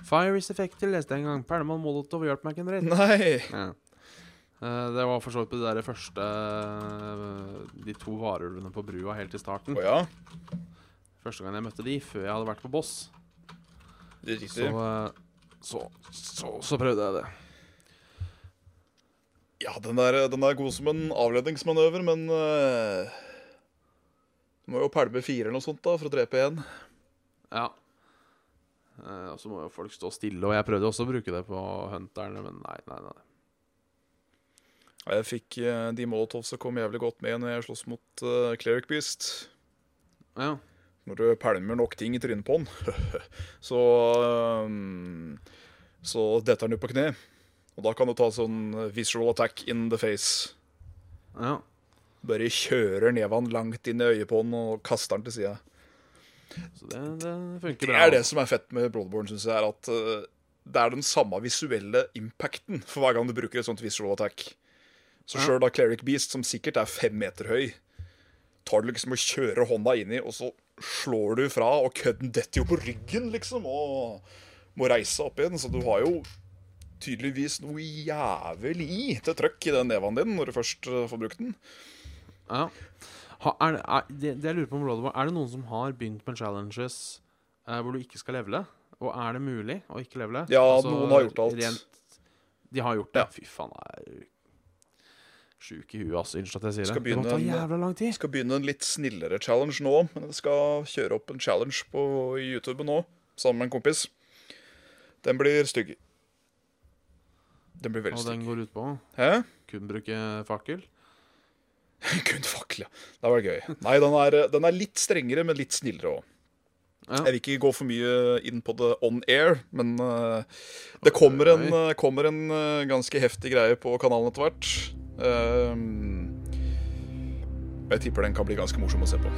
Fire 0.07 0.37
is 0.39 0.47
effective, 0.53 0.89
leste 0.93 1.15
jeg 1.15 1.23
en 1.23 1.31
gang. 1.31 1.43
Perlemann 1.47 1.81
Molotov 1.83 2.23
hjalp 2.23 2.45
meg 2.45 2.55
ikke 2.55 2.63
en 2.63 2.69
dritt. 2.71 2.87
Nei. 2.87 3.41
Ja. 3.51 3.67
Uh, 4.57 4.89
det 4.95 5.03
var 5.05 5.19
for 5.21 5.29
så 5.33 5.43
vidt 5.43 5.51
på 5.51 5.59
de 5.59 5.67
der 5.67 5.85
første 5.85 6.23
uh, 6.25 7.57
De 7.85 7.93
to 7.93 8.15
varulvene 8.17 8.71
på 8.73 8.81
brua 8.87 9.13
helt 9.19 9.35
i 9.37 9.41
starten. 9.41 9.77
Å 9.77 9.83
ja. 9.83 9.99
Første 11.21 11.45
gang 11.45 11.59
jeg 11.59 11.65
møtte 11.67 11.85
de, 11.85 11.97
før 12.01 12.23
jeg 12.23 12.33
hadde 12.33 12.49
vært 12.49 12.63
på 12.63 12.71
Boss. 12.73 12.93
Det 14.23 14.37
er 14.37 14.47
Så, 14.49 14.65
eh, 14.71 15.09
så, 15.61 15.81
så, 16.09 16.53
så 16.63 16.79
prøvde 16.79 17.03
jeg 17.03 17.17
det. 17.19 17.25
Ja, 19.67 19.73
den 19.83 19.99
er, 20.01 20.17
den 20.31 20.45
er 20.47 20.57
god 20.57 20.73
som 20.73 20.89
en 20.91 21.03
avledningsmanøver, 21.11 22.03
men 22.07 22.25
Du 24.63 24.73
må 24.73 24.81
jo 24.83 24.89
pælme 24.93 25.23
fire 25.25 25.47
eller 25.47 25.57
noe 25.57 25.65
sånt 25.65 25.83
da, 25.83 25.97
for 25.99 26.07
å 26.09 26.13
drepe 26.13 26.41
én. 26.47 26.61
Ja. 27.51 27.67
Eh, 29.03 29.29
og 29.33 29.39
så 29.41 29.51
må 29.51 29.61
jo 29.63 29.73
folk 29.73 29.93
stå 29.93 30.11
stille, 30.13 30.41
og 30.41 30.55
jeg 30.55 30.65
prøvde 30.67 30.89
også 30.89 31.05
å 31.05 31.11
bruke 31.11 31.33
det 31.33 31.43
på 31.47 31.63
hunterne, 31.93 32.43
men 32.45 32.61
nei, 32.63 32.77
nei, 32.89 33.01
nei. 33.05 33.17
Jeg 35.07 35.27
fikk 35.27 35.59
eh, 35.63 35.89
de 35.95 36.07
molotovs 36.09 36.51
som 36.51 36.61
kom 36.61 36.79
jævlig 36.81 36.99
godt 37.03 37.21
med 37.23 37.39
når 37.39 37.53
jeg 37.53 37.67
sloss 37.69 37.85
mot 37.87 38.25
uh, 38.25 38.51
Cleric 38.59 38.89
Beast. 38.89 39.29
Ja. 40.35 40.57
Når 41.07 41.21
du 41.21 41.27
pælmer 41.39 41.79
nok 41.79 41.95
ting 41.95 42.17
i 42.17 42.19
trynet 42.19 42.43
på 42.47 42.57
den, 42.59 42.67
så 43.69 43.79
um, 44.67 45.37
Så 46.03 46.41
detter 46.43 46.67
den 46.67 46.75
jo 46.75 46.81
på 46.83 46.91
kne. 46.91 47.13
Og 47.77 47.85
da 47.85 47.93
kan 47.95 48.09
du 48.09 48.15
ta 48.17 48.27
sånn 48.33 48.89
visual 48.91 49.31
attack 49.31 49.63
in 49.69 49.87
the 49.93 49.99
face. 50.01 50.53
ja. 51.39 51.59
Bare 52.27 52.49
kjører 52.51 53.13
neven 53.13 53.45
langt 53.53 53.87
inn 53.87 54.01
i 54.01 54.07
øyet 54.09 54.27
på 54.27 54.41
den 54.41 54.55
og 54.57 54.81
kaster 54.83 55.15
den 55.15 55.27
til 55.27 55.35
sida. 55.35 55.53
Så 56.77 56.89
det, 56.91 57.01
det 57.23 57.33
funker 57.63 57.91
Det 57.91 57.99
er 58.01 58.13
det 58.13 58.23
som 58.27 58.41
er 58.41 58.49
fett 58.49 58.67
med 58.75 58.89
Bloodborne, 58.93 59.29
syns 59.31 59.47
jeg, 59.47 59.55
er 59.57 59.67
at 59.67 59.91
uh, 59.91 60.27
det 60.67 60.83
er 60.83 60.93
den 60.93 61.05
samme 61.05 61.39
visuelle 61.43 62.05
impacten 62.17 62.81
for 62.85 63.03
hver 63.03 63.17
gang 63.17 63.27
du 63.29 63.35
bruker 63.37 63.61
et 63.61 63.67
sånt 63.67 63.83
visual 63.83 64.15
attack. 64.15 64.49
Så 65.27 65.41
sjøl 65.43 65.59
da 65.59 65.69
Cleric 65.73 66.05
Beast, 66.07 66.31
som 66.31 66.43
sikkert 66.47 66.79
er 66.79 66.87
fem 66.87 67.15
meter 67.19 67.49
høy, 67.51 67.69
tar 68.67 68.83
du 68.83 68.91
liksom 68.91 69.15
og 69.15 69.21
kjører 69.21 69.67
hånda 69.67 69.95
inni, 69.99 70.21
og 70.23 70.35
så 70.35 70.51
slår 70.83 71.39
du 71.39 71.45
fra, 71.51 71.67
og 71.83 71.95
kødden 71.97 72.31
detter 72.35 72.61
jo 72.61 72.67
på 72.69 72.79
ryggen, 72.79 73.31
liksom, 73.33 73.65
og 73.67 74.21
må 74.77 74.89
reise 74.91 75.25
opp 75.25 75.39
igjen. 75.41 75.57
Så 75.59 75.71
du 75.73 75.81
har 75.87 76.03
jo 76.05 76.21
tydeligvis 77.03 77.59
noe 77.63 77.83
jævlig 77.83 79.19
til 79.25 79.37
trøkk 79.37 79.69
i 79.69 79.75
den 79.75 79.91
neven 79.91 80.17
din 80.17 80.35
når 80.37 80.49
du 80.49 80.57
først 80.57 80.89
uh, 80.89 81.05
får 81.11 81.21
brukt 81.23 81.41
den. 81.41 81.53
Ja. 82.47 82.67
Ha, 83.43 83.53
er 83.61 83.77
er, 83.83 84.07
det, 84.09 84.37
det 84.41 84.49
jeg 84.49 84.57
lurer 84.57 84.69
på 84.71 84.79
om 84.79 84.85
Bloodborne, 84.85 85.13
er 85.13 85.29
det 85.29 85.35
noen 85.35 85.51
som 85.51 85.67
har 85.69 85.93
begynt 85.97 86.23
med 86.25 86.39
challenges 86.39 86.97
eh, 87.67 87.77
hvor 87.81 87.93
du 87.93 88.01
ikke 88.01 88.21
skal 88.21 88.39
levele? 88.39 88.63
Og 88.97 89.11
er 89.13 89.37
det 89.37 89.43
mulig 89.45 89.77
å 89.93 90.01
ikke 90.01 90.23
levele? 90.23 90.47
Ja, 90.49 90.63
noen 90.81 91.13
har 91.13 91.27
gjort 91.27 91.43
alt. 91.43 91.59
Rent, 91.59 92.01
de 92.73 92.83
har 92.83 92.97
gjort 92.97 93.13
det? 93.13 93.25
Ja. 93.27 93.33
Fy 93.35 93.45
faen, 93.45 93.75
jeg 93.77 94.15
er 94.15 94.25
sjuk 95.67 95.93
i 95.97 96.01
huet, 96.03 96.15
altså. 96.17 96.41
Unnskyld 96.41 96.61
at 96.61 96.67
jeg 96.69 96.75
sier 96.77 96.89
det. 96.89 97.03
Det 97.05 97.17
må 97.17 97.25
ta 97.25 97.37
jævla 97.41 97.79
lang 97.81 97.95
tid. 97.97 98.13
Skal 98.17 98.31
begynne 98.33 98.57
en 98.59 98.67
litt 98.67 98.85
snillere 98.85 99.39
challenge 99.43 99.81
nå, 99.85 99.93
men 100.13 100.27
jeg 100.29 100.39
skal 100.41 100.85
kjøre 100.89 101.17
opp 101.17 101.33
en 101.33 101.41
challenge 101.43 101.85
på 101.93 102.01
YouTube 102.41 102.85
nå, 102.87 103.01
sammen 103.37 103.63
med 103.63 103.69
en 103.69 103.77
kompis. 103.77 104.05
Den 105.25 105.39
blir 105.39 105.65
stygg. 105.69 105.95
Den 107.81 107.93
blir 107.93 108.05
veldig 108.05 108.21
stygg. 108.21 108.33
Og 108.33 108.37
den 108.37 108.45
går 108.47 108.65
ut 108.65 108.73
på 108.73 108.85
Hæ? 109.17 109.31
kun 109.69 109.89
bruke 109.89 110.19
fakkel. 110.47 110.85
Kun 112.29 112.45
fakler. 112.45 112.89
Det 113.17 113.31
var 113.33 113.45
gøy. 113.45 113.61
Nei, 113.85 113.99
den 114.03 114.17
er, 114.23 114.39
den 114.53 114.67
er 114.67 114.75
litt 114.75 115.01
strengere, 115.01 115.45
men 115.47 115.57
litt 115.59 115.75
snillere 115.77 116.17
òg. 116.17 116.25
Ja. 117.07 117.21
Jeg 117.21 117.27
vil 117.27 117.37
ikke 117.39 117.61
gå 117.63 117.69
for 117.71 117.87
mye 117.87 118.15
inn 118.49 118.59
på 118.65 118.75
det 118.75 118.89
on 119.05 119.21
air, 119.31 119.61
men 119.71 119.93
uh, 120.03 120.43
det 121.07 121.13
kommer 121.15 121.53
en, 121.53 121.63
uh, 121.71 121.93
kommer 121.95 122.27
en 122.27 122.41
uh, 122.51 122.83
ganske 122.89 123.21
heftig 123.23 123.53
greie 123.53 123.79
på 123.79 123.95
kanalen 124.01 124.27
etter 124.27 124.43
hvert. 124.43 124.73
Um, 125.15 126.35
jeg 127.87 128.03
tipper 128.09 128.27
den 128.27 128.35
kan 128.35 128.49
bli 128.49 128.59
ganske 128.59 128.83
morsom 128.83 129.07
å 129.07 129.09
se 129.09 129.21
på. 129.23 129.31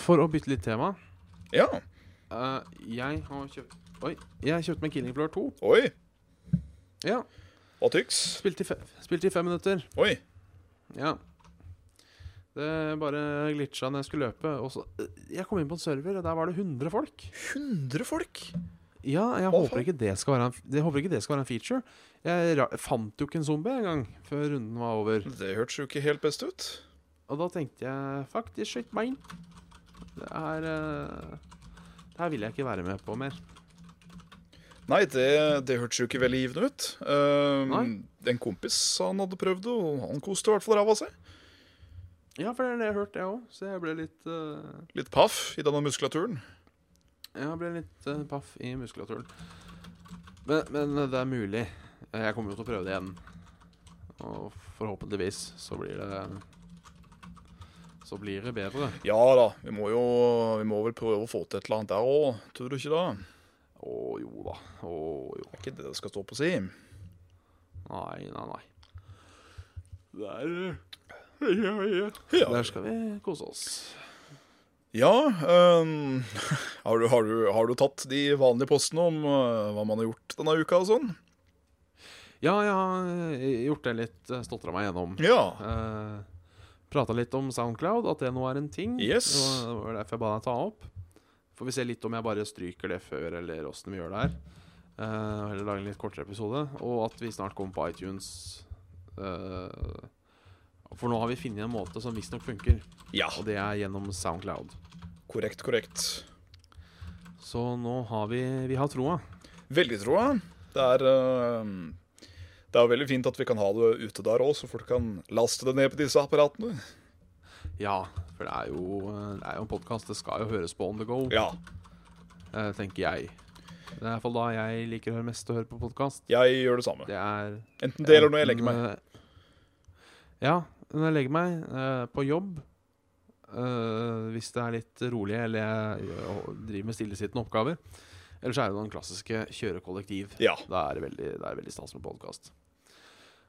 For 0.00 0.18
å 0.22 0.28
bytte 0.30 0.48
litt 0.52 0.62
tema 0.64 0.94
Ja. 1.54 1.66
eh, 2.30 2.60
Jeg 2.88 3.22
har 3.28 3.46
kjøpt 3.48 3.76
Oi, 4.04 4.14
jeg 4.44 4.64
kjøpte 4.66 4.82
meg 4.82 4.92
Killing 4.92 5.14
Floor 5.16 5.28
2. 5.32 5.42
Oi. 5.62 5.86
Ja, 7.04 7.22
Hva 7.80 7.88
tyks? 7.90 8.18
spilte 8.42 8.60
i, 8.60 8.66
fe 8.68 8.76
spilte 9.00 9.28
i 9.28 9.32
fem 9.32 9.46
minutter. 9.48 9.80
Oi. 9.96 10.18
Ja. 10.98 11.14
Det 12.56 12.68
bare 13.00 13.52
glitcha 13.54 13.88
når 13.92 14.00
jeg 14.02 14.08
skulle 14.10 14.28
løpe. 14.30 14.52
Og 14.64 14.70
så, 14.72 14.84
eh, 15.00 15.08
jeg 15.38 15.46
kom 15.48 15.58
inn 15.60 15.68
på 15.68 15.76
en 15.76 15.82
server, 15.82 16.16
og 16.20 16.24
der 16.24 16.34
var 16.36 16.46
det 16.48 16.56
100 16.56 16.90
folk. 16.92 17.24
100 17.54 18.04
folk? 18.08 18.42
Ja, 19.06 19.26
jeg 19.38 19.50
Hva 19.52 19.60
håper 19.60 19.76
faen? 19.76 19.84
ikke, 19.86 19.96
det 19.98 20.18
skal 20.18 20.34
være 20.34 20.46
en, 20.50 20.54
jeg 20.76 20.82
håper 20.82 20.98
ikke 21.02 21.10
det 21.12 21.22
skal 21.22 21.36
være 21.36 21.44
en 21.44 21.50
feature. 21.52 21.82
Jeg 22.24 22.56
ra 22.58 22.66
fant 22.76 23.16
jo 23.20 23.26
ikke 23.28 23.36
en 23.40 23.44
zombie 23.48 23.76
engang 23.80 24.06
før 24.28 24.48
runden 24.56 24.78
var 24.80 24.96
over. 25.00 25.20
Det 25.20 25.54
hørtes 25.56 25.78
jo 25.78 25.86
ikke 25.86 26.02
helt 26.02 26.20
best 26.20 26.42
ut. 26.42 26.68
Og 27.28 27.38
da 27.38 27.48
tenkte 27.48 27.84
jeg 27.86 28.26
faktisk 28.32 28.72
shit 28.72 28.92
mine. 28.92 29.16
Det 30.16 30.30
her 30.32 30.66
eh, 30.70 31.36
Det 32.12 32.22
her 32.22 32.32
vil 32.32 32.46
jeg 32.46 32.54
ikke 32.54 32.66
være 32.66 32.86
med 32.86 33.04
på 33.04 33.16
mer. 33.20 33.36
Nei, 34.86 35.02
det, 35.10 35.30
det 35.66 35.80
hørtes 35.82 35.98
jo 35.98 36.06
ikke 36.06 36.22
veldig 36.22 36.40
givende 36.44 36.68
ut. 36.70 36.84
Um. 37.02 37.96
En 38.26 38.38
kompis 38.42 38.76
han 39.02 39.18
hadde 39.22 39.38
prøvd 39.38 39.66
og 39.70 40.04
han 40.12 40.22
koste 40.22 40.50
i 40.50 40.54
hvert 40.54 40.64
fall 40.64 40.78
ræva 40.78 40.94
si. 40.98 41.08
Ja, 42.36 42.52
for 42.52 42.62
det 42.62 42.76
er 42.76 42.80
det 42.80 42.88
jeg 42.90 42.96
hørte, 42.98 43.00
hørt, 43.00 43.18
jeg 43.18 43.30
òg. 43.32 43.42
Så 43.50 43.66
jeg 43.66 43.82
ble 43.82 43.94
litt 44.02 44.28
uh... 44.28 44.84
Litt 44.98 45.10
paff 45.12 45.56
i 45.58 45.64
denne 45.66 45.80
muskulaturen. 45.82 46.38
Jeg 47.36 47.60
ble 47.60 47.70
litt 47.78 48.10
uh, 48.10 48.22
paff 48.28 48.54
i 48.62 48.74
muskulaturen. 48.78 49.26
Men, 50.46 50.68
men 50.70 51.00
det 51.10 51.18
er 51.18 51.30
mulig. 51.30 51.64
Jeg 52.12 52.36
kommer 52.36 52.52
jo 52.52 52.60
til 52.60 52.66
å 52.66 52.68
prøve 52.68 52.86
det 52.86 52.94
igjen. 52.94 53.10
Og 54.26 54.52
forhåpentligvis 54.78 55.40
så 55.60 55.78
blir 55.80 55.98
det 55.98 56.20
Så 58.06 58.18
blir 58.22 58.44
det 58.44 58.52
bedre. 58.54 58.92
Ja 59.06 59.18
da, 59.34 59.48
vi 59.64 59.72
må 59.74 59.88
jo 59.90 60.02
vi 60.60 60.66
må 60.70 60.78
vel 60.86 60.94
prøve 60.94 61.24
å 61.24 61.30
få 61.30 61.42
til 61.50 61.58
et 61.58 61.66
eller 61.66 61.80
annet 61.80 61.90
der 61.90 62.06
òg, 62.06 62.38
tror 62.54 62.70
du 62.70 62.76
ikke 62.78 62.92
det? 62.94 63.26
Å 63.82 63.96
jo 64.22 64.44
da. 64.46 64.54
Å 64.86 64.92
jo. 65.40 65.46
Det 65.50 65.56
er 65.56 65.62
ikke 65.64 65.74
det 65.80 65.86
det 65.88 65.96
skal 65.98 66.12
stå 66.14 66.22
på 66.26 66.38
si. 66.38 66.52
Nei, 67.90 68.18
nei, 68.30 68.46
nei. 68.52 68.62
Der 70.16 70.54
ja, 71.42 71.74
ja. 71.84 72.06
Ja. 72.32 72.46
Der 72.54 72.64
skal 72.64 72.86
vi 72.86 72.94
kose 73.26 73.50
oss. 73.50 73.64
Ja 74.96 75.10
um, 75.28 76.22
har, 76.86 76.96
du, 77.02 77.08
har, 77.12 77.26
du, 77.26 77.50
har 77.52 77.66
du 77.68 77.74
tatt 77.76 78.06
de 78.08 78.22
vanlige 78.40 78.70
postene 78.70 79.02
om 79.10 79.18
uh, 79.26 79.74
hva 79.76 79.82
man 79.84 80.00
har 80.00 80.06
gjort 80.08 80.36
denne 80.38 80.54
uka 80.62 80.78
og 80.80 80.86
sånn? 80.88 81.10
Ja, 82.40 82.54
jeg 82.64 82.72
har 82.72 83.10
eh, 83.34 83.60
gjort 83.66 83.84
det 83.84 83.92
litt. 83.98 84.18
eh, 84.30 84.42
Stotra 84.46 84.72
meg 84.72 84.86
gjennom. 84.86 85.14
Ja. 85.24 85.42
Uh, 85.60 86.35
Prata 86.90 87.12
litt 87.16 87.34
om 87.34 87.48
Soundcloud, 87.50 88.06
at 88.10 88.18
det 88.22 88.30
nå 88.34 88.44
er 88.50 88.56
en 88.60 88.68
ting. 88.68 88.98
Yes. 89.02 89.32
Det 89.66 89.74
var- 89.74 89.94
derfor 89.98 90.16
jeg 90.16 90.20
ba 90.20 90.34
deg 90.36 90.44
ta 90.44 90.54
opp. 90.66 90.84
Får 91.56 91.66
vi 91.66 91.72
se 91.72 91.84
litt 91.84 92.04
om 92.04 92.12
jeg 92.12 92.22
bare 92.22 92.44
stryker 92.44 92.88
det 92.88 93.00
før, 93.02 93.38
eller 93.38 93.64
åssen 93.66 93.90
vi 93.92 93.98
gjør 93.98 94.10
det 94.12 94.20
her. 94.22 94.36
Uh, 94.98 95.50
eller 95.52 95.64
lage 95.64 95.78
en 95.82 95.84
litt 95.88 95.98
kortere 95.98 96.24
episode. 96.24 96.68
Og 96.80 97.04
at 97.10 97.18
vi 97.20 97.28
snart 97.32 97.54
kommer 97.54 97.72
på 97.74 97.88
iTunes. 97.90 98.62
Uh, 99.18 99.68
for 100.94 101.08
nå 101.10 101.18
har 101.18 101.28
vi 101.28 101.36
funnet 101.36 101.64
en 101.64 101.72
måte 101.72 102.00
som 102.00 102.14
visstnok 102.14 102.42
funker, 102.46 102.80
Ja, 103.12 103.26
og 103.38 103.44
det 103.46 103.56
er 103.56 103.74
gjennom 103.82 104.06
Soundcloud. 104.12 104.70
korrekt, 105.28 105.62
korrekt. 105.62 106.24
Så 107.40 107.76
nå 107.78 108.06
har 108.06 108.26
vi 108.28 108.66
Vi 108.68 108.74
har 108.76 108.88
troa. 108.88 109.20
Veldig, 109.70 109.98
troa. 110.04 110.40
Det 110.72 110.82
er 110.82 111.02
uh, 111.02 111.64
Det 112.72 112.80
er 112.82 112.90
veldig 112.90 113.06
fint 113.08 113.26
at 113.30 113.38
vi 113.38 113.46
kan 113.48 113.58
ha 113.60 113.68
det 113.76 113.90
ute 114.10 114.24
der 114.26 114.42
òg, 114.44 114.52
så 114.58 114.68
folk 114.68 114.86
kan 114.90 115.22
laste 115.34 115.64
det 115.68 115.76
ned 115.78 115.90
på 115.92 116.00
disse 116.00 116.20
apparatene. 116.20 116.74
Ja, 117.80 118.02
for 118.36 118.44
det 118.48 118.52
er 118.52 118.70
jo, 118.72 119.10
det 119.40 119.46
er 119.48 119.56
jo 119.58 119.64
en 119.64 119.70
podkast. 119.70 120.08
Det 120.10 120.16
skal 120.18 120.44
jo 120.44 120.50
høres 120.50 120.74
på 120.76 120.88
on 120.90 120.98
the 121.00 121.06
go, 121.08 121.22
Ja. 121.32 121.50
eh, 122.52 122.72
tenker 122.76 123.02
jeg. 123.06 123.30
Det 123.96 124.02
er 124.02 124.10
iallfall 124.16 124.34
da 124.34 124.46
jeg 124.52 124.88
liker 124.90 125.12
å 125.12 125.16
høre 125.20 125.28
mest 125.30 125.48
å 125.50 125.54
høre 125.56 125.68
på 125.70 125.78
podkast. 125.80 126.22
Jeg 126.28 126.56
gjør 126.64 126.76
det 126.82 126.84
samme. 126.84 127.06
Det 127.08 127.16
er 127.16 127.60
Enten 127.86 128.04
det 128.04 128.16
eller 128.18 128.28
når 128.34 128.38
jeg 128.42 128.48
legger 128.52 128.64
meg. 128.64 128.84
Eh, 128.90 128.96
Ja, 130.42 130.56
når 130.92 131.04
jeg 131.06 131.14
legger 131.16 131.32
meg 131.32 131.62
eh, 131.64 132.06
på 132.12 132.24
jobb 132.26 132.58
Hvis 134.34 134.50
det 134.52 134.60
er 134.62 134.72
litt 134.74 135.00
rolig 135.12 135.36
eller 135.38 135.62
jeg 135.62 136.08
driver 136.66 136.84
med 136.90 136.94
stillesittende 136.98 137.44
oppgaver. 137.46 137.78
Eller 138.40 138.56
så 138.56 138.64
er 138.64 138.72
det 138.72 138.78
den 138.78 138.92
klassiske 138.92 139.42
kjøre 139.56 139.82
kollektiv. 139.84 140.34
Ja. 140.42 140.54
Da 140.70 140.88
er 140.88 140.98
det 140.98 141.04
veldig, 141.06 141.28
det 141.40 141.50
er 141.50 141.60
veldig 141.60 141.74
stas 141.74 141.94
med 141.96 142.04
podkast. 142.04 142.52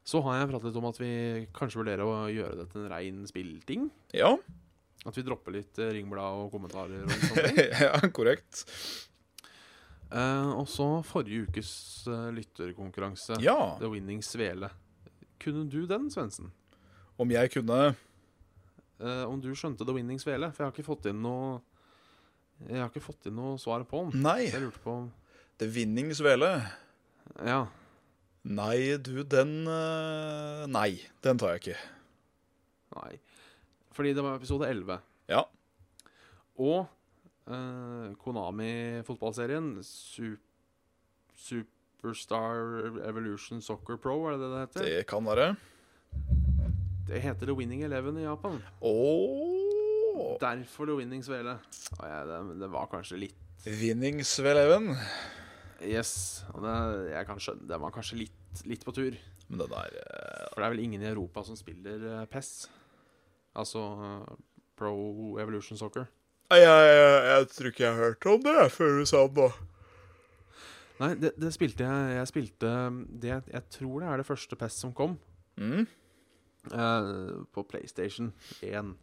Så 0.07 0.21
har 0.23 0.39
jeg 0.39 0.49
pratet 0.51 0.69
litt 0.69 0.79
om 0.79 0.88
at 0.88 1.01
vi 1.01 1.11
kanskje 1.55 1.81
vurderer 1.81 2.07
å 2.07 2.29
gjøre 2.31 2.61
det 2.61 2.69
til 2.71 2.85
en 2.85 2.91
rein 2.93 3.25
spillting. 3.27 3.89
Ja, 4.15 4.38
At 5.07 5.15
vi 5.15 5.23
dropper 5.23 5.53
litt 5.53 5.77
eh, 5.79 5.91
ringblad 5.95 6.41
og 6.41 6.51
kommentarer 6.51 7.03
og 7.05 7.11
sånne 7.29 7.67
ja 7.85 7.99
korrekt. 8.15 8.63
Uh, 10.07 10.55
og 10.61 10.69
så 10.71 10.85
forrige 11.03 11.49
ukes 11.49 11.69
uh, 12.07 12.29
lytterkonkurranse. 12.31 13.41
Ja, 13.43 13.75
The 13.81 13.91
Winning 13.91 14.23
Svele. 14.23 14.71
Kunne 15.43 15.67
du 15.67 15.83
den, 15.88 16.07
Svendsen? 16.11 16.53
om 17.17 17.33
jeg 17.33 17.51
kunne 17.53 17.79
uh, 19.01 19.25
om 19.25 19.41
du 19.41 19.49
skjønte 19.57 19.85
The 19.85 19.95
Winning 19.95 20.21
Svele? 20.21 20.51
For 20.53 20.63
jeg 20.63 20.69
har 20.69 20.75
ikke 20.75 20.88
fått 20.88 21.09
inn 21.09 21.23
noe 21.25 21.57
Jeg 22.66 22.82
har 22.82 22.89
ikke 22.89 23.03
fått 23.05 23.28
inn 23.30 23.38
noe 23.38 23.58
svar 23.62 23.86
på 23.88 24.08
den. 24.08 24.22
Nei. 24.26 24.47
Så 24.49 24.58
jeg 24.58 24.66
lurte 24.66 24.82
på 24.84 24.95
om 25.03 25.08
The 25.62 25.70
Winning 25.74 26.10
Svele. 26.18 26.49
Ja. 27.45 27.60
Nei, 28.47 28.95
du, 29.03 29.22
den 29.28 29.68
eh, 29.68 30.66
Nei, 30.72 30.89
den 31.26 31.39
tar 31.41 31.55
jeg 31.55 31.64
ikke. 31.64 31.80
Nei. 32.97 33.14
Fordi 33.97 34.14
det 34.18 34.26
var 34.26 34.38
episode 34.39 34.70
11. 34.70 34.99
Ja. 35.30 35.43
Og 36.58 36.86
eh, 37.45 38.12
Konami-fotballserien 38.24 39.76
Super, 39.86 40.41
Superstar 41.38 42.91
Evolution 43.10 43.62
Soccer 43.62 43.97
Pro, 44.01 44.20
er 44.32 44.38
det 44.38 44.41
det 44.41 44.51
det 44.53 44.62
heter? 44.66 44.88
Det 44.88 45.08
kan 45.10 45.26
være. 45.26 45.51
Det 47.08 47.22
heter 47.24 47.49
The 47.49 47.55
Winning 47.58 47.84
Eleven 47.88 48.18
i 48.18 48.26
Japan. 48.26 48.60
Ååå 50.18 50.38
Derfor 50.41 50.89
The 50.89 50.97
Winning 50.97 51.24
Svele. 51.26 51.57
Oh, 51.99 52.05
ja, 52.07 52.24
det, 52.26 52.39
det 52.61 52.70
var 52.74 52.89
kanskje 52.91 53.20
litt 53.28 53.43
Winning 53.65 54.24
Sveleven. 54.26 54.95
Yes. 55.84 56.43
Og 56.53 56.63
det, 56.63 56.76
jeg 57.11 57.28
kan 57.28 57.41
skjønne 57.41 57.68
Det 57.70 57.80
var 57.82 57.93
kanskje 57.93 58.20
litt, 58.24 58.61
litt 58.70 58.86
på 58.86 58.93
tur. 58.95 59.18
Men 59.47 59.61
det 59.61 59.70
der 59.72 59.95
uh... 59.97 60.43
For 60.53 60.61
det 60.61 60.68
er 60.68 60.76
vel 60.76 60.84
ingen 60.84 61.03
i 61.03 61.09
Europa 61.09 61.43
som 61.47 61.57
spiller 61.59 62.03
uh, 62.03 62.26
PES. 62.32 62.51
Altså 63.57 63.84
uh, 63.99 64.38
Pro 64.78 64.93
Evolution 65.41 65.78
Soccer. 65.78 66.07
jeg, 66.51 66.61
jeg, 66.61 66.97
jeg, 66.97 67.24
jeg 67.32 67.47
tror 67.53 67.72
ikke 67.72 67.84
jeg 67.84 67.95
hørte 67.95 68.30
om 68.30 68.45
det 68.45 68.72
før 68.72 68.99
du 68.99 69.05
sa 69.09 69.24
det 69.28 69.43
nå. 69.43 69.49
Nei, 70.97 71.11
det, 71.22 71.36
det 71.38 71.51
spilte 71.53 71.86
jeg 71.86 72.13
Jeg 72.15 72.28
spilte 72.32 72.70
det 73.22 73.30
Jeg 73.30 73.63
tror 73.70 73.99
det 74.01 74.07
er 74.09 74.18
det 74.18 74.26
første 74.26 74.55
PES 74.55 74.80
som 74.82 74.93
kom. 74.93 75.18
Mm. 75.57 75.88
Uh, 76.72 77.45
på 77.53 77.63
PlayStation 77.63 78.34
1. 78.61 78.95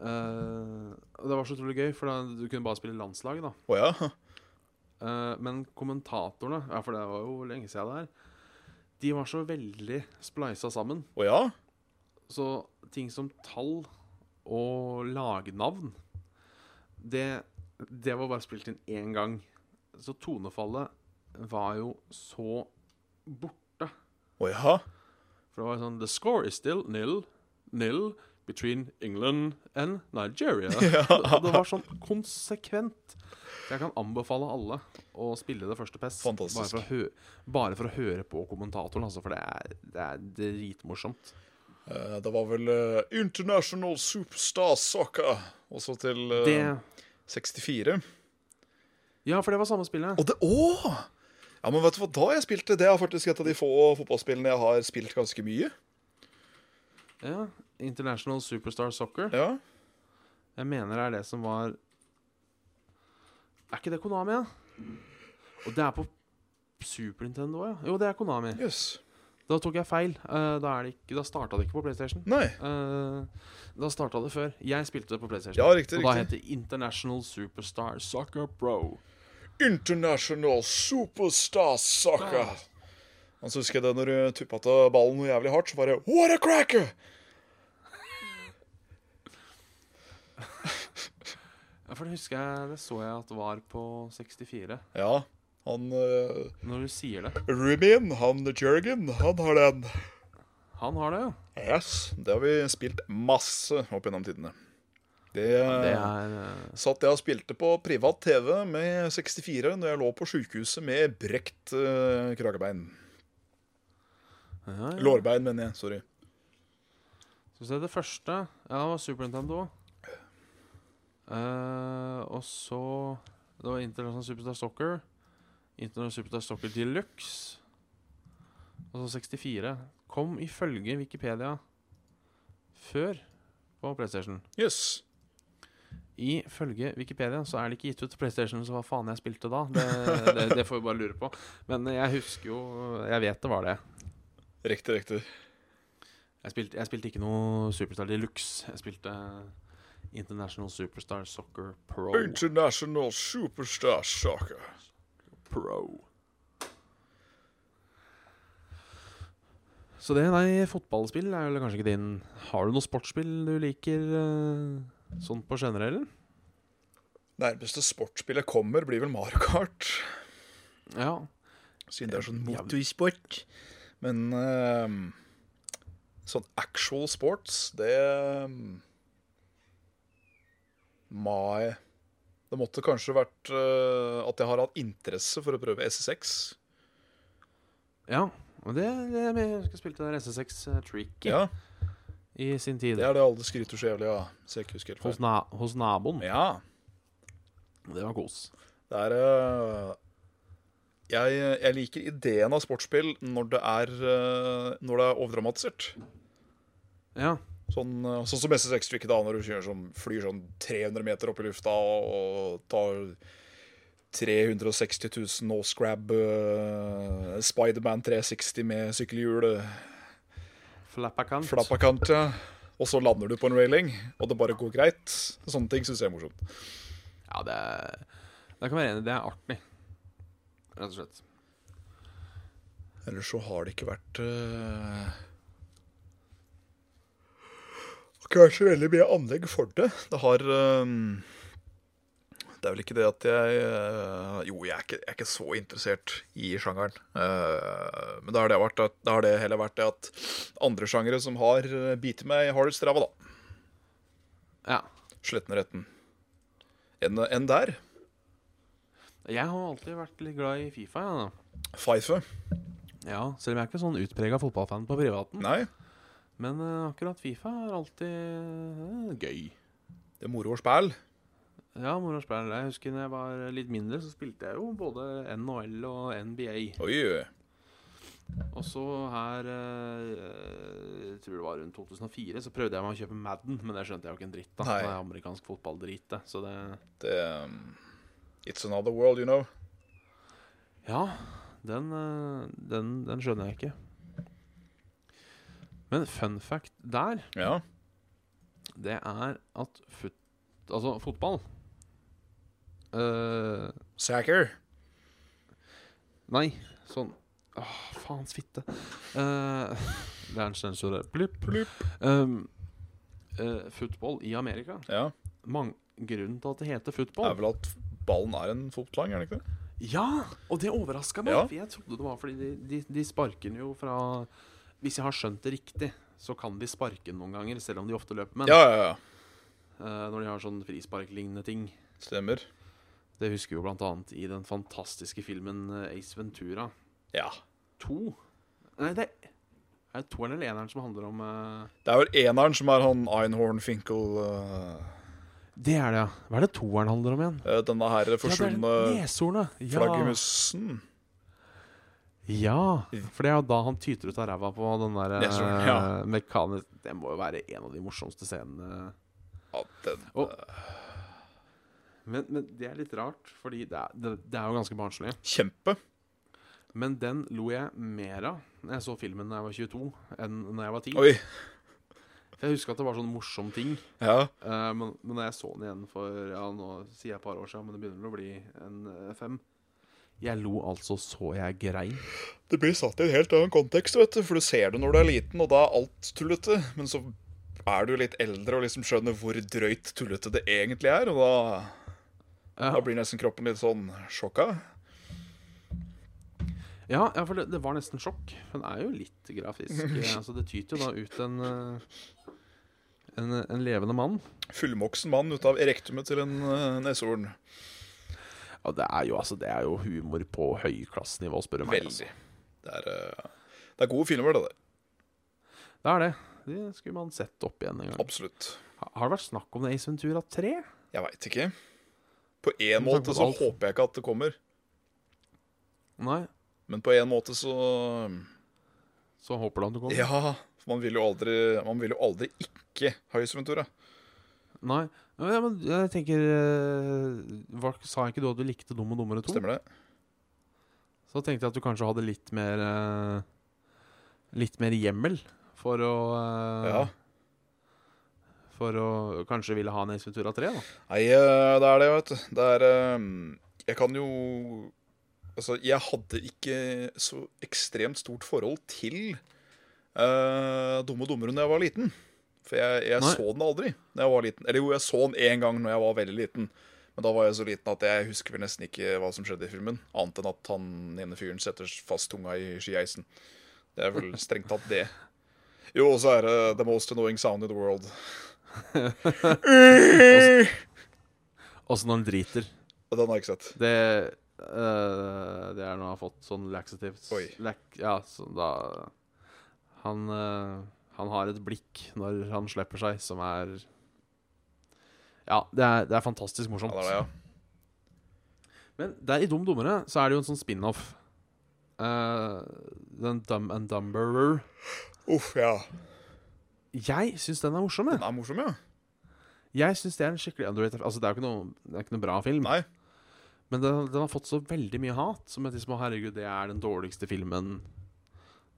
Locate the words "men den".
366.74-367.20, 513.52-513.82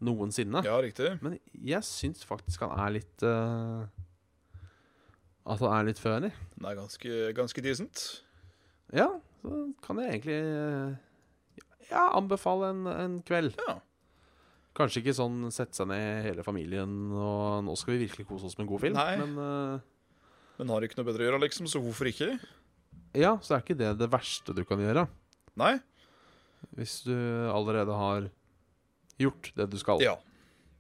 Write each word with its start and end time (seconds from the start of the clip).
noensinne. 0.05 0.63
Ja, 0.67 0.79
riktig. 0.83 1.13
Men 1.25 1.39
jeg 1.55 1.85
syns 1.87 2.25
faktisk 2.27 2.65
han 2.67 2.75
er 2.79 2.97
litt 2.97 3.25
uh, 3.27 3.85
At 5.45 5.61
han 5.63 5.73
er 5.77 5.89
litt 5.91 6.01
funny. 6.03 6.31
Han 6.59 6.69
er 6.71 6.79
ganske, 6.79 7.19
ganske 7.37 7.65
decent. 7.65 8.05
Ja, 8.95 9.11
så 9.43 9.65
kan 9.85 9.99
jeg 10.01 10.11
egentlig 10.13 10.37
eh, 10.39 10.95
Ja, 11.91 12.07
anbefale 12.17 12.71
en, 12.75 12.87
en 12.91 13.17
kveld. 13.27 13.57
Ja. 13.69 13.79
Kanskje 14.75 15.03
ikke 15.05 15.15
sånn 15.17 15.49
sette 15.55 15.79
seg 15.79 15.89
ned 15.91 16.25
hele 16.27 16.45
familien 16.47 16.95
og 17.15 17.63
nå 17.67 17.75
skal 17.79 17.95
vi 17.95 18.07
virkelig 18.07 18.27
kose 18.27 18.49
oss 18.49 18.57
med 18.59 18.67
en 18.67 18.71
god 18.73 18.83
film. 18.83 18.99
Nei. 18.99 19.17
Men 19.21 19.35
uh, 19.39 19.91
Men 20.59 20.73
har 20.75 20.87
ikke 20.87 20.99
noe 20.99 21.09
bedre 21.09 21.25
å 21.25 21.29
gjøre, 21.29 21.43
liksom, 21.47 21.69
så 21.71 21.83
hvorfor 21.83 22.11
ikke? 22.11 22.35
ja, 23.15 23.37
så 23.43 23.55
er 23.55 23.63
ikke 23.63 23.77
det 23.79 23.93
det 24.01 24.09
verste 24.11 24.55
du 24.57 24.65
kan 24.67 24.81
gjøre. 24.83 25.05
Nei? 25.61 25.77
Hvis 26.75 27.03
du 27.07 27.15
allerede 27.53 27.95
har 27.95 28.27
gjort 29.21 29.53
det 29.57 29.69
du 29.73 29.79
skal. 29.79 30.03
Ja. 30.03 30.17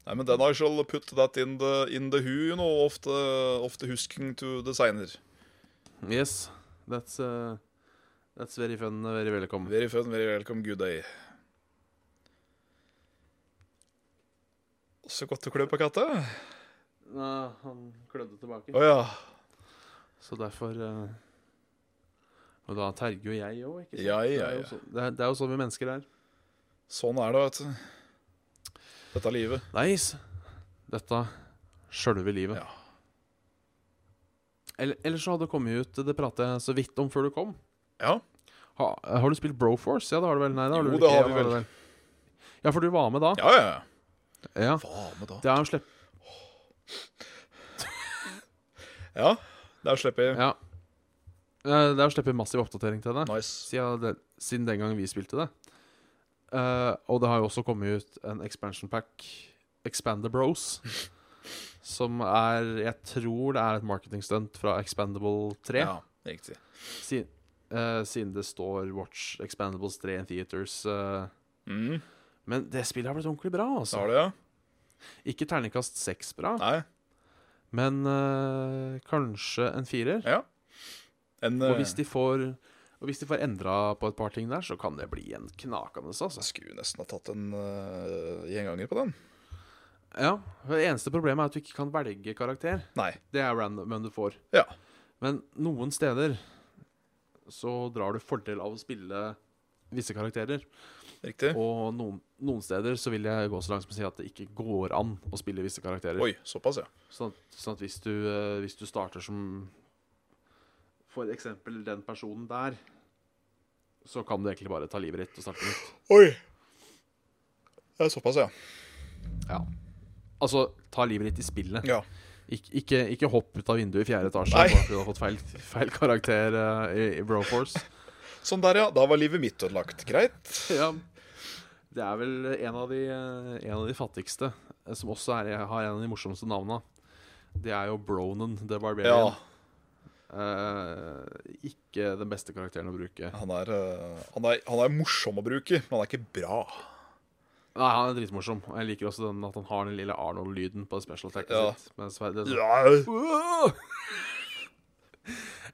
Nei, 0.05 0.14
men 0.20 0.26
then 0.28 0.43
I 0.45 0.53
shall 0.53 0.85
put 0.85 1.07
that 1.16 1.37
in 1.41 1.59
the, 1.59 1.87
in 1.91 2.11
the 2.11 2.20
who, 2.20 2.51
you 2.51 2.57
know, 2.57 2.85
of 2.85 3.01
the, 3.01 3.20
of 3.64 3.78
the 3.78 3.87
husking 3.89 4.35
to 4.37 4.61
designer. 4.62 5.07
Yes, 6.09 6.51
that's 6.87 7.18
uh, 7.18 7.57
That's 8.37 8.57
very 8.57 8.76
fun, 8.76 9.01
very 9.05 9.30
welcome. 9.30 9.68
Very 9.68 9.87
fun, 9.89 10.11
very 10.11 10.26
welcome, 10.26 10.61
good 10.62 10.78
day. 10.78 11.05
Så 15.07 15.28
godt 15.30 15.47
å 15.47 15.53
klø 15.55 15.68
på 15.70 15.78
katta. 15.78 16.03
Nei, 17.14 17.37
han 17.62 17.85
klødde 18.11 18.41
tilbake. 18.41 18.74
Å 18.74 18.82
ja. 18.82 19.05
Så 20.18 20.35
derfor 20.41 20.74
uh, 20.74 21.07
Og 22.66 22.78
da 22.80 22.89
terger 22.97 23.28
jo 23.28 23.37
jeg 23.37 23.62
òg, 23.68 23.85
ikke 23.85 23.99
sant? 24.01 24.07
Ja, 24.09 24.18
ja, 24.26 24.51
ja. 24.57 24.78
er, 25.05 25.14
det 25.14 25.22
er 25.22 25.30
jo 25.30 25.39
sånn 25.39 25.53
vi 25.53 25.61
mennesker 25.61 25.95
er. 25.95 26.07
Sånn 26.91 27.20
er 27.22 27.37
det, 27.37 27.43
vet 27.45 27.61
du. 27.61 27.85
Dette 29.14 29.28
er 29.30 29.34
livet. 29.36 29.62
Nice. 29.76 30.18
Dette 30.90 31.20
sjølve 31.94 32.32
livet. 32.34 32.58
Ja. 32.58 32.66
Eller, 34.82 34.98
ellers 35.06 35.22
så 35.22 35.30
hadde 35.36 35.46
det 35.46 35.52
kommet 35.52 35.84
ut 35.86 36.00
Det 36.02 36.16
pratet 36.18 36.42
jeg 36.48 36.62
så 36.64 36.72
vidt 36.74 36.98
om 36.98 37.06
før 37.12 37.28
du 37.28 37.30
kom. 37.34 37.52
Ja. 38.02 38.16
Ha, 38.80 38.88
har 39.22 39.30
du 39.30 39.36
spilt 39.38 39.54
Broforce? 39.58 40.10
Ja, 40.10 40.18
det 40.18 40.26
har 40.26 40.34
du 40.34 40.42
vel? 40.42 40.54
Nei, 40.56 40.64
det 40.66 40.74
har 40.74 40.82
Jo, 40.82 40.90
du 40.90 40.96
det 40.96 40.98
ikke. 40.98 41.14
har 41.14 41.28
vi 41.28 41.34
Ja, 41.36 41.42
vel. 41.52 41.66
Ja, 42.64 42.70
for 42.74 42.80
du 42.82 42.88
var 42.90 43.10
med 43.14 43.22
da. 43.22 43.34
Ja, 43.38 43.52
ja, 43.54 43.64
ja. 43.68 43.80
Ja. 44.60 44.74
Hva 44.82 45.04
med 45.20 45.28
da? 45.30 45.38
Det 45.44 45.50
er 45.52 45.62
jo 45.62 45.68
slipp... 45.70 45.86
Ja, 49.14 49.36
der 49.86 49.94
slipper 50.00 50.24
jeg. 50.26 50.34
Ja. 50.42 50.48
Eh, 51.64 51.92
Det 51.94 52.02
er 52.02 52.08
å 52.08 52.12
slippe 52.12 52.32
massiv 52.34 52.64
oppdatering 52.64 52.98
til 53.04 53.14
det. 53.14 53.28
Nice. 53.30 53.68
siden, 53.70 54.00
det, 54.02 54.16
siden 54.42 54.66
den 54.66 54.80
gangen 54.82 54.98
vi 54.98 55.06
spilte 55.06 55.38
det. 55.38 55.46
Eh, 56.55 56.92
og 57.11 57.20
det 57.22 57.28
har 57.30 57.40
jo 57.42 57.48
også 57.48 57.64
kommet 57.66 57.98
ut 58.05 58.18
en 58.30 58.40
expansion 58.46 58.90
pack, 58.92 59.24
Expander 59.84 60.30
Bros, 60.32 60.78
som 61.94 62.20
er 62.24 62.68
Jeg 62.86 62.94
tror 63.11 63.57
det 63.57 63.61
er 63.62 63.80
et 63.80 63.86
marketing-stunt 63.90 64.57
fra 64.61 64.78
Expandable 64.80 65.55
3. 65.66 65.82
Ja, 65.82 65.96
riktig. 66.24 66.55
Siden, 67.05 67.28
uh, 67.74 68.00
siden 68.07 68.32
det 68.36 68.46
står 68.48 68.92
Watch 68.96 69.40
Expandables 69.44 69.98
3 70.00 70.20
in 70.22 70.26
Theaters. 70.30 70.84
Uh, 70.86 71.26
Mm, 71.66 71.96
men 72.44 72.66
det 72.68 72.82
spillet 72.84 73.09
har 73.09 73.14
blitt 73.16 73.24
ordentlig 73.24 73.52
bra. 73.55 73.64
altså 73.80 74.02
har 74.02 74.11
det, 74.11 74.16
ja. 74.18 74.24
Ikke 75.32 75.46
terningkast 75.48 75.96
seks 75.96 76.34
bra, 76.36 76.50
Nei. 76.61 76.82
men 77.72 78.02
eh, 78.05 78.98
kanskje 79.09 79.70
en 79.72 79.88
firer. 79.88 80.20
Ja. 80.28 80.42
En 81.40 81.57
Og 81.62 81.78
hvis 81.80 81.94
de 81.96 82.05
får 82.05 82.44
Og 83.05 83.11
hvis 83.11 83.20
de 83.20 83.26
får 83.28 83.42
endra 83.44 83.92
på 84.00 84.09
et 84.09 84.16
par 84.16 84.32
ting 84.32 84.48
der, 84.48 84.64
så 84.64 84.78
kan 84.80 84.96
det 84.96 85.11
bli 85.12 85.26
en 85.36 85.44
knakende, 85.61 86.14
altså. 86.14 86.30
Jeg 86.40 86.48
skulle 86.48 86.76
nesten 86.78 87.02
ha 87.02 87.05
tatt 87.11 87.28
en 87.34 87.50
uh, 87.52 88.46
gjenganger 88.48 88.88
på 88.88 88.96
den. 89.02 89.12
Ja, 90.16 90.38
Det 90.64 90.78
eneste 90.86 91.12
problemet 91.12 91.42
er 91.42 91.50
at 91.50 91.57
du 91.59 91.61
ikke 91.61 91.76
kan 91.82 91.92
velge 91.92 92.32
karakter. 92.38 92.80
Nei. 92.96 93.11
Det 93.34 93.42
er 93.44 93.52
random, 93.59 93.90
men 93.92 94.07
du 94.07 94.09
får. 94.14 94.38
Ja. 94.57 94.64
Men 95.20 95.42
noen 95.52 95.92
steder 95.92 96.38
så 97.52 97.90
drar 97.92 98.16
du 98.16 98.24
fordel 98.24 98.62
av 98.64 98.72
å 98.72 98.80
spille 98.80 99.34
visse 99.92 100.16
karakterer. 100.16 100.64
Riktig. 101.24 101.52
Og 101.61 101.92
noen, 101.96 102.18
noen 102.40 102.64
steder 102.64 102.96
så 103.00 103.12
vil 103.12 103.28
jeg 103.28 103.52
gå 103.52 103.61
så 103.61 103.74
langt 103.74 103.84
som 103.84 103.92
å 103.92 103.98
si 103.98 104.09
at 104.09 104.16
det 104.22 104.30
ikke 104.30 104.48
går 104.57 104.96
an 104.96 105.14
å 105.28 105.40
spille 105.40 105.64
visse 105.64 105.84
karakterer. 105.84 106.24
Oi, 106.24 106.32
såpass, 106.46 106.80
ja. 106.80 106.88
Sånn, 107.12 107.36
sånn 107.52 107.76
at 107.76 107.84
hvis 107.84 108.00
du, 108.05 108.12
eh, 108.12 108.59
hvis 108.64 108.80
du 108.80 108.86
starter 108.88 109.24
som 109.24 109.68
For 111.14 111.30
eksempel 111.30 111.84
den 111.86 112.00
personen 112.02 112.48
der, 112.50 112.74
så 114.05 114.22
kan 114.26 114.42
du 114.42 114.50
egentlig 114.50 114.72
bare 114.72 114.88
ta 114.90 115.00
livet 115.02 115.24
ditt 115.24 115.40
og 115.40 115.46
starte 115.46 115.64
nytt. 115.64 115.86
Oi. 116.14 116.26
Det 117.94 118.07
er 118.07 118.12
såpass, 118.12 118.36
ja. 118.42 118.48
Ja. 119.48 119.62
Altså, 120.42 120.66
ta 120.92 121.07
livet 121.09 121.30
ditt 121.32 121.44
i 121.44 121.48
spillet. 121.48 121.88
ja. 121.88 122.02
Ik 122.52 122.66
ikke, 122.76 122.98
ikke 123.14 123.28
hopp 123.32 123.57
ut 123.57 123.70
av 123.72 123.78
vinduet 123.80 124.05
i 124.05 124.11
fjerde 124.11 124.28
etasje 124.28 124.52
bare 124.52 124.68
fordi 124.68 124.92
du 124.92 124.98
har 124.98 125.07
fått 125.09 125.20
feil, 125.22 125.38
feil 125.64 125.88
karakter 125.94 126.52
uh, 126.52 126.90
i, 126.92 127.07
i 127.16 127.22
Broforce. 127.24 127.80
Sånn 128.44 128.61
der, 128.61 128.82
ja. 128.82 128.90
Da 128.92 129.07
var 129.09 129.16
livet 129.16 129.40
mitt 129.40 129.64
ødelagt. 129.64 130.05
Greit. 130.09 130.36
Ja. 130.80 130.92
Det 131.94 132.02
er 132.02 132.16
vel 132.18 132.48
en 132.52 132.76
av 132.76 132.90
de, 132.90 133.00
eh, 133.07 133.50
en 133.68 133.76
av 133.76 133.84
de 133.86 133.94
fattigste, 133.94 134.48
eh, 134.82 134.94
som 134.98 135.12
også 135.14 135.36
er, 135.38 135.61
har 135.70 135.84
en 135.84 135.92
av 135.94 136.00
de 136.02 136.09
morsomste 136.11 136.48
navna. 136.50 136.80
Det 137.55 137.70
er 137.70 137.86
jo 137.86 138.00
Bronan 138.02 138.57
the 138.59 138.80
Barbarian. 138.82 139.30
Ja. 139.30 139.53
Eh, 140.35 141.24
ikke 141.70 142.09
den 142.18 142.28
beste 142.32 142.53
karakteren 142.57 142.89
å 142.91 142.95
bruke. 142.97 143.28
Han 143.39 143.51
er, 143.55 143.68
eh, 143.70 144.22
han, 144.35 144.45
er, 144.51 144.61
han 144.66 144.80
er 144.82 144.89
morsom 144.97 145.39
å 145.39 145.45
bruke, 145.47 145.78
men 145.85 145.93
han 145.95 146.03
er 146.03 146.11
ikke 146.11 146.26
bra. 146.41 146.64
Nei, 147.74 147.91
Han 147.91 148.11
er 148.11 148.18
dritmorsom. 148.20 148.61
Og 148.70 148.76
jeg 148.78 148.87
liker 148.93 149.07
også 149.11 149.28
den 149.28 149.45
at 149.47 149.55
han 149.59 149.64
har 149.70 149.85
den 149.89 149.97
lille 149.99 150.14
Arnold-lyden 150.14 150.87
på 150.91 151.01
special 151.03 151.30
attacket 151.30 151.55
Ja. 151.57 151.72
sitt. 151.74 151.93
Med 151.99 152.12
sverdet. 152.14 152.47
Så- 152.47 152.55
Ja. 152.59 153.72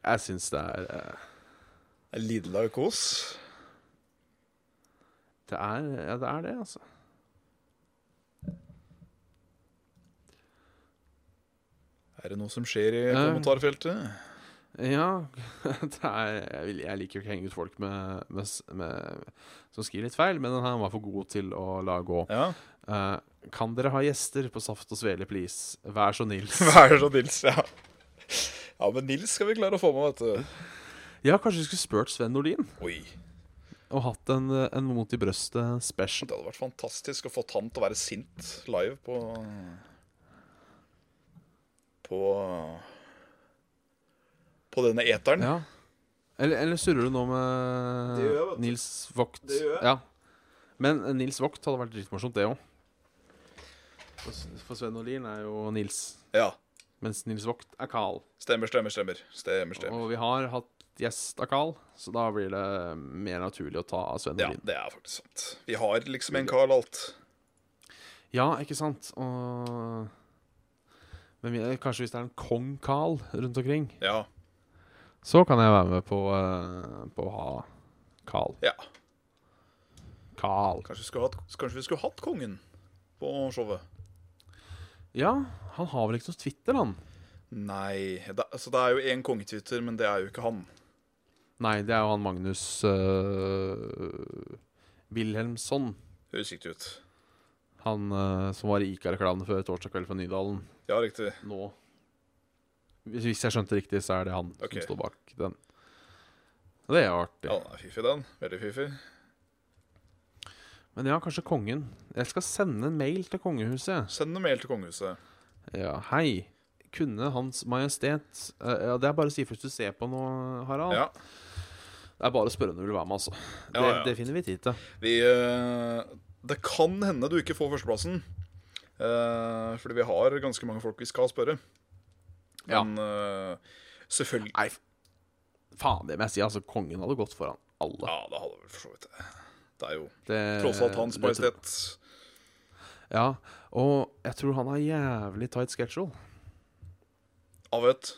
Jeg 0.00 0.20
syns 0.24 0.50
det 0.50 0.60
er 0.60 0.86
uh... 0.96 1.26
En 2.12 2.22
Lilla 2.26 2.68
kos. 2.68 3.00
Det 5.50 5.58
er 5.58 5.84
Ja, 6.08 6.16
det 6.16 6.28
er 6.28 6.42
det, 6.42 6.54
altså. 6.58 6.80
Er 12.22 12.28
det 12.34 12.38
noe 12.40 12.52
som 12.52 12.64
skjer 12.68 12.92
i 12.96 13.04
Eh. 13.10 13.16
kommentarfeltet? 13.16 14.10
Ja, 14.80 15.26
det 15.92 16.00
er, 16.08 16.36
jeg, 16.72 16.98
liker 17.00 17.18
jo 17.18 17.22
ikke 17.22 17.28
å 17.28 17.34
henge 17.34 17.50
ut 17.50 17.56
folk 17.56 17.78
med, 17.82 18.24
med, 18.32 18.52
med, 18.80 19.30
som 19.76 19.86
skriver 19.86 20.08
litt 20.08 20.16
feil, 20.16 20.40
men 20.42 20.56
han 20.64 20.80
var 20.80 20.92
for 20.92 21.04
god 21.04 21.28
til 21.32 21.52
å 21.56 21.80
la 21.84 21.98
gå. 22.06 22.24
Ja. 22.32 22.50
Uh, 22.88 23.18
kan 23.52 23.74
dere 23.76 23.92
ha 23.92 24.02
gjester 24.04 24.48
på 24.52 24.62
Saft 24.64 24.92
og 24.92 25.00
Svele, 25.00 25.28
please? 25.28 25.78
Vær 25.84 26.16
så 26.16 26.26
Nils. 26.28 26.60
Vær 26.74 26.96
så 27.00 27.10
Nils, 27.12 27.42
ja. 27.46 27.56
Ja, 28.80 28.88
men 28.94 29.08
Nils 29.08 29.36
skal 29.36 29.50
vi 29.50 29.58
klare 29.58 29.76
å 29.76 29.82
få 29.82 29.92
med, 29.96 30.12
vet 30.12 30.22
du. 30.24 30.68
Ja, 31.26 31.36
kanskje 31.36 31.60
vi 31.60 31.66
skulle 31.68 31.82
spurt 31.82 32.12
Sven 32.12 32.32
Nordin 32.32 32.64
Oi. 32.80 33.02
og 33.92 34.06
hatt 34.06 34.30
en, 34.32 34.46
en 34.48 34.86
Mot 34.88 35.12
i 35.12 35.18
brøstet 35.20 35.84
special. 35.84 36.30
Det 36.30 36.38
hadde 36.38 36.48
vært 36.48 36.62
fantastisk 36.62 37.28
å 37.28 37.32
få 37.34 37.44
han 37.52 37.68
til 37.68 37.82
å 37.82 37.84
være 37.84 37.98
sint 37.98 38.54
live 38.72 38.96
på 39.04 39.18
På 42.08 42.22
På 44.70 44.84
denne 44.86 45.02
eteren. 45.10 45.42
Ja. 45.42 45.56
Eller, 46.40 46.62
eller 46.64 46.78
surrer 46.80 47.04
du 47.04 47.10
nå 47.12 47.24
med 47.28 48.20
jeg. 48.24 48.58
Nils 48.62 48.84
Vogt? 49.16 49.42
Det 49.44 49.58
gjør 49.60 49.74
jeg. 49.76 49.84
Ja. 49.84 49.96
Men 50.80 51.02
eh, 51.04 51.12
Nils 51.18 51.40
Vogt 51.42 51.64
hadde 51.66 51.80
vært 51.82 51.92
dritmorsomt, 51.92 52.34
det 52.38 52.46
òg. 52.48 52.56
For, 54.20 54.32
Sven 54.36 54.58
og 54.68 54.76
Sven 54.78 54.94
Nordin 54.96 55.26
er 55.28 55.42
jo 55.46 55.66
Nils, 55.72 55.98
Ja. 56.36 56.50
mens 57.04 57.22
Nils 57.28 57.44
Vogt 57.48 57.68
er 57.80 57.88
Carl. 57.88 58.22
Stemmer, 58.40 58.68
stemmer, 58.68 58.92
stemmer. 58.92 59.20
Stemmer, 59.32 59.74
stemmer. 59.76 59.96
Og 60.00 60.10
vi 60.12 60.18
har 60.20 60.48
hatt 60.52 60.68
gjest 61.00 61.40
av 61.40 61.48
Carl, 61.48 61.74
så 61.96 62.12
da 62.12 62.26
blir 62.32 62.50
det 62.52 62.64
mer 63.00 63.40
naturlig 63.40 63.80
å 63.80 63.86
ta 63.88 64.00
av 64.14 64.18
Sven 64.20 64.36
Ja, 64.40 64.48
Nordin. 64.50 64.64
det 64.68 64.76
er 64.76 64.90
faktisk 64.92 65.22
sant. 65.22 65.46
Vi 65.68 65.76
har 65.80 66.00
liksom 66.08 66.36
en 66.40 66.46
Carl 66.50 66.72
alt. 66.76 67.14
Ja, 68.36 68.50
ikke 68.62 68.76
sant? 68.78 69.10
Og 69.16 70.08
Men 71.42 71.52
vi, 71.54 71.62
kanskje 71.80 72.04
hvis 72.04 72.12
det 72.12 72.18
er 72.20 72.26
en 72.28 72.34
kong 72.36 72.74
Carl 72.84 73.16
rundt 73.32 73.56
omkring, 73.56 73.90
Ja. 74.04 74.24
Så 75.22 75.44
kan 75.48 75.60
jeg 75.60 75.72
være 75.74 75.90
med 75.90 76.06
på, 76.08 76.18
eh, 76.36 77.04
på 77.16 77.26
å 77.26 77.34
ha 77.36 77.50
Carl. 78.30 78.56
ja. 78.64 78.74
Carl. 80.40 80.80
Kanskje 80.86 81.02
vi 81.02 81.08
skulle 81.10 81.26
hatt, 81.28 81.56
kanskje 81.60 81.76
vi 81.76 81.82
skulle 81.84 82.00
hatt 82.00 82.20
kongen 82.24 82.54
på 83.20 83.30
showet? 83.52 83.82
Ja, 85.12 85.34
han 85.76 85.88
har 85.92 86.06
vel 86.08 86.16
ikke 86.16 86.30
noe 86.30 86.40
Twitter, 86.40 86.78
han? 86.78 86.94
Nei 87.50 88.22
Da, 88.32 88.46
så 88.56 88.70
det 88.70 88.80
er 88.80 88.94
jo 88.94 89.02
én 89.12 89.24
kongetwitter, 89.26 89.82
men 89.84 89.98
det 90.00 90.06
er 90.08 90.22
jo 90.22 90.30
ikke 90.30 90.44
han. 90.46 90.62
Nei, 91.60 91.82
det 91.84 91.92
er 91.92 92.06
jo 92.06 92.12
han 92.14 92.22
Magnus 92.24 92.62
uh, 92.88 94.56
Wilhelmsson. 95.12 95.90
Høres 96.32 96.54
riktig 96.54 96.72
ut. 96.72 96.86
Han 97.84 98.12
eh, 98.12 98.50
som 98.56 98.70
var 98.70 98.84
i 98.84 98.90
Ica-reklamen 98.94 99.44
før 99.48 99.62
Torsdag 99.66 99.92
kveld 99.92 100.08
fra 100.08 100.16
Nydalen. 100.16 100.58
Ja, 100.88 100.98
riktig. 101.00 101.32
Nå. 101.48 101.70
Hvis 103.08 103.44
jeg 103.44 103.54
skjønte 103.54 103.78
riktig, 103.78 104.02
så 104.04 104.20
er 104.20 104.28
det 104.28 104.34
han 104.36 104.52
okay. 104.58 104.80
som 104.80 104.90
står 104.90 105.00
bak 105.00 105.34
den. 105.38 105.56
Og 106.90 106.96
det 106.96 107.04
er 107.04 107.14
artig. 107.14 107.46
Ja, 107.46 107.56
den 107.62 107.72
er 107.72 107.80
fiffig, 107.80 108.04
den. 108.04 108.24
Veldig 108.42 108.60
fiffig. 108.60 108.86
Men 110.98 111.06
ja, 111.06 111.18
kanskje 111.22 111.44
kongen. 111.46 111.84
Jeg 112.16 112.26
skal 112.32 112.42
sende 112.42 112.88
en 112.90 112.96
mail 112.98 113.22
til 113.30 113.40
kongehuset. 113.42 114.10
Send 114.10 114.34
en 114.34 114.42
mail 114.42 114.58
til 114.58 114.72
kongehuset. 114.72 115.28
Ja, 115.76 116.00
hei. 116.10 116.48
Kunne 116.90 117.28
Hans 117.30 117.62
Majestet 117.70 118.40
uh, 118.58 118.72
Ja, 118.74 118.96
Det 118.98 119.06
er 119.06 119.14
bare 119.14 119.30
å 119.30 119.32
si 119.32 119.44
først 119.46 119.62
du 119.62 119.70
ser 119.70 119.94
på 119.94 120.08
noe, 120.10 120.64
Harald. 120.66 120.96
Ja. 120.98 121.06
Det 122.18 122.26
er 122.26 122.34
bare 122.34 122.50
å 122.50 122.52
spørre 122.52 122.74
om 122.74 122.80
du 122.80 122.82
vil 122.82 122.96
være 122.96 123.06
med, 123.06 123.20
altså. 123.20 123.32
Det, 123.70 123.78
Ja, 123.78 123.92
ja. 123.94 124.02
det 124.04 124.16
finner 124.18 124.36
vi 124.36 124.42
tid 124.50 124.64
til. 124.66 124.82
Vi 125.00 125.14
uh, 125.22 126.02
Det 126.42 126.58
kan 126.66 126.98
hende 127.06 127.30
du 127.30 127.38
ikke 127.38 127.54
får 127.56 127.70
førsteplassen. 127.76 128.18
Uh, 128.98 129.78
fordi 129.80 130.02
vi 130.02 130.08
har 130.10 130.40
ganske 130.42 130.66
mange 130.68 130.82
folk 130.82 130.98
vi 131.00 131.08
skal 131.08 131.30
spørre. 131.30 131.56
Ja. 132.68 132.82
Men 132.84 132.98
eh, 133.00 133.74
selvfølgelig 134.10 134.52
Nei, 134.56 134.68
faen, 135.80 136.08
det 136.08 136.18
må 136.18 136.28
jeg 136.28 136.36
si. 136.36 136.44
Altså, 136.44 136.62
kongen 136.66 137.04
hadde 137.04 137.18
gått 137.18 137.36
foran 137.36 137.60
alle. 137.80 138.04
Ja, 138.04 138.18
det 138.30 138.42
hadde 138.42 138.56
vel 138.58 138.72
for 138.74 138.84
så 138.84 138.94
vidt 138.94 139.06
det. 139.08 139.28
Det 139.80 139.88
er 139.88 139.96
jo 139.96 140.08
Det, 140.28 140.40
tross 140.60 140.80
alt 140.84 140.98
Hans 141.00 141.20
Majestet. 141.22 141.76
Ja, 143.10 143.28
og 143.72 144.10
jeg 144.26 144.36
tror 144.38 144.58
han 144.58 144.68
har 144.70 144.82
jævlig 144.82 145.48
tight 145.50 145.72
schedule. 145.72 146.10
Av 147.74 147.86
et 147.88 148.10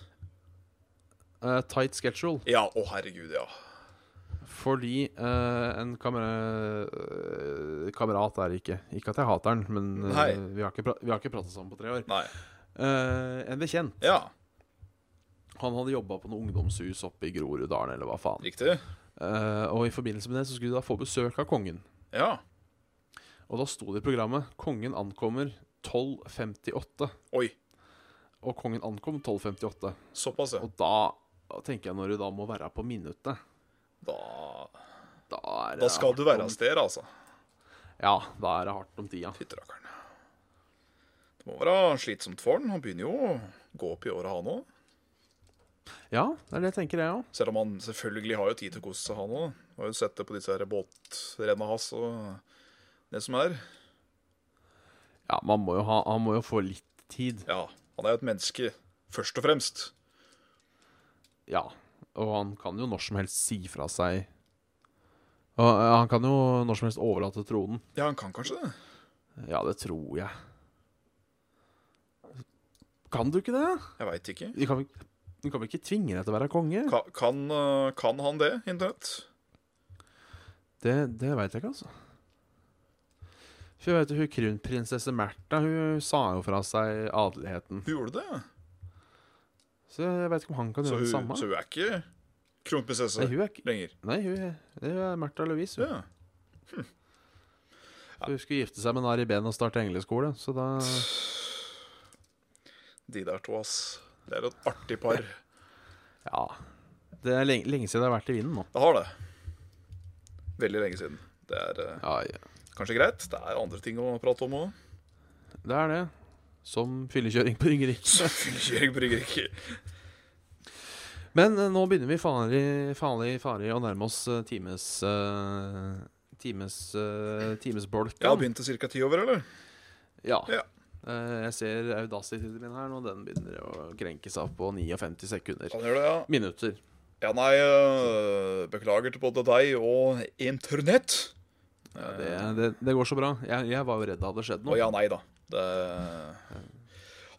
uh, 1.44 1.60
tight 1.68 1.96
schedule. 1.96 2.40
Ja, 2.50 2.66
å 2.76 2.84
herregud, 2.90 3.30
ja. 3.32 3.46
Fordi 4.52 5.06
uh, 5.18 5.80
en 5.80 5.94
kamera, 6.00 6.26
eh, 6.84 7.90
kamerat 7.96 8.38
er 8.44 8.56
ikke. 8.58 8.78
Ikke 8.94 9.14
at 9.14 9.20
jeg 9.22 9.28
hater 9.28 9.54
han, 9.54 9.64
men 9.72 10.10
eh, 10.10 10.34
vi 10.54 10.64
har 10.64 10.74
ikke, 10.74 10.84
pra 10.86 10.94
vi 11.00 11.10
har 11.10 11.20
ikke 11.22 11.32
pratet 11.32 11.54
sammen 11.54 11.72
på 11.72 11.78
tre 11.80 11.94
år. 11.94 12.04
Nei. 12.10 12.24
Eh, 12.78 13.52
en 13.52 13.58
bekjent. 13.60 13.94
Ja, 14.04 14.30
Han 15.62 15.74
hadde 15.76 15.92
jobba 15.92 16.16
på 16.18 16.26
noe 16.32 16.40
ungdomshus 16.42 17.04
oppe 17.06 17.28
i 17.28 17.30
Groruddalen, 17.30 17.94
eller 17.94 18.08
hva 18.08 18.16
faen. 18.18 18.42
riktig. 18.42 18.78
Uh, 19.20 19.68
og 19.70 19.84
i 19.86 19.92
forbindelse 19.94 20.30
med 20.30 20.40
det 20.40 20.46
så 20.48 20.56
skulle 20.56 20.72
de 20.72 20.78
da 20.78 20.82
få 20.82 20.96
besøk 20.98 21.36
av 21.38 21.46
kongen. 21.46 21.76
Ja. 22.10 22.38
Og 23.46 23.60
da 23.60 23.66
sto 23.68 23.92
det 23.92 24.00
i 24.02 24.06
programmet 24.08 24.48
'Kongen 24.56 24.94
ankommer 24.96 25.52
12.58'. 25.84 27.10
Oi. 27.38 27.50
Og 28.42 28.56
kongen 28.56 28.82
ankom 28.82 29.20
12.58. 29.22 29.92
Såpass, 30.12 30.54
ja. 30.56 30.60
Og 30.64 30.72
da 30.80 31.60
tenker 31.62 31.90
jeg, 31.92 31.96
når 31.96 32.08
du 32.08 32.16
da 32.24 32.30
må 32.30 32.46
være 32.48 32.70
på 32.74 32.82
minuttet 32.82 33.36
Da, 34.02 34.16
Da, 35.30 35.40
da 35.78 35.88
skal 35.88 36.14
du 36.16 36.24
være 36.24 36.42
av 36.42 36.50
sted, 36.50 36.74
altså. 36.76 37.04
Ja, 38.02 38.16
da 38.40 38.56
er 38.60 38.64
det 38.66 38.74
hardt 38.74 38.98
om 38.98 39.06
tida. 39.08 39.30
Fytterakkeren. 39.36 39.81
Det 41.42 41.50
må 41.50 41.58
være 41.58 41.98
slitsomt 41.98 42.42
for 42.42 42.60
han. 42.60 42.70
Han 42.70 42.82
begynner 42.82 43.08
jo 43.08 43.12
å 43.12 43.32
gå 43.78 43.90
opp 43.96 44.06
i 44.06 44.12
åra, 44.14 44.36
han 44.36 44.50
òg. 44.52 44.62
Ja, 46.14 46.28
det 46.50 46.58
er 46.58 46.64
det 46.68 46.74
tenker 46.76 47.00
jeg 47.02 47.16
òg. 47.16 47.28
Selv 47.34 47.50
om 47.50 47.58
han 47.58 47.76
selvfølgelig 47.82 48.38
har 48.38 48.50
jo 48.52 48.58
tid 48.60 48.74
til 48.74 48.82
å 48.82 48.86
kose 48.86 49.02
seg, 49.02 49.18
han 49.18 49.34
òg. 49.40 49.60
Har 49.80 49.90
jo 49.90 49.96
sett 49.98 50.14
det 50.18 50.26
på 50.28 50.36
disse 50.36 50.58
båtrenna 50.70 51.68
hans 51.72 51.88
og 51.98 52.12
det 53.12 53.22
som 53.24 53.38
er. 53.40 53.56
Ja, 55.26 55.40
man 55.48 55.64
må 55.64 55.78
jo 55.80 55.86
ha, 55.88 56.02
han 56.06 56.22
må 56.22 56.36
jo 56.36 56.44
få 56.46 56.62
litt 56.62 57.06
tid. 57.12 57.42
Ja, 57.48 57.64
han 57.98 58.06
er 58.06 58.14
jo 58.14 58.20
et 58.20 58.28
menneske, 58.28 58.70
først 59.12 59.40
og 59.40 59.46
fremst. 59.48 59.88
Ja. 61.50 61.64
Og 62.20 62.30
han 62.36 62.54
kan 62.60 62.78
jo 62.78 62.86
når 62.86 63.02
som 63.02 63.18
helst 63.18 63.38
si 63.40 63.56
fra 63.72 63.86
seg 63.88 64.26
og, 65.56 65.64
Han 65.64 66.08
kan 66.12 66.24
jo 66.24 66.60
når 66.68 66.76
som 66.76 66.86
helst 66.88 67.00
overlate 67.00 67.44
tronen. 67.48 67.80
Ja, 67.96 68.04
han 68.04 68.16
kan 68.16 68.32
kanskje 68.36 68.58
det. 68.60 68.72
Ja, 69.48 69.62
det 69.64 69.78
tror 69.80 70.18
jeg. 70.18 70.28
Kan 73.12 73.30
du 73.30 73.38
ikke 73.42 73.52
det? 73.54 73.66
Jeg 74.00 74.08
veit 74.08 74.30
ikke. 74.32 74.48
Du 74.56 74.62
kan, 74.66 74.78
vel- 74.82 75.50
kan 75.50 75.60
vel 75.60 75.68
ikke 75.68 75.82
tvinge 75.84 76.14
deg 76.16 76.24
til 76.24 76.32
å 76.32 76.38
være 76.38 76.48
konge? 76.52 76.84
Ka 76.90 77.02
kan, 77.12 77.42
øh, 77.52 77.90
kan 77.98 78.18
han 78.24 78.38
det, 78.40 78.52
Internett? 78.66 79.10
Det, 80.82 80.94
det 81.20 81.34
veit 81.38 81.52
jeg 81.52 81.62
ikke, 81.62 81.72
altså. 81.74 81.90
For 83.82 83.90
jeg 83.90 83.98
vet 83.98 84.12
jo, 84.14 84.16
hun 84.22 84.30
Kronprinsesse 84.30 85.12
Märtha 85.14 85.58
hun 85.62 86.00
sa 86.04 86.20
jo 86.36 86.42
fra 86.46 86.60
seg 86.62 87.08
adeligheten. 87.10 87.82
Hun 87.82 87.90
gjorde 87.96 88.20
det. 88.22 88.40
Så 89.92 90.06
jeg 90.06 90.30
vet 90.32 90.44
ikke 90.46 90.54
om 90.54 90.60
han 90.62 90.72
kan 90.72 90.86
Så 90.86 90.94
gjøre 90.94 91.04
det 91.04 91.10
samme. 91.12 91.36
så 91.36 91.48
hun 91.50 91.56
er 91.58 91.66
ikke 91.66 92.02
kronprinsesse 92.64 93.18
Nei, 93.26 93.34
er 93.42 93.48
ikke 93.50 93.64
lenger. 93.66 93.90
Nei, 94.06 94.20
hun 94.22 94.36
det 94.80 94.92
er 94.94 95.16
Märtha 95.20 95.44
Louise. 95.50 95.76
hun. 95.82 95.88
Ja. 95.90 96.82
Så 98.22 98.28
Hun 98.30 98.38
skulle 98.38 98.60
gifte 98.62 98.78
seg 98.80 98.94
med 98.94 99.02
Nari 99.02 99.24
Ben 99.26 99.44
og 99.44 99.52
starte 99.56 99.82
engleskole, 99.82 100.30
så 100.38 100.54
da 100.54 100.68
De 103.12 103.24
der 103.26 103.42
to, 103.44 103.58
ass. 103.60 104.00
Det 104.28 104.38
er 104.38 104.46
et 104.48 104.68
artig 104.70 104.98
par. 105.02 105.20
Ja. 106.28 106.46
Det 107.22 107.34
er 107.36 107.46
lenge, 107.46 107.68
lenge 107.70 107.90
siden 107.90 108.02
det 108.04 108.08
har 108.10 108.16
vært 108.16 108.32
i 108.32 108.38
vinden 108.38 108.56
nå. 108.58 108.64
Det 108.72 108.82
har 108.82 108.96
det. 108.98 109.04
Veldig 110.62 110.82
lenge 110.84 110.98
siden. 111.00 111.20
Det 111.50 111.58
er 111.58 111.80
øh, 111.84 111.94
Ja, 112.02 112.16
ja. 112.30 112.68
kanskje 112.78 112.96
greit. 112.98 113.26
Det 113.30 113.38
er 113.38 113.60
andre 113.60 113.80
ting 113.84 113.98
å 114.02 114.14
prate 114.22 114.46
om 114.46 114.58
òg. 114.58 114.82
Det 115.62 115.78
er 115.78 115.90
det. 115.92 116.02
Som 116.66 117.02
fyllekjøring 117.10 117.58
på 117.58 117.70
Ringerike. 117.72 118.28
Fyllekjøring 118.30 118.94
på 118.94 119.02
Ringerike. 119.04 119.48
Men 121.38 121.56
eh, 121.58 121.70
nå 121.72 121.84
begynner 121.88 122.10
vi 122.10 122.18
farlig, 122.20 122.64
farlig, 122.98 123.36
farlig 123.42 123.72
å 123.74 123.80
nærme 123.82 124.06
oss 124.06 124.20
eh, 124.30 124.42
times 124.48 124.86
uh, 125.06 125.96
Times 126.42 126.76
uh, 126.98 127.54
timesbolken. 127.62 128.18
Ja, 128.24 128.34
begynte 128.36 128.64
ca. 128.66 128.88
ti 128.90 129.02
over, 129.06 129.22
eller? 129.22 129.44
Ja. 130.26 130.40
Ja. 130.50 130.64
Eh, 131.02 131.36
jeg 131.48 131.54
ser 131.56 131.92
Audacity-en 131.96 132.58
min 132.62 132.74
her 132.76 132.90
nå. 132.90 133.00
Den 133.04 133.22
begynner 133.26 133.58
å 133.66 133.90
krenke 133.98 134.30
seg 134.30 134.46
opp 134.46 134.56
på 134.58 134.70
59 134.76 135.30
sekunder. 135.34 135.72
Det, 135.72 135.94
ja. 135.98 136.16
Minutter. 136.30 136.76
Ja, 137.22 137.30
nei, 137.34 137.52
øh, 137.62 138.66
beklager 138.70 139.14
til 139.14 139.22
både 139.22 139.44
deg 139.46 139.76
og 139.78 140.22
internett. 140.42 141.16
Ja, 141.92 142.12
det, 142.18 142.28
det, 142.58 142.68
det 142.82 142.94
går 142.96 143.06
så 143.08 143.18
bra. 143.18 143.34
Jeg, 143.46 143.68
jeg 143.70 143.86
var 143.86 143.98
jo 144.00 144.06
redd 144.10 144.22
det 144.22 144.28
hadde 144.30 144.44
skjedd 144.46 144.62
Å 144.62 144.70
noe. 144.70 144.78
ja, 144.80 144.88
nei 144.94 145.04
da. 145.12 145.18
Det... 145.52 145.66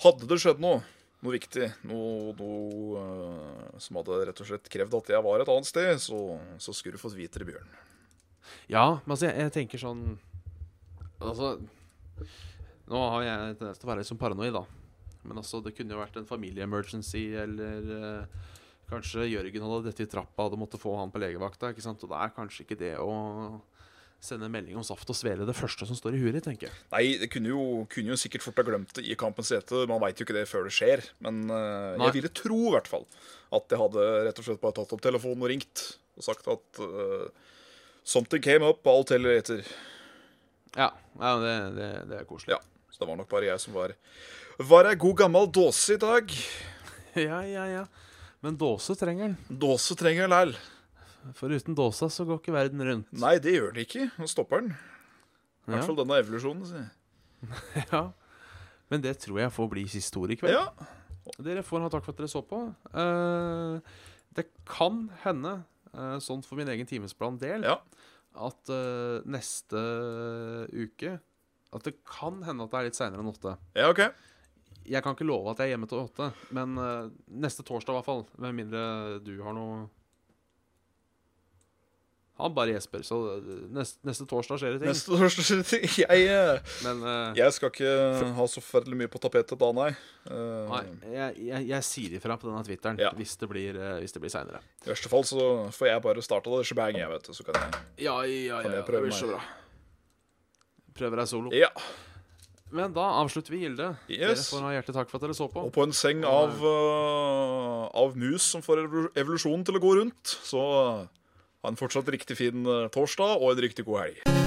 Hadde 0.03 0.27
det 0.29 0.37
skjedd 0.43 0.59
noe, 0.61 0.81
noe 1.23 1.33
viktig, 1.33 1.69
noe, 1.89 2.33
noe 2.37 2.99
uh, 2.99 3.77
som 3.81 3.97
hadde 4.01 4.19
rett 4.29 4.41
og 4.43 4.49
slett 4.49 4.67
krevd 4.71 4.97
at 4.99 5.11
jeg 5.15 5.25
var 5.25 5.41
et 5.41 5.51
annet 5.51 5.69
sted, 5.69 5.91
så, 6.03 6.19
så 6.61 6.75
skulle 6.75 6.99
du 6.99 7.01
fått 7.01 7.15
vite 7.17 7.41
det, 7.41 7.47
Bjørn. 7.49 7.71
Ja, 8.67 8.99
men 9.05 9.15
altså, 9.15 9.29
jeg, 9.29 9.39
jeg 9.39 9.53
tenker 9.55 9.79
sånn 9.79 10.01
Altså 11.23 11.53
Nå 12.93 13.03
har 13.15 13.25
jeg 13.25 13.59
tendens 13.59 13.81
til 13.81 13.87
å 13.87 13.91
være 13.91 14.03
litt 14.03 14.11
sånn 14.11 14.21
paranoid, 14.21 14.53
da. 14.53 14.63
Men 15.23 15.39
altså, 15.41 15.61
det 15.63 15.73
kunne 15.77 15.95
jo 15.95 16.01
vært 16.01 16.17
en 16.19 16.29
familie-emergency, 16.29 17.23
eller 17.41 17.93
eh, 17.97 18.41
kanskje 18.91 19.29
Jørgen 19.31 19.65
hadde 19.65 19.85
dette 19.87 20.05
i 20.05 20.09
trappa, 20.11 20.47
hadde 20.47 20.59
måttet 20.61 20.81
få 20.81 20.95
han 20.99 21.13
på 21.13 21.21
legevakta. 21.23 21.71
ikke 21.71 21.85
sant? 21.85 22.03
Og 22.05 22.11
det 22.11 22.19
er 22.19 22.35
kanskje 22.35 22.65
ikke 22.65 22.79
det 22.79 22.95
å 23.01 23.13
sende 24.23 24.47
en 24.47 24.53
melding 24.53 24.77
om 24.79 24.85
saft 24.87 25.09
og 25.11 25.17
svele 25.19 25.43
det 25.47 25.55
første 25.57 25.87
som 25.87 25.97
står 25.99 26.15
i 26.15 26.21
huet 26.21 26.37
ditt, 26.37 26.45
tenker 26.45 26.69
jeg. 26.69 26.75
Nei, 26.93 27.03
det 27.19 27.27
kunne 27.31 27.51
jo, 27.51 27.63
kunne 27.91 28.13
jo 28.13 28.19
sikkert 28.19 28.45
fort 28.45 28.61
ha 28.61 28.67
glemt 28.67 28.93
det 28.95 29.03
i 29.03 29.17
kampens 29.19 29.51
hete. 29.51 29.83
Man 29.89 29.99
veit 30.03 30.19
jo 30.19 30.27
ikke 30.27 30.37
det 30.37 30.45
før 30.47 30.69
det 30.69 30.75
skjer. 30.75 31.03
Men 31.25 31.41
eh, 31.51 32.03
jeg 32.05 32.17
ville 32.19 32.31
tro 32.31 32.59
i 32.69 32.75
hvert 32.77 32.91
fall 32.91 33.07
at 33.53 33.73
jeg 33.73 33.81
hadde 33.81 34.05
rett 34.29 34.39
og 34.39 34.47
slett 34.47 34.61
bare 34.63 34.77
tatt 34.79 34.95
opp 34.95 35.03
telefonen 35.03 35.43
og 35.43 35.51
ringt 35.51 35.87
og 36.13 36.27
sagt 36.27 36.47
at 36.51 36.83
eh, 36.85 37.25
something 38.07 38.43
came 38.43 38.69
up, 38.69 38.85
alt 38.87 39.11
heller 39.15 39.41
etter. 39.41 39.65
Ja, 40.77 40.93
ja 41.19 41.33
det, 41.43 41.57
det, 41.75 41.89
det 42.11 42.21
er 42.21 42.29
koselig. 42.29 42.55
Ja, 42.55 42.61
det 43.03 43.11
var 43.11 43.19
nok 43.19 43.29
bare 43.31 43.49
jeg 43.51 43.61
som 43.61 43.75
var 43.75 43.93
Var 44.63 44.89
ei 44.91 44.95
god 45.01 45.17
gammel 45.23 45.49
dåse 45.51 45.97
i 45.97 46.01
dag. 46.01 46.31
Ja, 47.19 47.41
ja, 47.45 47.65
ja. 47.69 47.83
Men 48.43 48.57
dåse 48.59 48.95
trenger 48.97 49.31
den. 49.31 49.59
Dåse 49.61 49.95
trenger 49.97 50.29
læl. 50.31 50.55
For 51.37 51.53
uten 51.53 51.75
dåsa 51.77 52.09
så 52.11 52.25
går 52.27 52.41
ikke 52.41 52.55
verden 52.55 52.81
rundt. 52.83 53.11
Nei, 53.15 53.37
det 53.41 53.53
gjør 53.55 53.71
den 53.75 53.85
ikke. 53.85 54.09
Nå 54.19 54.27
stopper 54.27 54.63
den. 54.63 54.73
I 54.73 55.71
hvert 55.71 55.79
Ja. 55.83 55.85
fall 55.87 55.99
denne 56.01 56.17
evolusjonen. 56.19 56.65
Si. 56.67 56.81
ja. 57.93 58.03
Men 58.91 59.01
det 59.01 59.15
tror 59.23 59.39
jeg 59.39 59.53
får 59.55 59.69
bli 59.71 59.85
siste 59.87 60.19
ord 60.19 60.33
i 60.33 60.37
kveld. 60.39 60.57
Ja. 60.57 60.89
Dere 61.39 61.63
får 61.63 61.85
ha 61.85 61.91
takk 61.93 62.03
for 62.05 62.13
at 62.13 62.19
dere 62.19 62.31
så 62.31 62.41
på. 62.45 62.59
Uh, 62.91 63.79
det 64.35 64.49
kan 64.67 65.05
hende, 65.23 65.63
uh, 65.95 66.17
sånn 66.19 66.43
for 66.43 66.59
min 66.59 66.67
egen 66.73 66.89
timesplan 66.89 67.39
del, 67.39 67.63
ja. 67.63 67.77
at 68.35 68.73
uh, 68.73 69.23
neste 69.23 69.79
uke 70.73 71.15
At 71.73 71.87
det 71.87 71.95
kan 72.05 72.43
hende 72.45 72.67
at 72.67 72.71
det 72.73 72.79
er 72.79 72.87
litt 72.91 72.99
seinere 72.99 73.23
enn 73.23 73.31
åtte. 73.33 73.55
Ja, 73.77 73.89
OK. 73.89 74.03
Jeg 74.83 74.99
kan 75.03 75.15
ikke 75.15 75.25
love 75.27 75.51
at 75.53 75.61
jeg 75.63 75.71
er 75.71 75.77
hjemme 75.77 75.87
til 75.87 76.01
åtte, 76.03 76.29
men 76.53 76.77
uh, 76.77 77.09
neste 77.31 77.63
torsdag 77.65 77.93
i 77.95 77.99
hvert 78.01 78.07
fall. 78.09 78.25
Med 78.43 78.57
mindre 78.57 79.19
du 79.23 79.37
har 79.45 79.55
noe 79.55 79.85
Han 82.41 82.49
bare 82.57 82.73
gjesper, 82.73 83.03
så 83.05 83.17
eh, 83.35 83.49
neste, 83.71 83.99
neste 84.09 84.25
torsdag 84.27 84.57
skjer 84.59 84.73
det 84.73 84.79
ting. 84.81 84.89
Neste 84.89 85.13
torsdag 85.13 85.83
jeg, 86.01 86.23
eh, 86.33 86.73
Men 86.83 87.03
uh, 87.05 87.37
jeg 87.37 87.53
skal 87.55 87.69
ikke 87.69 87.91
ha 88.39 88.47
så 88.49 88.63
forferdelig 88.63 88.97
mye 89.03 89.11
på 89.13 89.21
tapetet 89.21 89.53
da, 89.61 89.69
nei. 89.77 89.91
Uh, 90.25 90.65
Nei, 90.73 90.81
jeg, 91.13 91.37
jeg, 91.45 91.67
jeg 91.69 91.87
sier 91.87 92.17
ifra 92.17 92.35
på 92.41 92.49
denne 92.49 92.65
Twitteren 92.65 92.99
Ja. 92.99 93.13
hvis 93.15 93.37
det 93.39 93.51
blir, 93.53 93.77
hvis 94.01 94.17
det 94.17 94.23
blir 94.25 94.33
seinere. 94.33 94.63
I 94.83 94.91
verste 94.91 95.13
fall 95.13 95.23
så 95.29 95.45
får 95.77 95.93
jeg 95.93 96.05
bare 96.09 96.25
starte 96.25 96.51
det 96.57 96.65
shebang, 96.67 96.97
jeg, 96.99 97.11
vet 97.13 97.29
du. 97.29 97.37
Så 97.37 97.45
kan 97.47 97.61
jeg 97.61 98.07
Ja, 98.09 98.17
ja, 98.25 98.63
Kan 98.65 98.79
jeg 98.81 98.89
prøve 98.89 99.05
det 99.05 99.13
blir 99.13 99.21
så 99.21 99.35
meg? 99.37 99.51
Prøver 100.97 101.23
deg 101.23 101.29
solo. 101.29 101.53
Ja. 101.55 101.71
Men 102.73 102.93
da 102.95 103.05
avslutter 103.21 103.53
vi 103.53 103.63
Gilde. 103.67 103.91
Dere 104.09 104.33
får 104.33 104.63
ha 104.65 104.71
hjertelig 104.73 104.95
takk 104.97 105.11
for 105.11 105.19
at 105.19 105.27
dere 105.27 105.37
så 105.37 105.47
på. 105.51 105.67
Og 105.67 105.73
på 105.75 105.85
en 105.85 105.93
seng 105.93 106.23
av, 106.25 106.55
uh, 106.57 107.85
av 108.01 108.17
mus 108.17 108.47
som 108.55 108.65
får 108.65 108.85
evolusjonen 109.13 109.65
til 109.67 109.77
å 109.77 109.83
gå 109.83 109.97
rundt, 110.01 110.37
så 110.41 110.63
ha 111.63 111.71
en 111.71 111.79
fortsatt 111.79 112.09
riktig 112.11 112.35
fin 112.35 112.65
eh, 112.67 112.89
torsdag 112.91 113.37
og 113.39 113.53
en 113.53 113.63
riktig 113.63 113.85
god 113.87 114.01
helg. 114.03 114.42